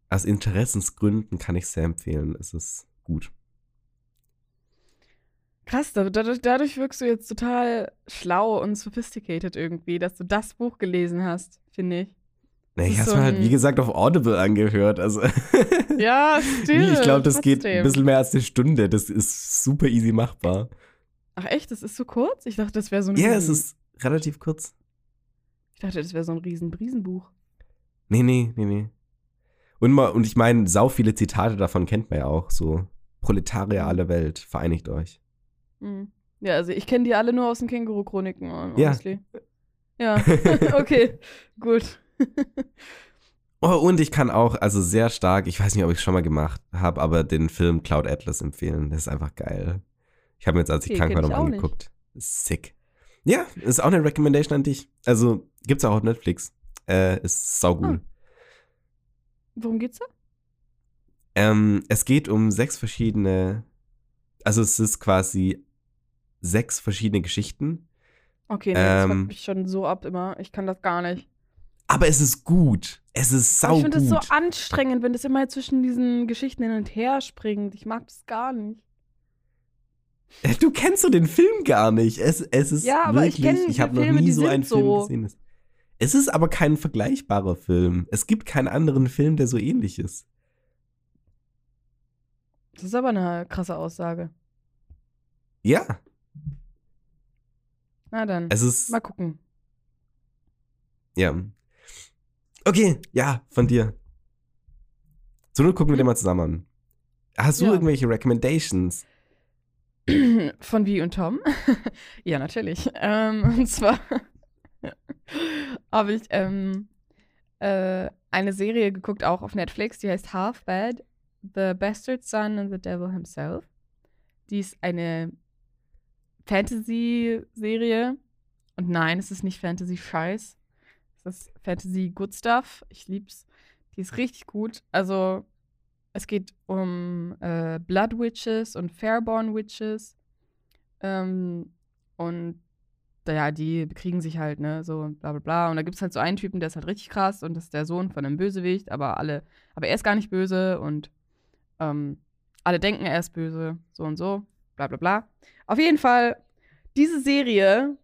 aus 0.09 0.25
Interessensgründen 0.25 1.37
kann 1.37 1.55
ich 1.55 1.67
sehr 1.67 1.83
empfehlen. 1.83 2.35
Es 2.39 2.53
ist 2.53 2.87
gut. 3.03 3.31
Krass, 5.65 5.93
da- 5.93 6.09
dadurch, 6.09 6.41
dadurch 6.41 6.77
wirkst 6.77 6.99
du 7.01 7.05
jetzt 7.05 7.27
total 7.27 7.91
schlau 8.07 8.61
und 8.61 8.75
sophisticated 8.75 9.55
irgendwie, 9.55 9.97
dass 9.97 10.15
du 10.15 10.25
das 10.25 10.55
Buch 10.55 10.77
gelesen 10.77 11.23
hast, 11.23 11.61
finde 11.71 12.01
ich. 12.01 12.09
Nee, 12.75 12.87
ich 12.87 13.03
so 13.03 13.15
mir 13.15 13.21
halt, 13.21 13.39
wie 13.39 13.49
gesagt, 13.49 13.79
auf 13.79 13.89
Audible 13.89 14.37
angehört. 14.39 14.99
Also 14.99 15.21
Ja, 15.97 16.39
still. 16.63 16.93
ich 16.93 17.01
glaube, 17.01 17.21
das 17.21 17.41
geht 17.41 17.65
ein 17.65 17.83
bisschen 17.83 18.03
mehr 18.05 18.17
als 18.17 18.33
eine 18.33 18.41
Stunde. 18.41 18.89
Das 18.89 19.09
ist 19.09 19.63
super 19.63 19.87
easy 19.87 20.11
machbar. 20.11 20.69
Ach 21.35 21.45
echt, 21.45 21.71
das 21.71 21.83
ist 21.83 21.95
so 21.95 22.05
kurz? 22.05 22.45
Ich 22.45 22.55
dachte, 22.55 22.73
das 22.73 22.91
wäre 22.91 23.03
so 23.03 23.11
ein 23.11 23.17
Ja, 23.17 23.29
es 23.29 23.43
Riesen- 23.49 23.53
ist 23.53 23.77
relativ 24.03 24.39
kurz. 24.39 24.73
Ich 25.73 25.79
dachte, 25.81 26.01
das 26.01 26.13
wäre 26.13 26.23
so 26.23 26.31
ein 26.31 26.37
riesen 26.39 26.71
Briesenbuch. 26.71 27.29
Nee, 28.09 28.23
nee, 28.23 28.53
nee, 28.55 28.65
nee. 28.65 28.89
Und, 29.79 29.91
mal, 29.91 30.09
und 30.09 30.25
ich 30.25 30.35
meine, 30.35 30.67
sau 30.67 30.89
viele 30.89 31.13
Zitate 31.13 31.57
davon 31.57 31.85
kennt 31.85 32.09
man 32.09 32.19
ja 32.19 32.25
auch. 32.25 32.49
So, 32.51 32.87
Proletarier 33.21 33.85
aller 33.85 34.07
Welt, 34.07 34.39
vereinigt 34.39 34.89
euch. 34.89 35.19
Hm. 35.81 36.11
Ja, 36.39 36.55
also 36.55 36.71
ich 36.71 36.87
kenne 36.87 37.03
die 37.05 37.15
alle 37.15 37.33
nur 37.33 37.47
aus 37.49 37.59
den 37.59 37.67
Känguru-Chroniken, 37.67 38.77
Ja. 38.77 38.95
Ja, 39.99 40.15
okay, 40.77 41.19
gut. 41.59 41.99
Oh, 43.65 43.77
und 43.77 44.01
ich 44.01 44.11
kann 44.11 44.29
auch, 44.29 44.55
also 44.55 44.81
sehr 44.81 45.09
stark, 45.09 45.47
ich 45.47 45.57
weiß 45.57 45.73
nicht, 45.75 45.85
ob 45.85 45.91
ich 45.91 45.97
es 45.97 46.03
schon 46.03 46.13
mal 46.13 46.21
gemacht 46.21 46.61
habe, 46.73 46.99
aber 47.01 47.23
den 47.23 47.47
Film 47.47 47.81
Cloud 47.81 48.07
Atlas 48.07 48.41
empfehlen. 48.41 48.89
Das 48.89 49.03
ist 49.03 49.07
einfach 49.07 49.35
geil. 49.35 49.81
Ich 50.37 50.47
habe 50.47 50.55
mir 50.55 50.63
jetzt, 50.63 50.69
als 50.69 50.83
ich 50.85 50.91
Okay, 50.91 50.99
krank 50.99 51.15
war, 51.15 51.21
nochmal 51.21 51.45
angeguckt. 51.45 51.89
Sick. 52.13 52.75
Ja, 53.23 53.45
ist 53.55 53.81
auch 53.81 53.85
eine 53.87 54.03
Recommendation 54.03 54.57
an 54.57 54.63
dich. 54.63 54.89
Also, 55.05 55.47
gibt's 55.65 55.85
auch 55.85 55.95
auf 55.95 56.03
Netflix. 56.03 56.51
Äh, 56.89 57.21
ist 57.21 57.61
saugut. 57.61 58.01
Ah. 58.01 58.09
Worum 59.55 59.79
geht's 59.79 59.99
da? 59.99 60.05
Ähm, 61.35 61.85
es 61.87 62.03
geht 62.03 62.27
um 62.27 62.51
sechs 62.51 62.77
verschiedene, 62.77 63.63
also 64.43 64.61
es 64.61 64.77
ist 64.77 64.99
quasi 64.99 65.63
sechs 66.41 66.81
verschiedene 66.81 67.21
Geschichten, 67.21 67.87
Okay, 68.49 68.69
nee, 68.69 68.73
das 68.75 69.05
Ähm. 69.05 69.11
fuckt 69.11 69.27
mich 69.29 69.41
schon 69.41 69.67
so 69.67 69.87
ab 69.87 70.05
immer. 70.05 70.37
Ich 70.39 70.51
kann 70.51 70.67
das 70.67 70.81
gar 70.81 71.01
nicht. 71.01 71.29
Aber 71.93 72.07
es 72.07 72.19
ist 72.21 72.43
gut. 72.43 73.01
Es 73.13 73.31
ist 73.31 73.59
saugut. 73.59 73.77
ich 73.77 73.93
finde 73.93 73.97
das 73.99 74.09
so 74.09 74.33
anstrengend, 74.33 75.03
wenn 75.03 75.13
das 75.13 75.23
immer 75.23 75.47
zwischen 75.47 75.83
diesen 75.83 76.25
Geschichten 76.27 76.63
hin 76.63 76.71
und 76.71 76.95
her 76.95 77.21
springt. 77.21 77.75
Ich 77.75 77.85
mag 77.85 78.07
das 78.07 78.25
gar 78.25 78.51
nicht. 78.53 78.79
Du 80.61 80.71
kennst 80.71 81.03
so 81.03 81.09
den 81.09 81.27
Film 81.27 81.63
gar 81.63 81.91
nicht. 81.91 82.17
Es, 82.17 82.41
es 82.41 82.71
ist 82.71 82.85
Ja, 82.85 83.03
aber 83.05 83.27
ich 83.27 83.41
wirklich, 83.43 83.61
kenn 83.61 83.69
ich 83.69 83.79
habe 83.79 83.95
noch 83.95 84.01
Filme, 84.01 84.21
nie 84.21 84.31
so 84.31 84.47
einen 84.47 84.63
Film 84.63 84.81
so. 84.81 85.01
gesehen. 85.01 85.31
Es 85.99 86.15
ist 86.15 86.27
aber 86.33 86.49
kein 86.49 86.75
vergleichbarer 86.75 87.55
Film. 87.55 88.07
Es 88.11 88.25
gibt 88.25 88.47
keinen 88.47 88.67
anderen 88.67 89.07
Film, 89.07 89.37
der 89.37 89.47
so 89.47 89.57
ähnlich 89.59 89.99
ist. 89.99 90.25
Das 92.73 92.83
ist 92.83 92.95
aber 92.95 93.09
eine 93.09 93.45
krasse 93.47 93.77
Aussage. 93.77 94.31
Ja, 95.61 95.99
Na 98.09 98.25
dann, 98.25 98.47
es 98.49 98.63
ist 98.63 98.89
mal 98.89 98.99
gucken. 98.99 99.37
ja. 101.15 101.35
Okay, 102.65 102.99
ja, 103.11 103.45
von 103.49 103.67
dir. 103.67 103.93
So 105.53 105.63
nur 105.63 105.75
gucken 105.75 105.93
wir 105.93 105.97
den 105.97 106.05
mal 106.05 106.15
zusammen 106.15 106.39
an. 106.41 106.65
Hast 107.37 107.61
du 107.61 107.65
Ja. 107.65 107.73
irgendwelche 107.73 108.07
Recommendations? 108.07 109.05
Von 110.59 110.85
Wie 110.85 111.01
und 111.01 111.13
Tom? 111.13 111.39
ja, 112.25 112.37
natürlich. 112.39 112.89
Ähm, 112.95 113.43
und 113.59 113.67
zwar 113.67 113.99
habe 115.91 116.13
ich 116.13 116.23
ähm, 116.29 116.89
äh, 117.59 118.09
eine 118.31 118.53
Serie 118.53 118.91
geguckt, 118.91 119.23
auch 119.23 119.41
auf 119.41 119.55
Netflix, 119.55 119.99
die 119.99 120.09
heißt 120.09 120.33
Half 120.33 120.65
Bad, 120.65 121.03
The 121.41 121.73
Bastard 121.73 122.23
Son 122.23 122.59
and 122.59 122.71
the 122.71 122.79
Devil 122.79 123.11
Himself. 123.11 123.65
Die 124.49 124.59
ist 124.59 124.77
eine 124.81 125.31
Fantasy-Serie. 126.45 128.17
Und 128.75 128.89
nein, 128.89 129.19
es 129.19 129.31
ist 129.31 129.43
nicht 129.43 129.59
Fantasy-Scheiß. 129.59 130.57
Es 131.23 131.47
ist 131.47 131.53
Fantasy-Good 131.63 132.33
Stuff. 132.33 132.85
Ich 132.89 133.07
lieb's. 133.07 133.45
Die 133.95 134.01
ist 134.01 134.17
richtig 134.17 134.47
gut. 134.47 134.83
Also, 134.91 135.45
es 136.13 136.27
geht 136.27 136.53
um 136.65 137.35
äh, 137.39 137.79
Blood 137.79 138.19
Witches 138.19 138.75
und 138.75 138.91
Fairborn 138.91 139.55
Witches. 139.55 140.17
Ähm, 141.01 141.71
und 142.17 142.59
ja, 143.27 143.51
die 143.51 143.85
bekriegen 143.85 144.21
sich 144.21 144.37
halt, 144.37 144.59
ne, 144.59 144.83
so 144.83 145.09
bla 145.19 145.31
bla 145.31 145.39
bla. 145.39 145.69
Und 145.69 145.77
da 145.77 145.81
gibt 145.81 145.95
es 145.95 146.01
halt 146.01 146.13
so 146.13 146.19
einen 146.19 146.37
Typen, 146.37 146.59
der 146.59 146.67
ist 146.67 146.75
halt 146.75 146.87
richtig 146.87 147.09
krass 147.09 147.43
und 147.43 147.53
das 147.53 147.65
ist 147.65 147.73
der 147.73 147.85
Sohn 147.85 148.11
von 148.11 148.25
einem 148.25 148.37
Bösewicht, 148.37 148.91
aber 148.91 149.17
alle, 149.17 149.43
aber 149.75 149.87
er 149.87 149.95
ist 149.95 150.03
gar 150.03 150.15
nicht 150.15 150.29
böse 150.29 150.79
und 150.79 151.09
ähm, 151.79 152.17
alle 152.63 152.79
denken, 152.79 153.05
er 153.05 153.19
ist 153.19 153.31
böse, 153.31 153.77
so 153.93 154.03
und 154.03 154.17
so, 154.17 154.45
bla 154.75 154.87
bla 154.87 154.97
bla. 154.97 155.27
Auf 155.67 155.79
jeden 155.79 155.97
Fall, 155.97 156.37
diese 156.97 157.21
Serie, 157.21 157.97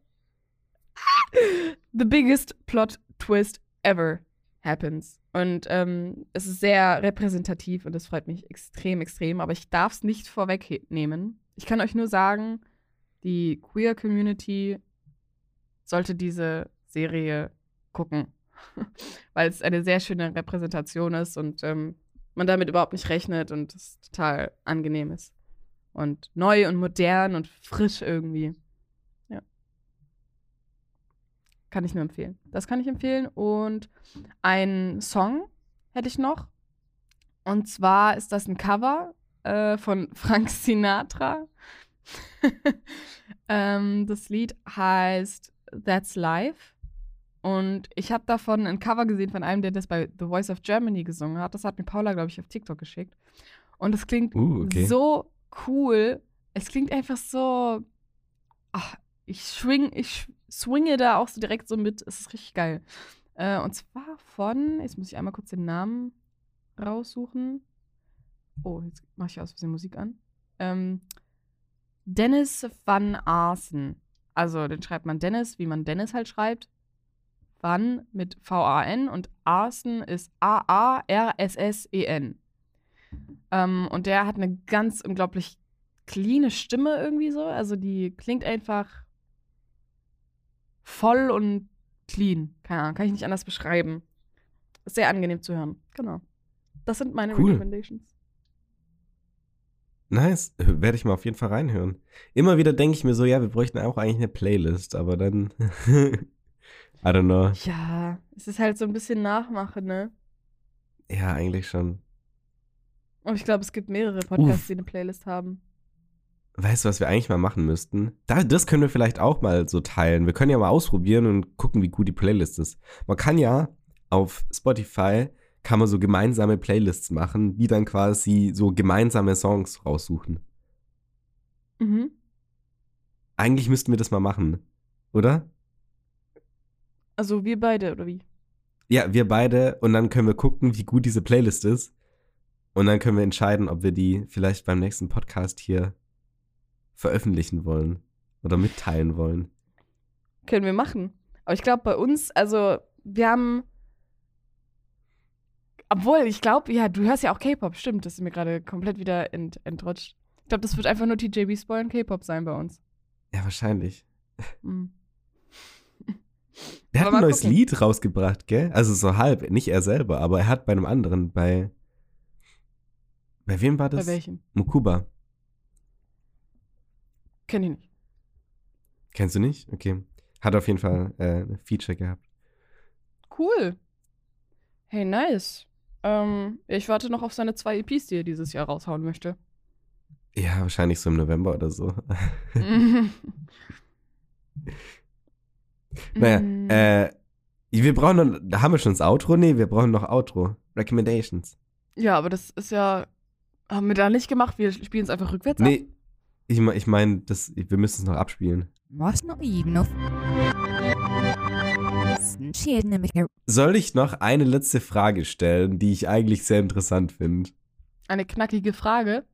the 1.93 2.05
biggest 2.05 2.55
plot 2.65 2.99
twist 3.19 3.61
ever 3.83 4.19
happens. 4.61 5.19
Und 5.31 5.67
ähm, 5.69 6.25
es 6.33 6.47
ist 6.47 6.59
sehr 6.59 7.03
repräsentativ 7.03 7.85
und 7.85 7.93
das 7.93 8.07
freut 8.07 8.27
mich 8.27 8.49
extrem, 8.49 9.01
extrem. 9.01 9.41
Aber 9.41 9.51
ich 9.51 9.69
darf 9.69 9.93
es 9.93 10.03
nicht 10.03 10.27
vorwegnehmen. 10.27 11.39
Ich 11.55 11.65
kann 11.65 11.81
euch 11.81 11.93
nur 11.93 12.07
sagen, 12.07 12.61
die 13.23 13.59
Queer 13.61 13.95
Community 13.95 14.79
sollte 15.83 16.15
diese 16.15 16.69
Serie 16.87 17.51
gucken. 17.93 18.33
Weil 19.33 19.49
es 19.49 19.61
eine 19.61 19.83
sehr 19.83 19.99
schöne 19.99 20.35
Repräsentation 20.35 21.13
ist 21.13 21.37
und 21.37 21.63
ähm, 21.63 21.95
man 22.35 22.47
damit 22.47 22.69
überhaupt 22.69 22.93
nicht 22.93 23.09
rechnet 23.09 23.51
und 23.51 23.75
es 23.75 23.99
total 24.01 24.51
angenehm 24.63 25.11
ist. 25.11 25.33
Und 25.93 26.31
neu 26.33 26.67
und 26.67 26.75
modern 26.75 27.35
und 27.35 27.47
frisch 27.47 28.01
irgendwie. 28.01 28.55
Ja. 29.27 29.41
Kann 31.69 31.85
ich 31.85 31.93
nur 31.93 32.01
empfehlen. 32.01 32.37
Das 32.45 32.67
kann 32.67 32.79
ich 32.79 32.87
empfehlen. 32.87 33.27
Und 33.27 33.89
ein 34.41 35.01
Song 35.01 35.47
hätte 35.91 36.07
ich 36.07 36.17
noch. 36.17 36.47
Und 37.43 37.67
zwar 37.67 38.17
ist 38.17 38.31
das 38.31 38.47
ein 38.47 38.57
Cover 38.57 39.13
äh, 39.43 39.77
von 39.77 40.09
Frank 40.13 40.49
Sinatra. 40.49 41.47
ähm, 43.47 44.07
das 44.07 44.29
Lied 44.29 44.55
heißt 44.67 45.53
That's 45.85 46.15
Life. 46.15 46.73
Und 47.41 47.89
ich 47.95 48.11
habe 48.11 48.23
davon 48.25 48.67
ein 48.67 48.79
Cover 48.79 49.05
gesehen 49.05 49.29
von 49.29 49.43
einem, 49.43 49.61
der 49.61 49.71
das 49.71 49.87
bei 49.87 50.09
The 50.19 50.25
Voice 50.25 50.49
of 50.49 50.61
Germany 50.61 51.03
gesungen 51.03 51.37
hat. 51.37 51.53
Das 51.53 51.63
hat 51.63 51.77
mir 51.77 51.85
Paula, 51.85 52.13
glaube 52.13 52.29
ich, 52.29 52.39
auf 52.39 52.47
TikTok 52.47 52.77
geschickt. 52.77 53.15
Und 53.77 53.95
es 53.95 54.05
klingt 54.07 54.35
Uh, 54.35 54.63
okay. 54.63 54.85
so 54.85 55.31
cool. 55.67 56.21
Es 56.53 56.67
klingt 56.67 56.91
einfach 56.91 57.17
so. 57.17 57.81
Ach, 58.71 58.95
ich 59.25 59.41
schwing, 59.41 59.91
ich 59.93 60.27
swinge 60.51 60.97
da 60.97 61.17
auch 61.17 61.27
so 61.27 61.39
direkt 61.39 61.67
so 61.67 61.77
mit. 61.77 62.01
Es 62.05 62.21
ist 62.21 62.33
richtig 62.33 62.53
geil. 62.53 62.81
Äh, 63.35 63.61
und 63.61 63.73
zwar 63.73 64.17
von, 64.17 64.81
jetzt 64.81 64.97
muss 64.97 65.07
ich 65.07 65.17
einmal 65.17 65.33
kurz 65.33 65.49
den 65.49 65.65
Namen 65.65 66.13
raussuchen. 66.77 67.61
Oh, 68.63 68.81
jetzt 68.81 69.03
mache 69.15 69.29
ich 69.29 69.39
aus 69.39 69.51
Versehen 69.51 69.71
Musik 69.71 69.97
an. 69.97 70.19
Ähm, 70.59 71.01
Dennis 72.05 72.67
van 72.85 73.15
Arsen. 73.15 74.01
Also, 74.33 74.67
den 74.67 74.81
schreibt 74.81 75.05
man 75.05 75.19
Dennis, 75.19 75.59
wie 75.59 75.67
man 75.67 75.85
Dennis 75.85 76.13
halt 76.13 76.27
schreibt. 76.27 76.69
Van 77.61 78.07
mit 78.11 78.37
V-A-N 78.41 79.09
und 79.09 79.29
Arsen 79.43 80.01
ist 80.01 80.31
A-A-R-S-S-E-N. 80.39 82.39
Ähm, 83.51 83.87
und 83.91 84.05
der 84.05 84.25
hat 84.25 84.35
eine 84.35 84.55
ganz 84.67 85.01
unglaublich 85.01 85.57
cleane 86.07 86.51
Stimme 86.51 86.97
irgendwie 86.97 87.31
so. 87.31 87.43
Also, 87.43 87.75
die 87.75 88.11
klingt 88.11 88.43
einfach 88.43 88.89
voll 90.89 91.29
und 91.29 91.69
clean. 92.07 92.55
Keine 92.63 92.81
Ahnung, 92.81 92.95
kann 92.95 93.05
ich 93.05 93.11
nicht 93.13 93.23
anders 93.23 93.45
beschreiben. 93.45 94.01
Ist 94.85 94.95
sehr 94.95 95.09
angenehm 95.09 95.41
zu 95.41 95.55
hören. 95.55 95.81
Genau. 95.95 96.21
Das 96.85 96.97
sind 96.97 97.13
meine 97.13 97.35
Cool. 97.35 97.51
Recommendations. 97.51 98.15
Nice, 100.09 100.55
werde 100.57 100.95
ich 100.97 101.05
mal 101.05 101.13
auf 101.13 101.25
jeden 101.25 101.37
Fall 101.37 101.49
reinhören. 101.49 102.01
Immer 102.33 102.57
wieder 102.57 102.73
denke 102.73 102.97
ich 102.97 103.03
mir 103.03 103.13
so, 103.13 103.25
ja, 103.25 103.41
wir 103.41 103.49
bräuchten 103.49 103.77
auch 103.77 103.97
eigentlich 103.97 104.17
eine 104.17 104.27
Playlist, 104.27 104.95
aber 104.95 105.15
dann, 105.17 105.53
I 105.87 106.17
don't 107.03 107.25
know. 107.25 107.51
Ja, 107.63 108.19
es 108.35 108.47
ist 108.47 108.57
halt 108.57 108.79
so 108.79 108.85
ein 108.85 108.93
bisschen 108.93 109.21
Nachmache, 109.21 109.83
ne? 109.83 110.11
Ja, 111.11 111.33
eigentlich 111.33 111.67
schon. 111.67 111.99
Und 113.23 113.35
ich 113.35 113.43
glaube, 113.43 113.63
es 113.63 113.71
gibt 113.71 113.89
mehrere 113.89 114.19
Podcasts, 114.21 114.61
Uff. 114.61 114.67
die 114.67 114.73
eine 114.73 114.83
Playlist 114.83 115.27
haben. 115.27 115.61
Weißt 116.55 116.83
du, 116.83 116.89
was 116.89 116.99
wir 116.99 117.07
eigentlich 117.07 117.29
mal 117.29 117.37
machen 117.37 117.65
müssten? 117.65 118.11
Da, 118.27 118.43
das 118.43 118.67
können 118.67 118.81
wir 118.81 118.89
vielleicht 118.89 119.19
auch 119.19 119.41
mal 119.41 119.69
so 119.69 119.79
teilen. 119.79 120.25
Wir 120.25 120.33
können 120.33 120.51
ja 120.51 120.57
mal 120.57 120.69
ausprobieren 120.69 121.25
und 121.25 121.57
gucken, 121.57 121.81
wie 121.81 121.89
gut 121.89 122.07
die 122.07 122.13
Playlist 122.13 122.59
ist. 122.59 122.77
Man 123.07 123.17
kann 123.17 123.37
ja 123.37 123.69
auf 124.09 124.43
Spotify 124.51 125.29
kann 125.63 125.79
man 125.79 125.87
so 125.87 125.99
gemeinsame 125.99 126.57
Playlists 126.57 127.11
machen, 127.11 127.57
die 127.57 127.67
dann 127.67 127.85
quasi 127.85 128.51
so 128.53 128.71
gemeinsame 128.71 129.35
Songs 129.35 129.85
raussuchen. 129.85 130.39
Mhm. 131.79 132.11
Eigentlich 133.35 133.69
müssten 133.69 133.91
wir 133.91 133.97
das 133.97 134.11
mal 134.11 134.19
machen, 134.19 134.59
oder? 135.13 135.49
Also 137.15 137.43
wir 137.45 137.59
beide, 137.59 137.91
oder 137.91 138.05
wie? 138.05 138.19
Ja, 138.87 139.13
wir 139.13 139.27
beide 139.27 139.75
und 139.81 139.93
dann 139.93 140.09
können 140.09 140.27
wir 140.27 140.33
gucken, 140.33 140.75
wie 140.75 140.83
gut 140.83 141.05
diese 141.05 141.21
Playlist 141.21 141.65
ist. 141.65 141.93
Und 142.73 142.85
dann 142.85 142.99
können 142.99 143.17
wir 143.17 143.23
entscheiden, 143.23 143.67
ob 143.67 143.83
wir 143.83 143.91
die 143.91 144.25
vielleicht 144.29 144.65
beim 144.65 144.79
nächsten 144.79 145.09
Podcast 145.09 145.59
hier 145.59 145.93
veröffentlichen 146.99 147.63
wollen 147.63 147.99
oder 148.43 148.57
mitteilen 148.57 149.15
wollen. 149.15 149.49
Können 150.45 150.65
wir 150.65 150.73
machen. 150.73 151.13
Aber 151.45 151.53
ich 151.53 151.61
glaube, 151.61 151.81
bei 151.83 151.95
uns, 151.95 152.29
also 152.31 152.77
wir 153.05 153.29
haben. 153.29 153.63
Obwohl, 155.87 156.19
ich 156.27 156.41
glaube, 156.41 156.73
ja, 156.73 156.89
du 156.89 157.03
hörst 157.03 157.23
ja 157.23 157.33
auch 157.33 157.39
K-Pop, 157.39 157.75
stimmt, 157.77 158.05
das 158.05 158.15
ist 158.15 158.21
mir 158.21 158.31
gerade 158.31 158.61
komplett 158.61 158.99
wieder 158.99 159.33
ent, 159.33 159.61
entrutscht. 159.63 160.17
Ich 160.43 160.49
glaube, 160.49 160.61
das 160.61 160.75
wird 160.75 160.87
einfach 160.87 161.05
nur 161.05 161.17
TJB 161.17 161.57
Spoil 161.57 161.85
und 161.85 161.89
K-Pop 161.89 162.23
sein 162.25 162.43
bei 162.43 162.53
uns. 162.53 162.81
Ja, 163.33 163.43
wahrscheinlich. 163.43 164.05
Mhm. 164.61 164.91
Der 166.93 167.05
hat 167.05 167.13
ein 167.13 167.21
neues 167.21 167.41
gucken. 167.41 167.55
Lied 167.55 167.81
rausgebracht, 167.81 168.45
gell? 168.45 168.71
Also 168.73 168.93
so 168.93 169.15
halb, 169.15 169.49
nicht 169.49 169.69
er 169.69 169.81
selber, 169.81 170.19
aber 170.19 170.39
er 170.39 170.47
hat 170.47 170.65
bei 170.65 170.73
einem 170.73 170.85
anderen, 170.85 171.31
bei. 171.31 171.71
Bei 173.45 173.61
wem 173.61 173.79
war 173.79 173.89
Bei 173.89 173.97
das? 173.97 174.07
welchem? 174.07 174.41
Mukuba. 174.53 175.05
Kenn 177.49 177.63
ich 177.63 177.69
nicht. 177.71 177.89
Kennst 179.13 179.35
du 179.35 179.39
nicht? 179.39 179.67
Okay. 179.73 180.01
Hat 180.41 180.55
auf 180.55 180.67
jeden 180.67 180.79
Fall 180.79 181.13
äh, 181.17 181.41
ein 181.41 181.59
Feature 181.63 181.95
gehabt. 181.97 182.25
Cool. 183.37 183.75
Hey, 184.87 185.03
nice. 185.03 185.65
Ähm, 186.03 186.59
ich 186.67 186.87
warte 186.87 187.09
noch 187.09 187.23
auf 187.23 187.33
seine 187.33 187.55
zwei 187.55 187.77
EPs, 187.79 188.07
die 188.07 188.15
er 188.17 188.23
dieses 188.23 188.53
Jahr 188.53 188.67
raushauen 188.67 189.03
möchte. 189.03 189.35
Ja, 190.35 190.61
wahrscheinlich 190.61 190.99
so 190.99 191.09
im 191.09 191.17
November 191.17 191.53
oder 191.55 191.69
so. 191.69 191.93
Naja, 196.15 196.39
Mm, 196.39 196.69
äh, 196.69 197.09
wir 197.71 197.93
brauchen 197.93 198.17
noch, 198.17 198.39
da 198.41 198.61
haben 198.61 198.71
wir 198.73 198.77
schon 198.77 198.93
das 198.93 199.01
Outro? 199.01 199.37
Nee, 199.37 199.57
wir 199.57 199.67
brauchen 199.67 199.91
noch 199.91 200.03
Outro. 200.07 200.55
Recommendations. 200.75 201.57
ja, 201.95 202.15
aber 202.17 202.29
das 202.29 202.49
ist 202.51 202.71
ja. 202.71 203.07
Haben 203.69 203.87
wir 203.87 203.95
da 203.95 204.09
nicht 204.09 204.27
gemacht? 204.27 204.57
Wir 204.57 204.71
spielen 204.71 205.03
es 205.03 205.09
einfach 205.09 205.31
rückwärts 205.33 205.61
ab? 205.61 205.67
Ich, 206.49 206.59
ich 206.59 206.87
meine, 206.87 207.21
wir 207.27 207.77
müssen 207.77 208.01
es 208.01 208.07
noch 208.07 208.15
abspielen. 208.15 208.69
Soll 213.45 213.75
ich 213.75 213.93
noch 213.93 214.13
eine 214.13 214.45
letzte 214.45 214.79
Frage 214.79 215.25
stellen, 215.25 215.77
die 215.77 215.91
ich 215.91 216.09
eigentlich 216.09 216.43
sehr 216.43 216.59
interessant 216.59 217.11
finde? 217.11 217.51
Eine 218.07 218.25
knackige 218.25 218.73
Frage? 218.73 219.25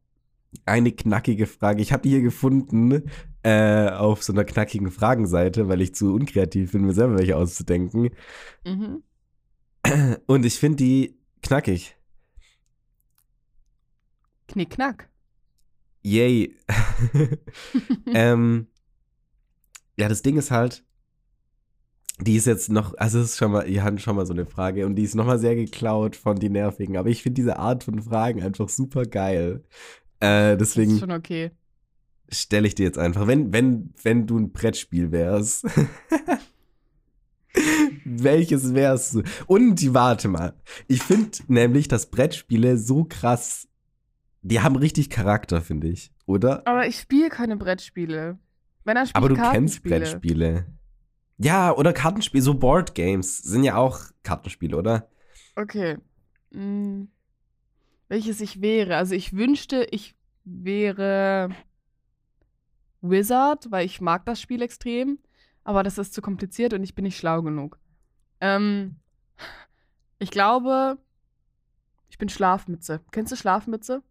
Eine 0.65 0.91
knackige 0.91 1.47
Frage. 1.47 1.81
Ich 1.81 1.93
habe 1.93 2.03
die 2.03 2.09
hier 2.09 2.21
gefunden 2.21 3.09
äh, 3.43 3.91
auf 3.91 4.21
so 4.21 4.33
einer 4.33 4.43
knackigen 4.43 4.91
Fragenseite, 4.91 5.69
weil 5.69 5.79
ich 5.79 5.95
zu 5.95 6.13
unkreativ 6.13 6.73
bin, 6.73 6.83
mir 6.83 6.93
selber 6.93 7.17
welche 7.17 7.37
auszudenken. 7.37 8.09
Mhm. 8.65 9.03
Und 10.27 10.45
ich 10.45 10.59
finde 10.59 10.77
die 10.77 11.17
knackig. 11.41 11.95
Knickknack. 14.49 15.09
Yay. 16.05 16.55
ähm, 18.13 18.67
ja, 19.97 20.07
das 20.07 20.21
Ding 20.21 20.37
ist 20.37 20.51
halt, 20.51 20.83
die 22.19 22.35
ist 22.35 22.45
jetzt 22.45 22.69
noch, 22.69 22.95
also 22.97 23.19
es 23.19 23.31
ist 23.31 23.37
schon 23.37 23.51
mal, 23.51 23.67
ihr 23.67 23.83
hatten 23.83 23.97
schon 23.97 24.15
mal 24.15 24.27
so 24.27 24.33
eine 24.33 24.45
Frage 24.45 24.85
und 24.85 24.93
die 24.95 25.01
ist 25.01 25.15
nochmal 25.15 25.39
sehr 25.39 25.55
geklaut 25.55 26.15
von 26.15 26.37
die 26.37 26.49
nervigen, 26.49 26.97
aber 26.97 27.09
ich 27.09 27.23
finde 27.23 27.41
diese 27.41 27.57
Art 27.57 27.83
von 27.83 28.03
Fragen 28.03 28.43
einfach 28.43 28.69
super 28.69 29.05
geil. 29.05 29.63
Äh, 30.19 30.55
Das 30.57 30.69
ist 30.69 30.77
deswegen 30.77 30.99
schon 30.99 31.11
okay. 31.11 31.49
stelle 32.29 32.67
ich 32.67 32.75
dir 32.75 32.83
jetzt 32.83 32.99
einfach, 32.99 33.25
wenn, 33.25 33.51
wenn, 33.51 33.91
wenn 34.03 34.27
du 34.27 34.37
ein 34.37 34.51
Brettspiel 34.51 35.11
wärst. 35.11 35.65
Welches 38.05 38.75
wärst 38.75 39.15
du? 39.15 39.23
Und 39.47 39.93
warte 39.95 40.27
mal. 40.27 40.53
Ich 40.87 41.01
finde 41.01 41.31
nämlich, 41.47 41.87
dass 41.87 42.11
Brettspiele 42.11 42.77
so 42.77 43.05
krass, 43.05 43.67
die 44.45 44.61
haben 44.61 44.75
richtig 44.75 45.09
Charakter, 45.09 45.59
finde 45.59 45.87
ich, 45.87 46.11
oder? 46.27 46.61
Aber 46.67 46.85
ich 46.85 46.99
spiele 46.99 47.29
keine 47.29 47.57
Brettspiele. 47.57 48.37
Wenn 48.83 48.95
er 48.95 49.07
spielt 49.07 49.15
Aber 49.15 49.29
du 49.29 49.35
kennst. 49.35 49.81
Brettspiele. 49.81 50.67
Ja, 51.37 51.75
oder 51.75 51.93
Kartenspiele, 51.93 52.43
so 52.43 52.53
Board 52.53 52.93
Games 52.93 53.39
sind 53.39 53.63
ja 53.63 53.75
auch 53.75 53.99
Kartenspiele, 54.21 54.77
oder? 54.77 55.09
Okay. 55.55 55.97
Hm. 56.51 57.09
Welches 58.07 58.39
ich 58.39 58.61
wäre? 58.61 58.97
Also 58.97 59.15
ich 59.15 59.33
wünschte, 59.33 59.87
ich 59.89 60.15
wäre 60.43 61.49
Wizard, 63.01 63.71
weil 63.71 63.87
ich 63.87 63.99
mag 63.99 64.25
das 64.27 64.39
Spiel 64.39 64.61
extrem. 64.61 65.17
Aber 65.63 65.81
das 65.81 65.97
ist 65.97 66.13
zu 66.13 66.21
kompliziert 66.21 66.73
und 66.73 66.83
ich 66.83 66.93
bin 66.93 67.03
nicht 67.03 67.17
schlau 67.17 67.41
genug. 67.41 67.79
Ähm, 68.39 68.97
ich 70.19 70.29
glaube, 70.29 70.99
ich 72.09 72.19
bin 72.19 72.29
Schlafmütze. 72.29 73.01
Kennst 73.11 73.31
du 73.31 73.35
Schlafmütze? 73.35 74.03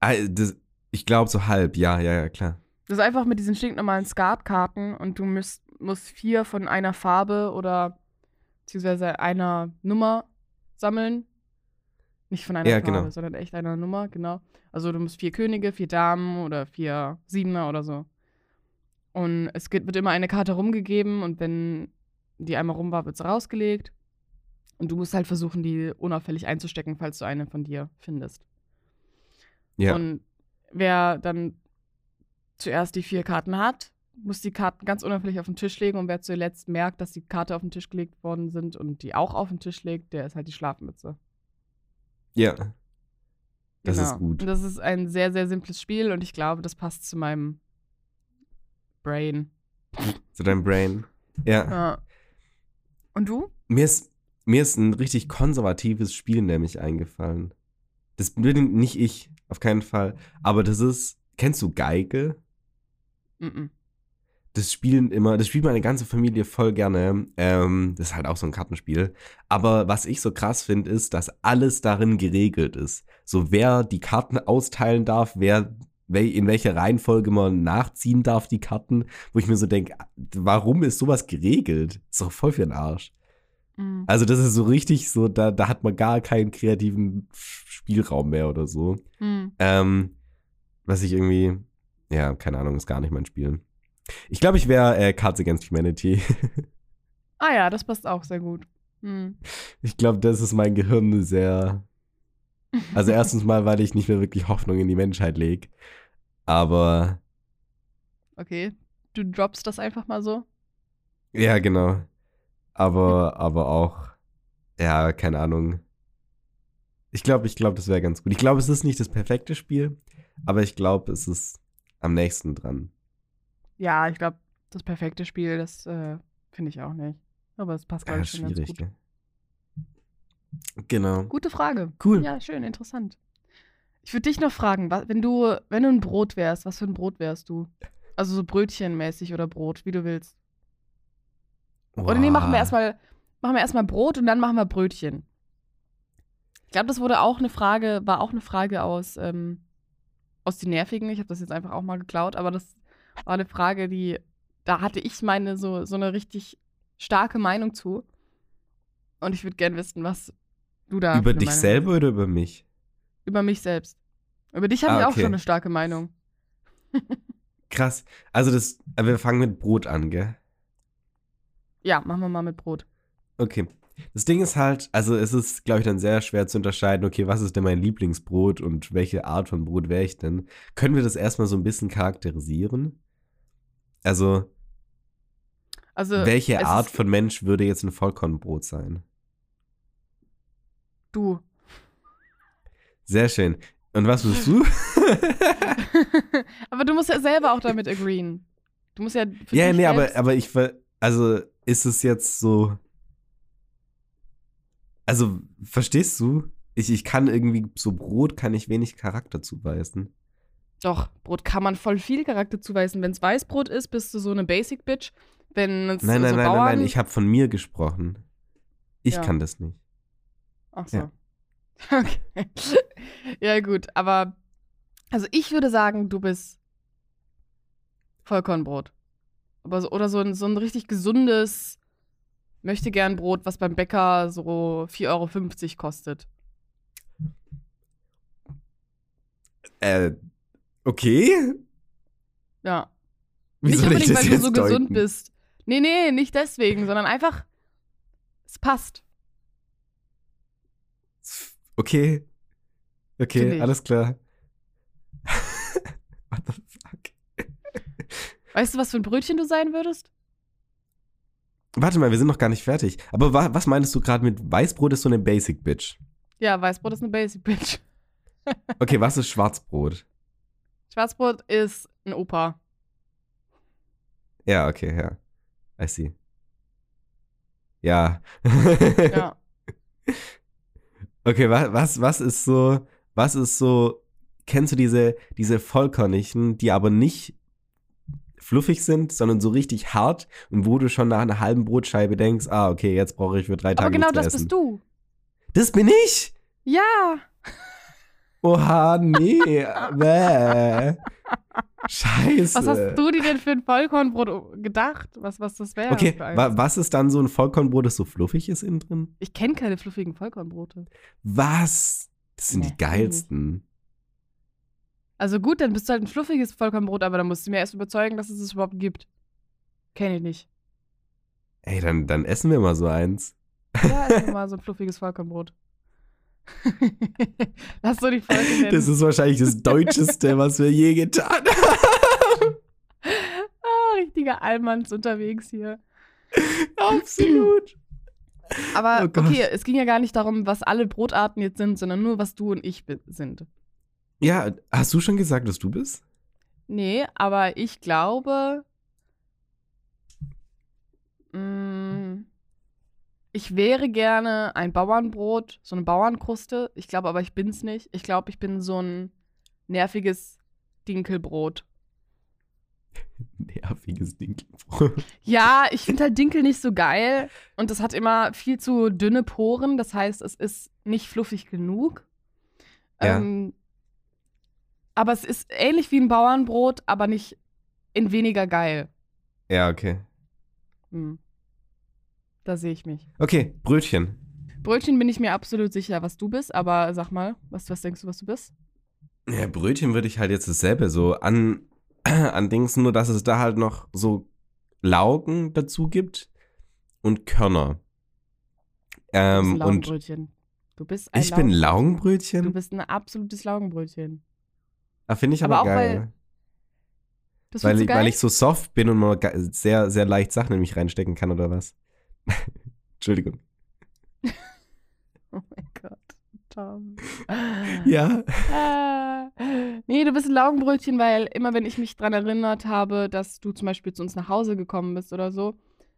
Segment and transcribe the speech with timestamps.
[0.00, 0.56] Ah, das,
[0.90, 2.60] ich glaube so halb, ja, ja, ja, klar.
[2.86, 7.52] Das ist einfach mit diesen stinknormalen Skatkarten und du musst, musst vier von einer Farbe
[7.52, 7.98] oder
[8.60, 10.24] beziehungsweise einer Nummer
[10.76, 11.26] sammeln.
[12.30, 13.10] Nicht von einer Ja, Farbe, genau.
[13.10, 14.40] sondern echt einer Nummer, genau.
[14.72, 18.04] Also du musst vier Könige, vier Damen oder vier Siebener oder so.
[19.12, 21.90] Und es wird immer eine Karte rumgegeben und wenn
[22.38, 23.92] die einmal rum war, wird sie rausgelegt.
[24.78, 28.44] Und du musst halt versuchen, die unauffällig einzustecken, falls du eine von dir findest.
[29.78, 29.94] Ja.
[29.94, 30.20] Und
[30.72, 31.54] wer dann
[32.58, 33.90] zuerst die vier Karten hat,
[34.22, 37.22] muss die Karten ganz unauffällig auf den Tisch legen und wer zuletzt merkt, dass die
[37.22, 40.26] Karte auf den Tisch gelegt worden sind und die auch auf den Tisch legt, der
[40.26, 41.16] ist halt die Schlafmütze.
[42.34, 42.74] ja.
[43.84, 44.10] Das Genau.
[44.10, 44.42] ist gut.
[44.42, 47.60] Und das ist ein sehr, sehr simples Spiel und ich glaube, das passt zu meinem
[49.04, 49.50] Brain.
[50.32, 51.06] Zu deinem Brain.
[51.46, 51.70] Ja.
[51.70, 51.98] Ja.
[53.14, 53.50] Und du?
[53.68, 54.10] Mir ist,
[54.44, 57.54] mir ist ein richtig konservatives Spiel nämlich eingefallen.
[58.16, 60.16] Das bin nicht ich, auf keinen Fall.
[60.42, 62.36] Aber das ist, kennst du Geige?
[63.38, 63.70] Mhm.
[64.54, 67.26] Das spielen immer, das spielt meine ganze Familie voll gerne.
[67.36, 69.14] Ähm, das ist halt auch so ein Kartenspiel.
[69.48, 73.04] Aber was ich so krass finde, ist, dass alles darin geregelt ist.
[73.24, 75.72] So wer die Karten austeilen darf, wer
[76.10, 79.94] in welcher Reihenfolge man nachziehen darf, die Karten, wo ich mir so denke,
[80.34, 82.00] warum ist sowas geregelt?
[82.10, 83.12] Ist doch voll für den Arsch.
[83.78, 84.04] Mhm.
[84.06, 88.48] Also, das ist so richtig so, da, da hat man gar keinen kreativen Spielraum mehr
[88.48, 88.96] oder so.
[89.20, 89.52] Mhm.
[89.58, 90.16] Ähm,
[90.84, 91.56] was ich irgendwie,
[92.10, 93.60] ja, keine Ahnung, ist gar nicht mein Spiel.
[94.28, 96.20] Ich glaube, ich wäre äh, Cards Against Humanity.
[97.40, 98.66] Ah ja, das passt auch sehr gut.
[99.00, 99.36] Mhm.
[99.80, 101.84] ich glaube, das ist mein Gehirn sehr.
[102.96, 105.68] Also, erstens mal, weil ich nicht mehr wirklich Hoffnung in die Menschheit lege.
[106.46, 107.20] Aber,
[108.36, 108.72] Okay.
[109.14, 110.44] Du droppst das einfach mal so?
[111.32, 112.02] ja, genau.
[112.78, 113.98] Aber, aber auch,
[114.78, 115.80] ja, keine Ahnung.
[117.10, 118.32] Ich glaube, ich glaube, das wäre ganz gut.
[118.32, 119.96] Ich glaube, es ist nicht das perfekte Spiel,
[120.46, 121.60] aber ich glaube, es ist
[122.00, 122.90] am nächsten dran.
[123.78, 124.38] Ja, ich glaube,
[124.70, 126.18] das perfekte Spiel, das äh,
[126.52, 127.18] finde ich auch nicht.
[127.56, 128.78] Aber es passt, glaube Ja, ich, schon ganz schwierig, gut.
[128.78, 128.92] gell?
[130.86, 131.24] Genau.
[131.24, 131.92] Gute Frage.
[132.04, 132.22] Cool.
[132.22, 133.18] Ja, schön, interessant.
[134.02, 136.94] Ich würde dich noch fragen, wenn du, wenn du ein Brot wärst, was für ein
[136.94, 137.66] Brot wärst du?
[138.16, 140.37] Also so Brötchenmäßig oder Brot, wie du willst.
[142.04, 142.98] Oder nee, machen wir erstmal
[143.40, 145.24] machen wir erstmal Brot und dann machen wir Brötchen.
[146.66, 149.62] Ich glaube, das wurde auch eine Frage, war auch eine Frage aus, ähm,
[150.44, 151.08] aus die Nervigen.
[151.08, 152.76] Ich habe das jetzt einfach auch mal geklaut, aber das
[153.24, 154.18] war eine Frage, die,
[154.64, 156.58] da hatte ich meine, so, so eine richtig
[156.98, 158.04] starke Meinung zu.
[159.20, 160.32] Und ich würde gern wissen, was
[160.88, 161.18] du da.
[161.18, 161.96] Über dich Meinung selber hast.
[161.96, 162.66] oder über mich?
[163.24, 163.96] Über mich selbst.
[164.52, 166.10] Über dich habe Ah, ich auch schon eine starke Meinung.
[167.70, 168.04] Krass.
[168.32, 170.36] Also das, wir fangen mit Brot an, gell?
[171.88, 172.84] Ja, machen wir mal mit Brot.
[173.38, 173.66] Okay.
[174.12, 177.26] Das Ding ist halt, also es ist, glaube ich, dann sehr schwer zu unterscheiden, okay,
[177.26, 180.48] was ist denn mein Lieblingsbrot und welche Art von Brot wäre ich denn?
[180.74, 183.02] Können wir das erstmal so ein bisschen charakterisieren?
[184.04, 184.50] Also,
[185.94, 189.02] Also, welche Art von Mensch würde jetzt ein Vollkornbrot sein?
[191.10, 191.40] Du.
[193.04, 193.56] Sehr schön.
[193.94, 194.62] Und was bist du?
[196.70, 198.44] aber du musst ja selber auch damit agreeen.
[198.94, 199.24] Du musst ja.
[199.50, 202.78] Ja, nee, aber, aber ich, ver- also ist es jetzt so,
[205.06, 206.50] also verstehst du?
[206.74, 210.14] Ich, ich kann irgendwie, so Brot kann ich wenig Charakter zuweisen.
[210.82, 213.02] Doch, Brot kann man voll viel Charakter zuweisen.
[213.02, 215.10] Wenn es Weißbrot ist, bist du so eine Basic Bitch.
[215.54, 218.18] Wenn es Nein, nein, so nein, Bauern, nein, nein, ich habe von mir gesprochen.
[219.02, 219.22] Ich Ja.
[219.22, 219.76] kann das nicht.
[220.72, 220.96] Ach so.
[220.96, 221.12] Ja.
[221.92, 222.48] Okay.
[223.40, 224.36] ja, gut, aber.
[225.10, 226.60] Also, ich würde sagen, du bist
[228.24, 228.92] Vollkornbrot.
[229.62, 231.78] Aber so, oder so ein, so ein richtig gesundes,
[232.62, 236.26] möchte gern Brot, was beim Bäcker so 4,50 Euro kostet.
[239.80, 240.12] Äh,
[240.84, 241.54] okay.
[242.62, 242.90] Ja.
[243.60, 244.68] Wie nicht unbedingt, weil du so deuten?
[244.68, 245.32] gesund bist.
[245.66, 247.44] Nee, nee, nicht deswegen, sondern einfach,
[248.46, 249.02] es passt.
[251.76, 252.26] Okay.
[253.18, 254.14] Okay, alles klar.
[256.30, 256.52] What the?
[258.54, 260.10] Weißt du, was für ein Brötchen du sein würdest?
[261.74, 262.98] Warte mal, wir sind noch gar nicht fertig.
[263.12, 265.98] Aber wa was meinst du gerade mit Weißbrot ist so eine Basic Bitch?
[266.38, 267.78] Ja, Weißbrot ist eine Basic Bitch.
[268.78, 270.06] Okay, was ist Schwarzbrot?
[270.94, 272.58] Schwarzbrot ist ein Opa.
[274.46, 275.18] Ja, okay, ja.
[275.78, 276.14] I see.
[277.82, 278.22] Ja.
[279.12, 279.36] Ja.
[281.24, 284.02] Okay, wa was, was ist so, was ist so,
[284.46, 287.37] kennst du diese, diese Vollkornigen, die aber nicht
[288.40, 292.46] fluffig sind, sondern so richtig hart und wo du schon nach einer halben Brotscheibe denkst,
[292.48, 294.38] ah, okay, jetzt brauche ich für drei Tage Aber genau das essen.
[294.38, 294.80] bist du.
[295.54, 296.34] Das bin ich?
[296.64, 297.16] Ja.
[298.42, 299.40] Oha, nee.
[299.96, 300.94] Bäh.
[301.88, 302.54] Scheiße.
[302.58, 305.08] Was hast du dir denn für ein Vollkornbrot gedacht?
[305.16, 305.92] Was, was das wäre?
[305.92, 309.16] Okay, wa was ist dann so ein Vollkornbrot, das so fluffig ist innen drin?
[309.20, 310.86] Ich kenne keine fluffigen Vollkornbrote.
[311.22, 312.10] Was?
[312.36, 313.67] Das sind Nee, die geilsten.
[315.18, 317.74] Also gut, dann bist du halt ein fluffiges Vollkornbrot, aber dann musst du mir erst
[317.74, 319.06] überzeugen, dass es es überhaupt gibt.
[319.94, 320.48] Kenne ich nicht.
[321.62, 323.34] Ey, dann, dann essen wir mal so eins.
[323.82, 325.52] Ja, ist mal so ein fluffiges Vollkornbrot.
[327.82, 328.70] Lass so die Folge nennen.
[328.72, 331.44] Das ist wahrscheinlich das Deutscheste, was wir je getan haben.
[333.02, 335.78] ah, richtiger Allmanns unterwegs hier.
[336.76, 337.76] Absolut.
[338.74, 342.02] Aber Oh okay, es ging ja gar nicht darum, was alle Brotarten jetzt sind, sondern
[342.02, 343.44] nur, was du und ich sind.
[344.20, 346.02] Ja, hast du schon gesagt, dass du bist?
[346.66, 348.64] Nee, aber ich glaube,
[351.32, 352.24] mh,
[353.32, 356.70] ich wäre gerne ein Bauernbrot, so eine Bauernkruste.
[356.74, 357.88] Ich glaube aber, ich bin's nicht.
[357.92, 359.12] Ich glaube, ich bin so ein
[359.68, 360.38] nerviges
[360.88, 361.64] Dinkelbrot.
[363.38, 365.04] Nerviges Dinkelbrot.
[365.22, 369.22] Ja, ich finde halt Dinkel nicht so geil und es hat immer viel zu dünne
[369.22, 369.76] Poren.
[369.76, 372.04] Das heißt, es ist nicht fluffig genug.
[373.00, 373.18] Ja.
[373.18, 373.54] Ähm,
[374.98, 377.38] aber es ist ähnlich wie ein Bauernbrot, aber nicht
[377.94, 378.88] in weniger geil.
[379.48, 380.00] Ja, okay.
[380.90, 381.18] Hm.
[382.42, 383.08] Da sehe ich mich.
[383.20, 384.16] Okay, Brötchen.
[384.62, 388.00] Brötchen bin ich mir absolut sicher, was du bist, aber sag mal, was, was denkst
[388.02, 388.52] du, was du bist?
[389.28, 391.60] Ja, Brötchen würde ich halt jetzt dasselbe so an,
[392.02, 394.28] an Dings, nur dass es da halt noch so
[394.82, 396.28] Laugen dazu gibt
[397.02, 397.74] und Körner.
[397.74, 400.28] Du bist Ähm, Laugenbrötchen.
[400.76, 402.42] Du bist ein ich bin Laugen- Laugenbrötchen?
[402.44, 404.24] Du bist ein absolutes Laugenbrötchen.
[405.08, 406.12] Ah, Finde ich aber aber, auch, weil- geil.
[407.50, 408.02] Das Weil, findest ich, du geil?
[408.02, 411.14] weil ich so soft bin und man ga- sehr, sehr leicht Sachen in mich reinstecken
[411.14, 411.74] kann oder was?
[412.96, 413.40] Entschuldigung.
[415.30, 415.98] Oh mein Gott,
[416.48, 416.96] Tom.
[417.84, 418.22] Ja.
[418.50, 423.38] Äh, nee, du bist ein Laugenbrötchen, weil immer wenn ich mich dran erinnert habe, dass
[423.40, 425.54] du zum Beispiel zu uns nach Hause gekommen bist oder so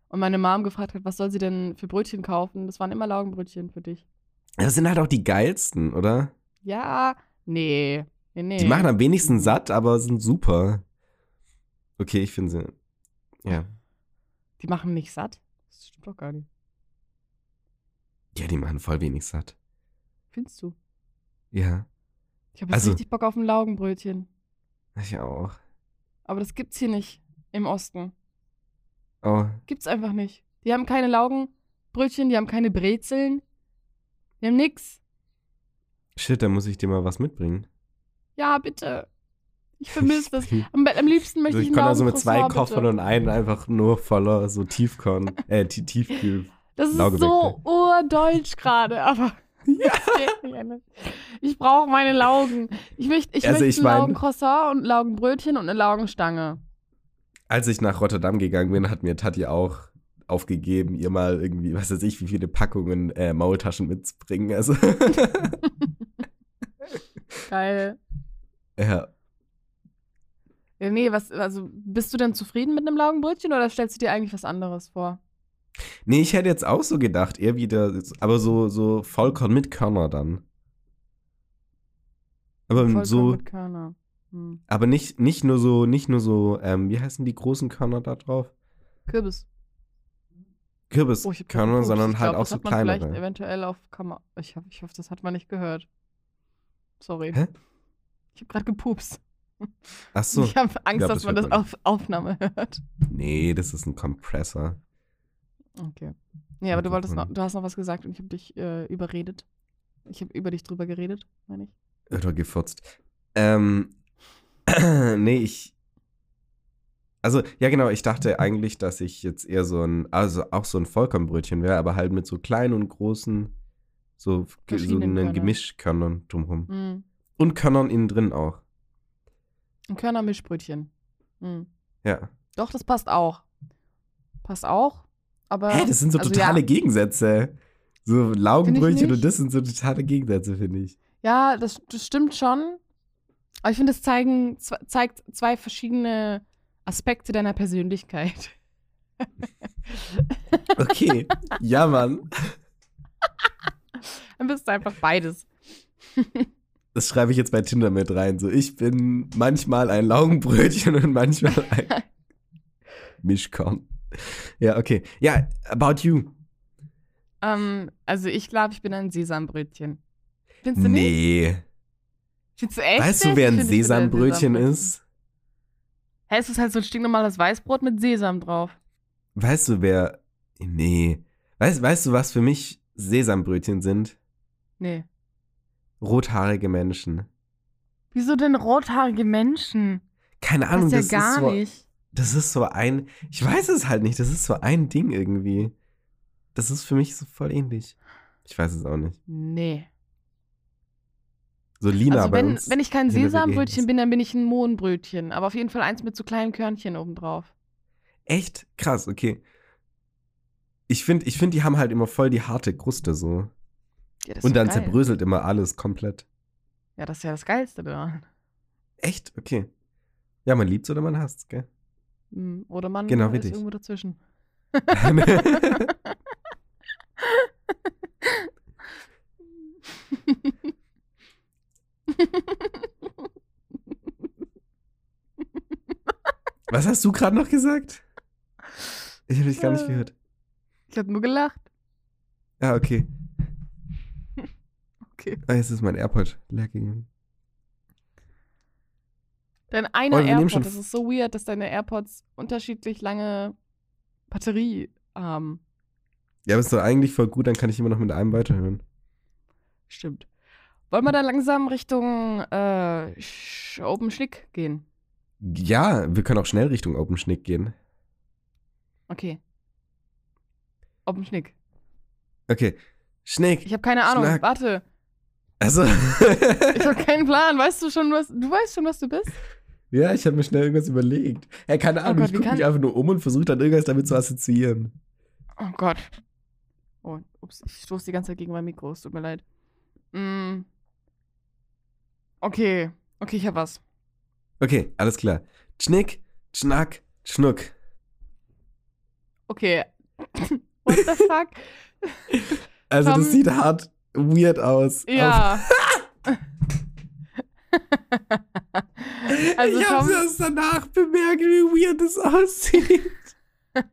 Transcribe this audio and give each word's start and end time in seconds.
und 0.09 0.19
meine 0.21 0.37
Mom 0.39 0.65
gefragt 0.65 0.95
hat, 0.95 1.05
was 1.05 1.17
soll 1.17 1.31
sie 1.31 1.39
denn 1.39 1.77
für 1.77 1.87
Brötchen 1.87 2.23
kaufen, 2.23 2.67
das 2.67 2.81
waren 2.81 2.91
immer 2.91 3.07
Laugenbrötchen 3.07 3.71
für 3.71 3.81
dich. 3.81 4.05
Das 4.57 4.75
sind 4.75 4.89
halt 4.89 4.99
auch 4.99 5.07
die 5.07 5.23
geilsten, 5.23 5.95
oder? 5.95 6.33
Ja, 6.63 7.15
nee. 7.47 8.05
Nee, 8.43 8.57
nee. 8.57 8.59
Die 8.59 8.68
machen 8.68 8.86
am 8.86 8.99
wenigsten 8.99 9.41
satt, 9.41 9.70
aber 9.70 9.99
sind 10.01 10.20
super. 10.20 10.82
Okay, 11.99 12.22
ich 12.22 12.32
finde 12.32 12.51
sie. 12.51 12.72
Ja. 13.49 13.66
Die 14.62 14.66
machen 14.66 14.95
nicht 14.95 15.12
satt? 15.12 15.41
Das 15.68 15.88
stimmt 15.88 16.07
doch 16.07 16.16
gar 16.16 16.32
nicht. 16.32 16.49
Ja, 18.38 18.47
die 18.47 18.57
machen 18.57 18.80
voll 18.80 19.01
wenig 19.01 19.24
satt. 19.26 19.57
Findest 20.30 20.62
du? 20.62 20.74
Ja. 21.51 21.86
Ich 22.55 22.62
habe 22.62 22.70
jetzt 22.72 22.74
Also- 22.80 22.91
richtig 22.93 23.11
Bock 23.11 23.22
auf 23.22 23.36
ein 23.36 23.45
Laugenbrötchen. 23.45 24.28
Ich 24.97 25.18
auch. 25.18 25.53
Aber 26.24 26.41
das 26.41 26.55
gibt's 26.55 26.78
hier 26.78 26.88
nicht 26.88 27.22
im 27.53 27.66
Osten. 27.66 28.12
Oh. 29.22 29.45
Gibt's 29.66 29.86
einfach 29.86 30.12
nicht. 30.12 30.45
Die 30.64 30.72
haben 30.72 30.86
keine 30.86 31.07
Laugenbrötchen, 31.09 32.28
die 32.30 32.36
haben 32.36 32.47
keine 32.47 32.70
Brezeln. 32.70 33.43
Die 34.41 34.47
haben 34.47 34.57
nix. 34.57 35.01
Shit, 36.16 36.41
da 36.43 36.49
muss 36.49 36.66
ich 36.66 36.78
dir 36.78 36.88
mal 36.88 37.05
was 37.05 37.18
mitbringen. 37.18 37.66
Ja, 38.41 38.57
bitte. 38.59 39.07
Ich 39.78 39.91
vermisse 39.93 40.30
das. 40.30 40.47
Am, 40.72 40.86
am 40.86 41.07
liebsten 41.07 41.43
möchte 41.43 41.59
Also 41.59 41.62
ich 41.62 41.68
ich 41.68 41.74
kann 41.74 41.88
also 41.88 42.05
mit 42.05 42.16
zwei 42.18 42.38
Laugencroissant, 42.38 42.68
Koffern 42.70 42.84
bitte. 42.84 42.95
und 42.95 42.99
einen 43.01 43.28
einfach 43.28 43.68
nur 43.68 43.99
voller 43.99 44.49
so 44.49 44.64
Tiefkorn, 44.64 45.30
äh, 45.49 45.66
Tie- 45.66 45.84
Tiefkühl. 45.84 46.47
Das 46.76 46.88
ist 46.88 46.97
so 46.97 47.61
urdeutsch 47.64 48.57
gerade, 48.57 49.03
aber 49.03 49.32
Ja. 49.66 49.93
ich 51.43 51.59
brauche 51.59 51.86
meine 51.91 52.14
Laugen. 52.16 52.70
Ich 52.97 53.09
möchte, 53.09 53.36
ich 53.36 53.45
Also 53.47 53.61
möchte 53.62 53.66
ich 53.66 53.78
ein 53.78 53.84
mein- 53.84 53.99
Laugencroissant 53.99 54.70
und 54.76 54.82
ein 54.82 54.86
Laugenbrötchen 54.86 55.57
und 55.59 55.68
eine 55.68 55.74
Laugenstange. 55.78 56.57
Als 57.49 57.68
ich 57.68 57.82
nach 57.82 58.01
Rotterdam 58.01 58.38
gegangen 58.38 58.72
bin, 58.72 58.88
hat 58.91 59.03
mir 59.03 59.16
Tati 59.16 59.45
auch 59.45 59.80
aufgegeben, 60.28 60.95
ihr 60.95 61.11
mal 61.11 61.43
irgendwie, 61.43 61.74
was 61.74 61.91
weiß 61.91 62.03
ich, 62.05 62.20
wie 62.22 62.28
viele 62.28 62.49
Packungen 62.49 63.11
äh, 63.11 63.34
Maultaschen 63.34 63.86
mitzubringen. 63.88 64.55
Also, 64.57 64.74
Geil. 67.51 67.99
Ja. 68.85 69.09
Ja, 70.78 70.91
nee, 70.91 71.12
was, 71.12 71.31
also 71.31 71.68
bist 71.72 72.12
du 72.12 72.16
denn 72.16 72.35
zufrieden 72.35 72.74
mit 72.74 72.87
einem 72.87 72.97
Laugenbrötchen 72.97 73.53
oder 73.53 73.68
stellst 73.68 73.97
du 73.97 73.99
dir 73.99 74.12
eigentlich 74.12 74.33
was 74.33 74.45
anderes 74.45 74.89
vor? 74.89 75.18
Nee, 76.07 76.22
ich 76.22 76.33
hätte 76.33 76.49
jetzt 76.49 76.66
auch 76.66 76.83
so 76.83 76.99
gedacht, 76.99 77.39
eher 77.39 77.57
wieder, 77.57 77.93
aber 78.20 78.39
so, 78.39 78.68
so 78.68 79.03
Vollkorn 79.03 79.53
mit 79.53 79.70
Körner 79.70 80.09
dann. 80.09 80.43
Aber 82.68 82.83
Vollkorn 82.83 83.05
so, 83.05 83.26
mit 83.33 83.47
Körner. 83.47 83.95
Hm. 84.33 84.61
aber 84.68 84.87
nicht, 84.87 85.18
nicht 85.18 85.43
nur 85.43 85.59
so, 85.59 85.87
nicht 85.87 86.09
nur 86.09 86.20
so, 86.20 86.61
ähm, 86.62 86.89
wie 86.89 87.01
heißen 87.01 87.24
die 87.24 87.35
großen 87.35 87.68
Körner 87.68 88.01
da 88.01 88.14
drauf? 88.14 88.55
Kürbis. 89.07 89.47
Oh, 90.91 90.95
Kürbiskörner, 90.95 91.72
gerade 91.72 91.87
sondern 91.87 92.18
halt 92.18 92.33
glaub, 92.33 92.41
auch 92.41 92.49
das 92.49 92.51
so 92.51 92.57
man 92.62 92.72
vielleicht 92.72 93.01
kleinere. 93.01 93.18
eventuell 93.18 93.64
auf 93.64 93.76
Kamera. 93.91 94.20
Ich, 94.37 94.57
hab, 94.57 94.64
ich 94.70 94.83
hoffe, 94.83 94.93
das 94.97 95.11
hat 95.11 95.22
man 95.22 95.35
nicht 95.35 95.49
gehört. 95.49 95.89
Sorry. 96.99 97.33
Hä? 97.33 97.47
Ich 98.35 98.43
habe 98.43 98.49
gerade 98.49 98.64
gepupst. 98.64 99.20
Ach 100.14 100.24
so, 100.24 100.45
Ich 100.45 100.57
habe 100.57 100.74
Angst, 100.85 100.99
glaub, 100.99 101.09
dass 101.09 101.22
das 101.22 101.24
man 101.24 101.35
das 101.35 101.51
auf 101.51 101.74
Aufnahme 101.85 102.39
hört. 102.41 102.81
nee, 103.11 103.55
das 103.55 103.74
ist 103.74 103.87
ein 103.87 103.95
Kompressor. 103.95 104.76
Okay. 105.78 106.14
Nee, 106.61 106.72
aber 106.72 106.83
du 106.83 106.91
wolltest 106.91 107.14
noch, 107.14 107.26
du 107.33 107.41
hast 107.41 107.55
noch 107.55 107.62
was 107.62 107.76
gesagt 107.76 108.05
und 108.05 108.12
ich 108.12 108.18
habe 108.18 108.28
dich 108.28 108.57
äh, 108.57 108.85
überredet. 108.87 109.47
Ich 110.05 110.20
habe 110.20 110.33
über 110.33 110.51
dich 110.51 110.62
drüber 110.62 110.87
geredet, 110.87 111.26
meine 111.47 111.64
ich. 111.64 111.70
Oder 112.14 112.33
gefurzt. 112.33 112.83
Ähm, 113.35 113.91
nee, 115.16 115.39
ich. 115.39 115.74
Also, 117.22 117.43
ja, 117.59 117.68
genau, 117.68 117.91
ich 117.91 118.03
dachte 118.03 118.41
eigentlich, 118.41 118.78
dass 118.78 119.01
ich 119.01 119.22
jetzt 119.22 119.45
eher 119.45 119.64
so 119.64 119.83
ein, 119.83 120.11
also 120.12 120.51
auch 120.51 120.64
so 120.64 120.78
ein 120.78 120.87
Vollkornbrötchen 120.87 121.62
wäre, 121.62 121.76
aber 121.76 121.95
halt 121.95 122.12
mit 122.12 122.26
so 122.26 122.39
kleinen 122.39 122.72
und 122.72 122.89
großen, 122.89 123.55
so, 124.16 124.47
so 124.47 124.57
Körnern. 124.66 125.33
Gemischkörnern 125.35 126.24
drumherum. 126.28 126.68
Hm. 126.68 127.05
Und 127.41 127.55
Körnern 127.55 127.88
innen 127.88 128.07
drin 128.07 128.34
auch. 128.34 128.59
Ein 129.88 129.97
Körnermischbrötchen. 129.97 130.91
Hm. 131.41 131.66
Ja. 132.05 132.28
Doch, 132.55 132.70
das 132.70 132.84
passt 132.84 133.09
auch. 133.09 133.43
Passt 134.43 134.66
auch, 134.66 135.05
aber. 135.49 135.70
Hä, 135.70 135.86
das 135.88 136.01
sind 136.01 136.12
so 136.12 136.18
also 136.18 136.30
totale 136.30 136.61
Ja, 136.61 136.66
Gegensätze. 136.66 137.57
So 138.05 138.32
Laugenbrötchen 138.34 139.11
und 139.11 139.24
das 139.24 139.38
sind 139.38 139.53
so 139.53 139.62
totale 139.62 140.05
Gegensätze, 140.05 140.57
finde 140.59 140.80
ich. 140.80 140.99
ja 141.22 141.57
das, 141.57 141.80
das 141.88 142.05
stimmt 142.07 142.34
schon. 142.34 142.76
Aber 143.62 143.70
ich 143.70 143.76
finde, 143.78 143.93
es 143.93 144.03
zeigen, 144.03 144.59
zeigt 144.59 145.22
zwei 145.32 145.57
verschiedene 145.57 146.45
Aspekte 146.84 147.32
deiner 147.32 147.55
Persönlichkeit. 147.55 148.51
Okay. 150.76 151.26
ja, 151.61 151.86
Mann. 151.86 152.30
Dann 154.38 154.47
bist 154.47 154.66
du 154.66 154.72
einfach 154.72 154.95
beides. 154.95 155.47
Das 156.93 157.09
schreibe 157.09 157.30
ich 157.30 157.38
jetzt 157.38 157.53
bei 157.53 157.62
Tinder 157.62 157.91
mit 157.91 158.11
rein. 158.11 158.38
So, 158.38 158.49
ich 158.49 158.76
bin 158.76 159.30
manchmal 159.36 159.91
ein 159.91 160.07
Laugenbrötchen 160.07 160.95
und 160.97 161.12
manchmal 161.12 161.53
ein 161.70 162.03
Mischkorn. 163.22 163.86
Ja, 164.59 164.76
okay. 164.76 165.03
Ja, 165.20 165.49
about 165.68 166.03
you. 166.03 166.24
Ähm, 167.43 167.91
also 168.07 168.28
ich 168.28 168.49
glaube, 168.49 168.74
ich 168.74 168.82
bin 168.82 168.93
ein 168.93 169.11
Sesambrötchen. 169.11 169.99
Findest 170.62 170.84
du 170.84 170.91
nicht? 170.91 171.03
Nee. 171.03 171.57
Findest 172.57 172.78
du 172.78 172.82
echt 172.82 173.01
Weißt 173.01 173.24
du, 173.24 173.36
wer 173.36 173.49
ein 173.49 173.64
Sesambrötchen 173.64 174.55
Sesambrötchen. 174.55 174.57
ist? 174.57 175.05
Hä, 176.28 176.36
es 176.38 176.49
ist 176.49 176.59
halt 176.59 176.72
so 176.72 176.80
ein 176.80 176.84
stinknormales 176.84 177.38
Weißbrot 177.38 177.82
mit 177.82 178.01
Sesam 178.01 178.41
drauf. 178.41 178.70
Weißt 179.34 179.68
du, 179.68 179.80
wer. 179.80 180.20
Nee. 180.59 181.24
Weißt, 181.59 181.80
weißt 181.80 182.07
du, 182.07 182.12
was 182.12 182.32
für 182.32 182.43
mich 182.43 182.80
Sesambrötchen 182.95 183.80
sind? 183.80 184.18
Nee. 184.78 185.05
Rothaarige 186.01 186.69
Menschen. 186.69 187.27
Wieso 188.13 188.37
denn 188.37 188.57
rothaarige 188.57 189.25
Menschen? 189.25 190.01
Keine 190.41 190.69
Ahnung, 190.69 190.91
das 190.91 191.01
ist 191.01 191.13
das, 191.13 191.13
ja 191.13 191.19
gar 191.19 191.35
ist 191.35 191.41
so, 191.41 191.51
nicht. 191.51 191.87
das 192.13 192.35
ist 192.35 192.53
so 192.53 192.65
ein. 192.65 193.09
Ich 193.31 193.45
weiß 193.45 193.69
es 193.69 193.89
halt 193.89 194.03
nicht. 194.03 194.19
Das 194.19 194.29
ist 194.29 194.45
so 194.45 194.55
ein 194.55 194.89
Ding 194.89 195.11
irgendwie. 195.11 195.71
Das 196.55 196.71
ist 196.71 196.85
für 196.85 196.95
mich 196.95 197.17
so 197.17 197.27
voll 197.27 197.53
ähnlich. 197.53 197.97
Ich 198.45 198.59
weiß 198.59 198.73
es 198.73 198.85
auch 198.85 198.97
nicht. 198.97 199.21
Nee. 199.27 199.87
So 201.79 201.91
Lina 201.91 202.17
also 202.17 202.31
bei 202.31 202.39
wenn, 202.39 202.59
wenn 202.67 202.81
ich 202.81 202.91
kein 202.91 203.11
Sesambrötchen 203.11 203.87
bin, 203.87 203.97
dann 203.97 204.11
bin 204.11 204.21
ich 204.21 204.35
ein 204.35 204.45
Mohnbrötchen. 204.45 205.33
Aber 205.33 205.47
auf 205.47 205.55
jeden 205.55 205.71
Fall 205.71 205.83
eins 205.83 206.03
mit 206.03 206.17
so 206.17 206.25
kleinen 206.25 206.53
Körnchen 206.53 206.97
obendrauf. 206.97 207.55
Echt? 208.25 208.67
Krass, 208.77 209.09
okay. 209.09 209.43
Ich 210.89 211.05
finde, 211.05 211.27
ich 211.27 211.39
find, 211.39 211.55
die 211.55 211.63
haben 211.63 211.79
halt 211.79 211.93
immer 211.93 212.07
voll 212.07 212.31
die 212.31 212.43
harte 212.43 212.77
Kruste 212.77 213.15
so. 213.15 213.49
Ja, 214.27 214.35
Und 214.43 214.55
dann 214.55 214.68
geil. 214.68 214.83
zerbröselt 214.83 215.23
immer 215.23 215.45
alles 215.45 215.77
komplett. 215.77 216.27
Ja, 216.97 217.07
das 217.07 217.18
ist 217.18 217.23
ja 217.25 217.31
das 217.33 217.45
Geilste 217.45 217.83
daran. 217.83 218.25
Echt? 218.99 219.33
Okay. 219.39 219.66
Ja, 220.45 220.55
man 220.55 220.68
liebt's 220.68 220.91
oder 220.91 221.01
man 221.01 221.16
hasst's, 221.18 221.49
gell? 221.49 221.66
Hm, 222.33 222.64
Oder 222.68 222.89
man 222.89 223.07
Genau, 223.09 223.31
äh, 223.33 223.39
ist 223.39 223.45
irgendwo 223.47 223.71
dazwischen. 223.71 224.16
Was 236.71 236.87
hast 236.87 237.05
du 237.05 237.12
gerade 237.12 237.35
noch 237.37 237.49
gesagt? 237.49 238.03
Ich 239.27 239.39
habe 239.39 239.49
dich 239.49 239.61
gar 239.61 239.73
nicht 239.73 239.85
Äh. 239.85 239.89
gehört. 239.89 240.14
Ich 240.89 240.99
habe 240.99 241.11
nur 241.12 241.21
gelacht. 241.21 241.61
Ah, 242.61 242.75
okay. 242.75 243.07
Okay. 245.21 245.39
Ah, 245.49 245.55
jetzt 245.55 245.71
ist 245.71 245.83
mein 245.83 245.97
AirPod 245.97 246.39
leer 246.49 246.68
gegangen. 246.68 247.07
Dein 249.68 249.87
einer 249.87 250.16
Oh, 250.16 250.21
AirPod, 250.21 250.64
das 250.64 250.75
ist 250.75 250.91
so 250.91 251.05
weird, 251.05 251.35
dass 251.35 251.45
deine 251.45 251.71
AirPods 251.71 252.25
unterschiedlich 252.37 253.03
lange 253.03 253.55
Batterie 254.31 254.91
haben. 255.14 255.61
Ja, 256.47 256.55
aber 256.55 256.61
ist 256.61 256.73
doch 256.73 256.81
eigentlich 256.81 257.12
voll 257.12 257.29
gut, 257.29 257.47
dann 257.47 257.55
kann 257.55 257.68
ich 257.68 257.79
immer 257.79 257.91
noch 257.91 257.99
mit 257.99 258.11
einem 258.11 258.33
weiterhören. 258.33 258.83
Stimmt. 259.89 260.27
Wollen 260.91 261.05
wir 261.05 261.12
dann 261.12 261.27
langsam 261.27 261.68
Richtung 261.68 262.41
äh, 262.51 263.14
Open 263.83 264.11
Schnick 264.11 264.49
gehen? 264.53 264.87
Ja, 265.41 266.14
wir 266.14 266.25
können 266.25 266.39
auch 266.39 266.47
schnell 266.47 266.68
Richtung 266.68 266.97
Open 266.97 267.16
Schnick 267.18 267.45
gehen. 267.45 267.75
Okay. 269.09 269.39
Open 271.05 271.25
Schnick. 271.25 271.55
Okay. 272.49 272.77
Schnick. 273.25 273.66
Ich 273.66 273.73
habe 273.73 273.83
keine 273.83 274.05
Ahnung. 274.05 274.25
Schnack. 274.25 274.43
Warte. 274.43 274.83
Also. 275.61 275.85
Ich 275.85 276.87
habe 276.87 276.95
keinen 277.05 277.27
Plan. 277.27 277.57
Weißt 277.59 277.83
du 277.83 277.91
schon, 277.91 278.11
was 278.13 278.29
du 278.29 278.51
weißt 278.51 278.75
schon, 278.75 278.85
was 278.87 278.99
du 278.99 279.09
bist? 279.09 279.31
ja, 279.91 280.13
ich 280.15 280.25
habe 280.27 280.35
mir 280.37 280.43
schnell 280.43 280.63
irgendwas 280.63 280.89
überlegt. 280.89 281.47
Hey, 281.67 281.79
keine 281.79 282.03
Ahnung, 282.03 282.19
Oh 282.19 282.21
Gott, 282.23 282.31
ich 282.31 282.37
gucke 282.37 282.53
mich 282.55 282.65
einfach 282.65 282.81
nur 282.81 282.97
um 282.97 283.09
und 283.09 283.21
versuche 283.21 283.45
dann 283.45 283.61
irgendwas 283.61 283.85
damit 283.85 284.09
zu 284.09 284.15
assoziieren. 284.17 284.91
Oh 285.59 285.69
Gott. 285.77 285.99
Oh, 287.03 287.19
ups, 287.41 287.63
ich 287.67 287.73
stoße 287.83 288.07
die 288.07 288.13
ganze 288.13 288.33
Zeit 288.33 288.39
gegen 288.39 288.53
mein 288.53 288.65
Mikro. 288.65 288.93
Es 288.93 289.03
tut 289.03 289.13
mir 289.13 289.21
leid. 289.21 289.43
Mm. 290.13 290.61
Okay. 292.41 292.91
Okay, 293.19 293.37
ich 293.37 293.47
habe 293.47 293.57
was. 293.57 293.81
Okay, 294.61 294.93
alles 294.97 295.17
klar. 295.17 295.43
Schnick, 295.81 296.23
Schnack, 296.55 297.03
Schnuck. 297.25 297.61
Okay. 299.49 299.85
What 300.85 300.97
the 300.97 301.25
fuck? 301.27 301.49
Also, 302.93 303.13
Tom- 303.13 303.21
das 303.21 303.31
sieht 303.31 303.49
hart 303.49 303.89
weird 304.15 304.59
aus. 304.59 305.05
Ja. 305.09 305.61
also 309.57 309.79
ich 309.79 309.89
habe 309.89 310.07
Tom, 310.07 310.11
erst 310.11 310.41
danach 310.41 310.87
bemerkt, 310.89 311.41
wie 311.41 311.63
weird 311.63 312.01
es 312.01 312.19
aussieht. 312.19 313.37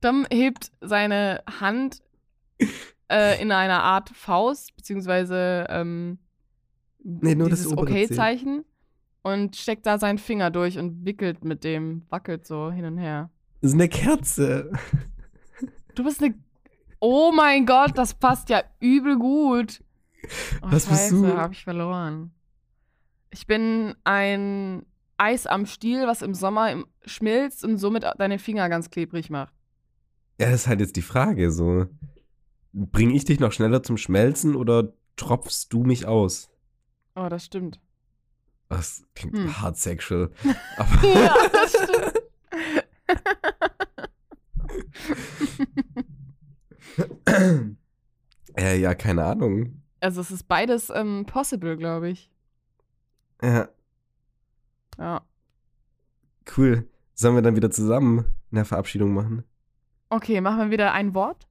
Tom 0.00 0.26
hebt 0.30 0.70
seine 0.80 1.42
Hand 1.60 2.02
äh, 3.10 3.40
in 3.42 3.52
einer 3.52 3.82
Art 3.82 4.10
Faust, 4.10 4.74
beziehungsweise 4.76 5.66
ähm, 5.68 6.18
Nee, 7.02 7.34
nur 7.34 7.48
das. 7.48 7.66
Okay-Zeichen 7.66 8.64
und 9.22 9.56
steckt 9.56 9.86
da 9.86 9.98
seinen 9.98 10.18
Finger 10.18 10.50
durch 10.50 10.78
und 10.78 11.04
wickelt 11.04 11.44
mit 11.44 11.64
dem, 11.64 12.02
wackelt 12.08 12.46
so 12.46 12.70
hin 12.70 12.84
und 12.84 12.98
her. 12.98 13.30
Das 13.60 13.70
ist 13.70 13.74
eine 13.74 13.88
Kerze. 13.88 14.70
Du 15.94 16.04
bist 16.04 16.22
eine. 16.22 16.34
Oh 17.00 17.32
mein 17.32 17.66
Gott, 17.66 17.96
das 17.96 18.14
passt 18.14 18.48
ja 18.50 18.62
übel 18.78 19.18
gut. 19.18 19.82
Oh, 20.62 20.66
Was 20.70 20.86
bist 20.86 21.00
Scheiße, 21.00 21.22
du? 21.22 21.36
hab 21.36 21.52
ich 21.52 21.64
verloren. 21.64 22.32
Ich 23.30 23.46
bin 23.46 23.94
ein 24.04 24.84
Eis 25.16 25.46
am 25.46 25.66
Stiel, 25.66 26.06
was 26.06 26.20
im 26.22 26.34
Sommer 26.34 26.70
im 26.70 26.86
schmilzt 27.06 27.64
und 27.64 27.78
somit 27.78 28.04
deine 28.18 28.38
Finger 28.38 28.68
ganz 28.68 28.90
klebrig 28.90 29.30
macht. 29.30 29.54
Ja, 30.38 30.50
das 30.50 30.62
ist 30.62 30.66
halt 30.68 30.80
jetzt 30.80 30.96
die 30.96 31.02
Frage, 31.02 31.50
so. 31.50 31.86
Bring 32.72 33.10
ich 33.10 33.24
dich 33.24 33.40
noch 33.40 33.52
schneller 33.52 33.82
zum 33.82 33.96
Schmelzen 33.96 34.54
oder 34.54 34.92
tropfst 35.16 35.68
du 35.70 35.82
mich 35.84 36.06
aus? 36.06 36.50
Oh, 37.16 37.28
das 37.28 37.44
stimmt. 37.46 37.80
Das 38.68 39.02
klingt 39.14 39.36
Hm. 39.36 39.60
hart 39.60 39.76
sexual. 39.76 40.30
Aber 40.76 41.06
ja, 41.06 41.34
das 41.52 41.70
stimmt. 41.72 42.12
äh, 48.56 48.78
ja, 48.80 48.94
keine 48.94 49.24
Ahnung. 49.24 49.82
Also 50.00 50.20
es 50.20 50.30
ist 50.30 50.44
beides 50.48 50.90
ähm, 50.90 51.26
possible, 51.26 51.76
glaube 51.76 52.08
ich. 52.10 52.30
Ja, 53.42 53.68
Ja. 54.98 55.22
cool. 56.56 56.88
Sollen 57.14 57.34
wir 57.34 57.42
dann 57.42 57.56
wieder 57.56 57.70
zusammen 57.70 58.24
eine 58.50 58.64
Verabschiedung 58.64 59.12
machen? 59.12 59.44
Okay, 60.08 60.40
machen 60.40 60.58
wir 60.58 60.70
wieder 60.70 60.92
ein 60.92 61.14
Wort. 61.14 61.46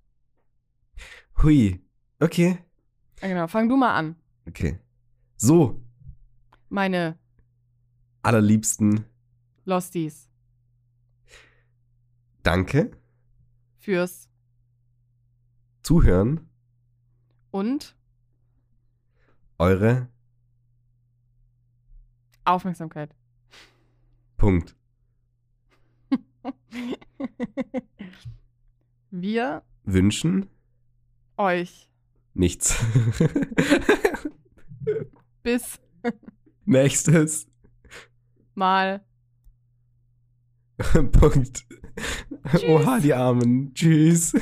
Hui. 1.42 1.80
Okay. 2.20 2.58
Ja, 3.22 3.28
genau, 3.28 3.48
fang 3.48 3.70
du 3.70 3.78
mal 3.78 3.96
an. 3.96 4.16
Okay. 4.48 4.80
So, 5.38 5.82
Meine 6.70 7.18
allerliebsten, 8.24 9.06
Losties 9.66 10.28
danke, 12.44 12.92
fürs 13.78 14.29
Zuhören, 15.90 16.48
und 17.50 17.96
eure 19.58 20.08
Aufmerksamkeit. 22.46 23.16
Punkt. 24.38 24.76
Wir 29.10 29.64
Wünschen 29.84 30.48
euch 31.38 31.90
nichts. 32.36 32.86
bis 35.42 35.80
Nächstes. 36.66 37.48
mal 38.54 39.04
Punkt. 41.12 41.66
Oha, 42.68 43.00
die 43.00 43.16
Armen. 43.16 43.74
Tschüss. 43.74 44.36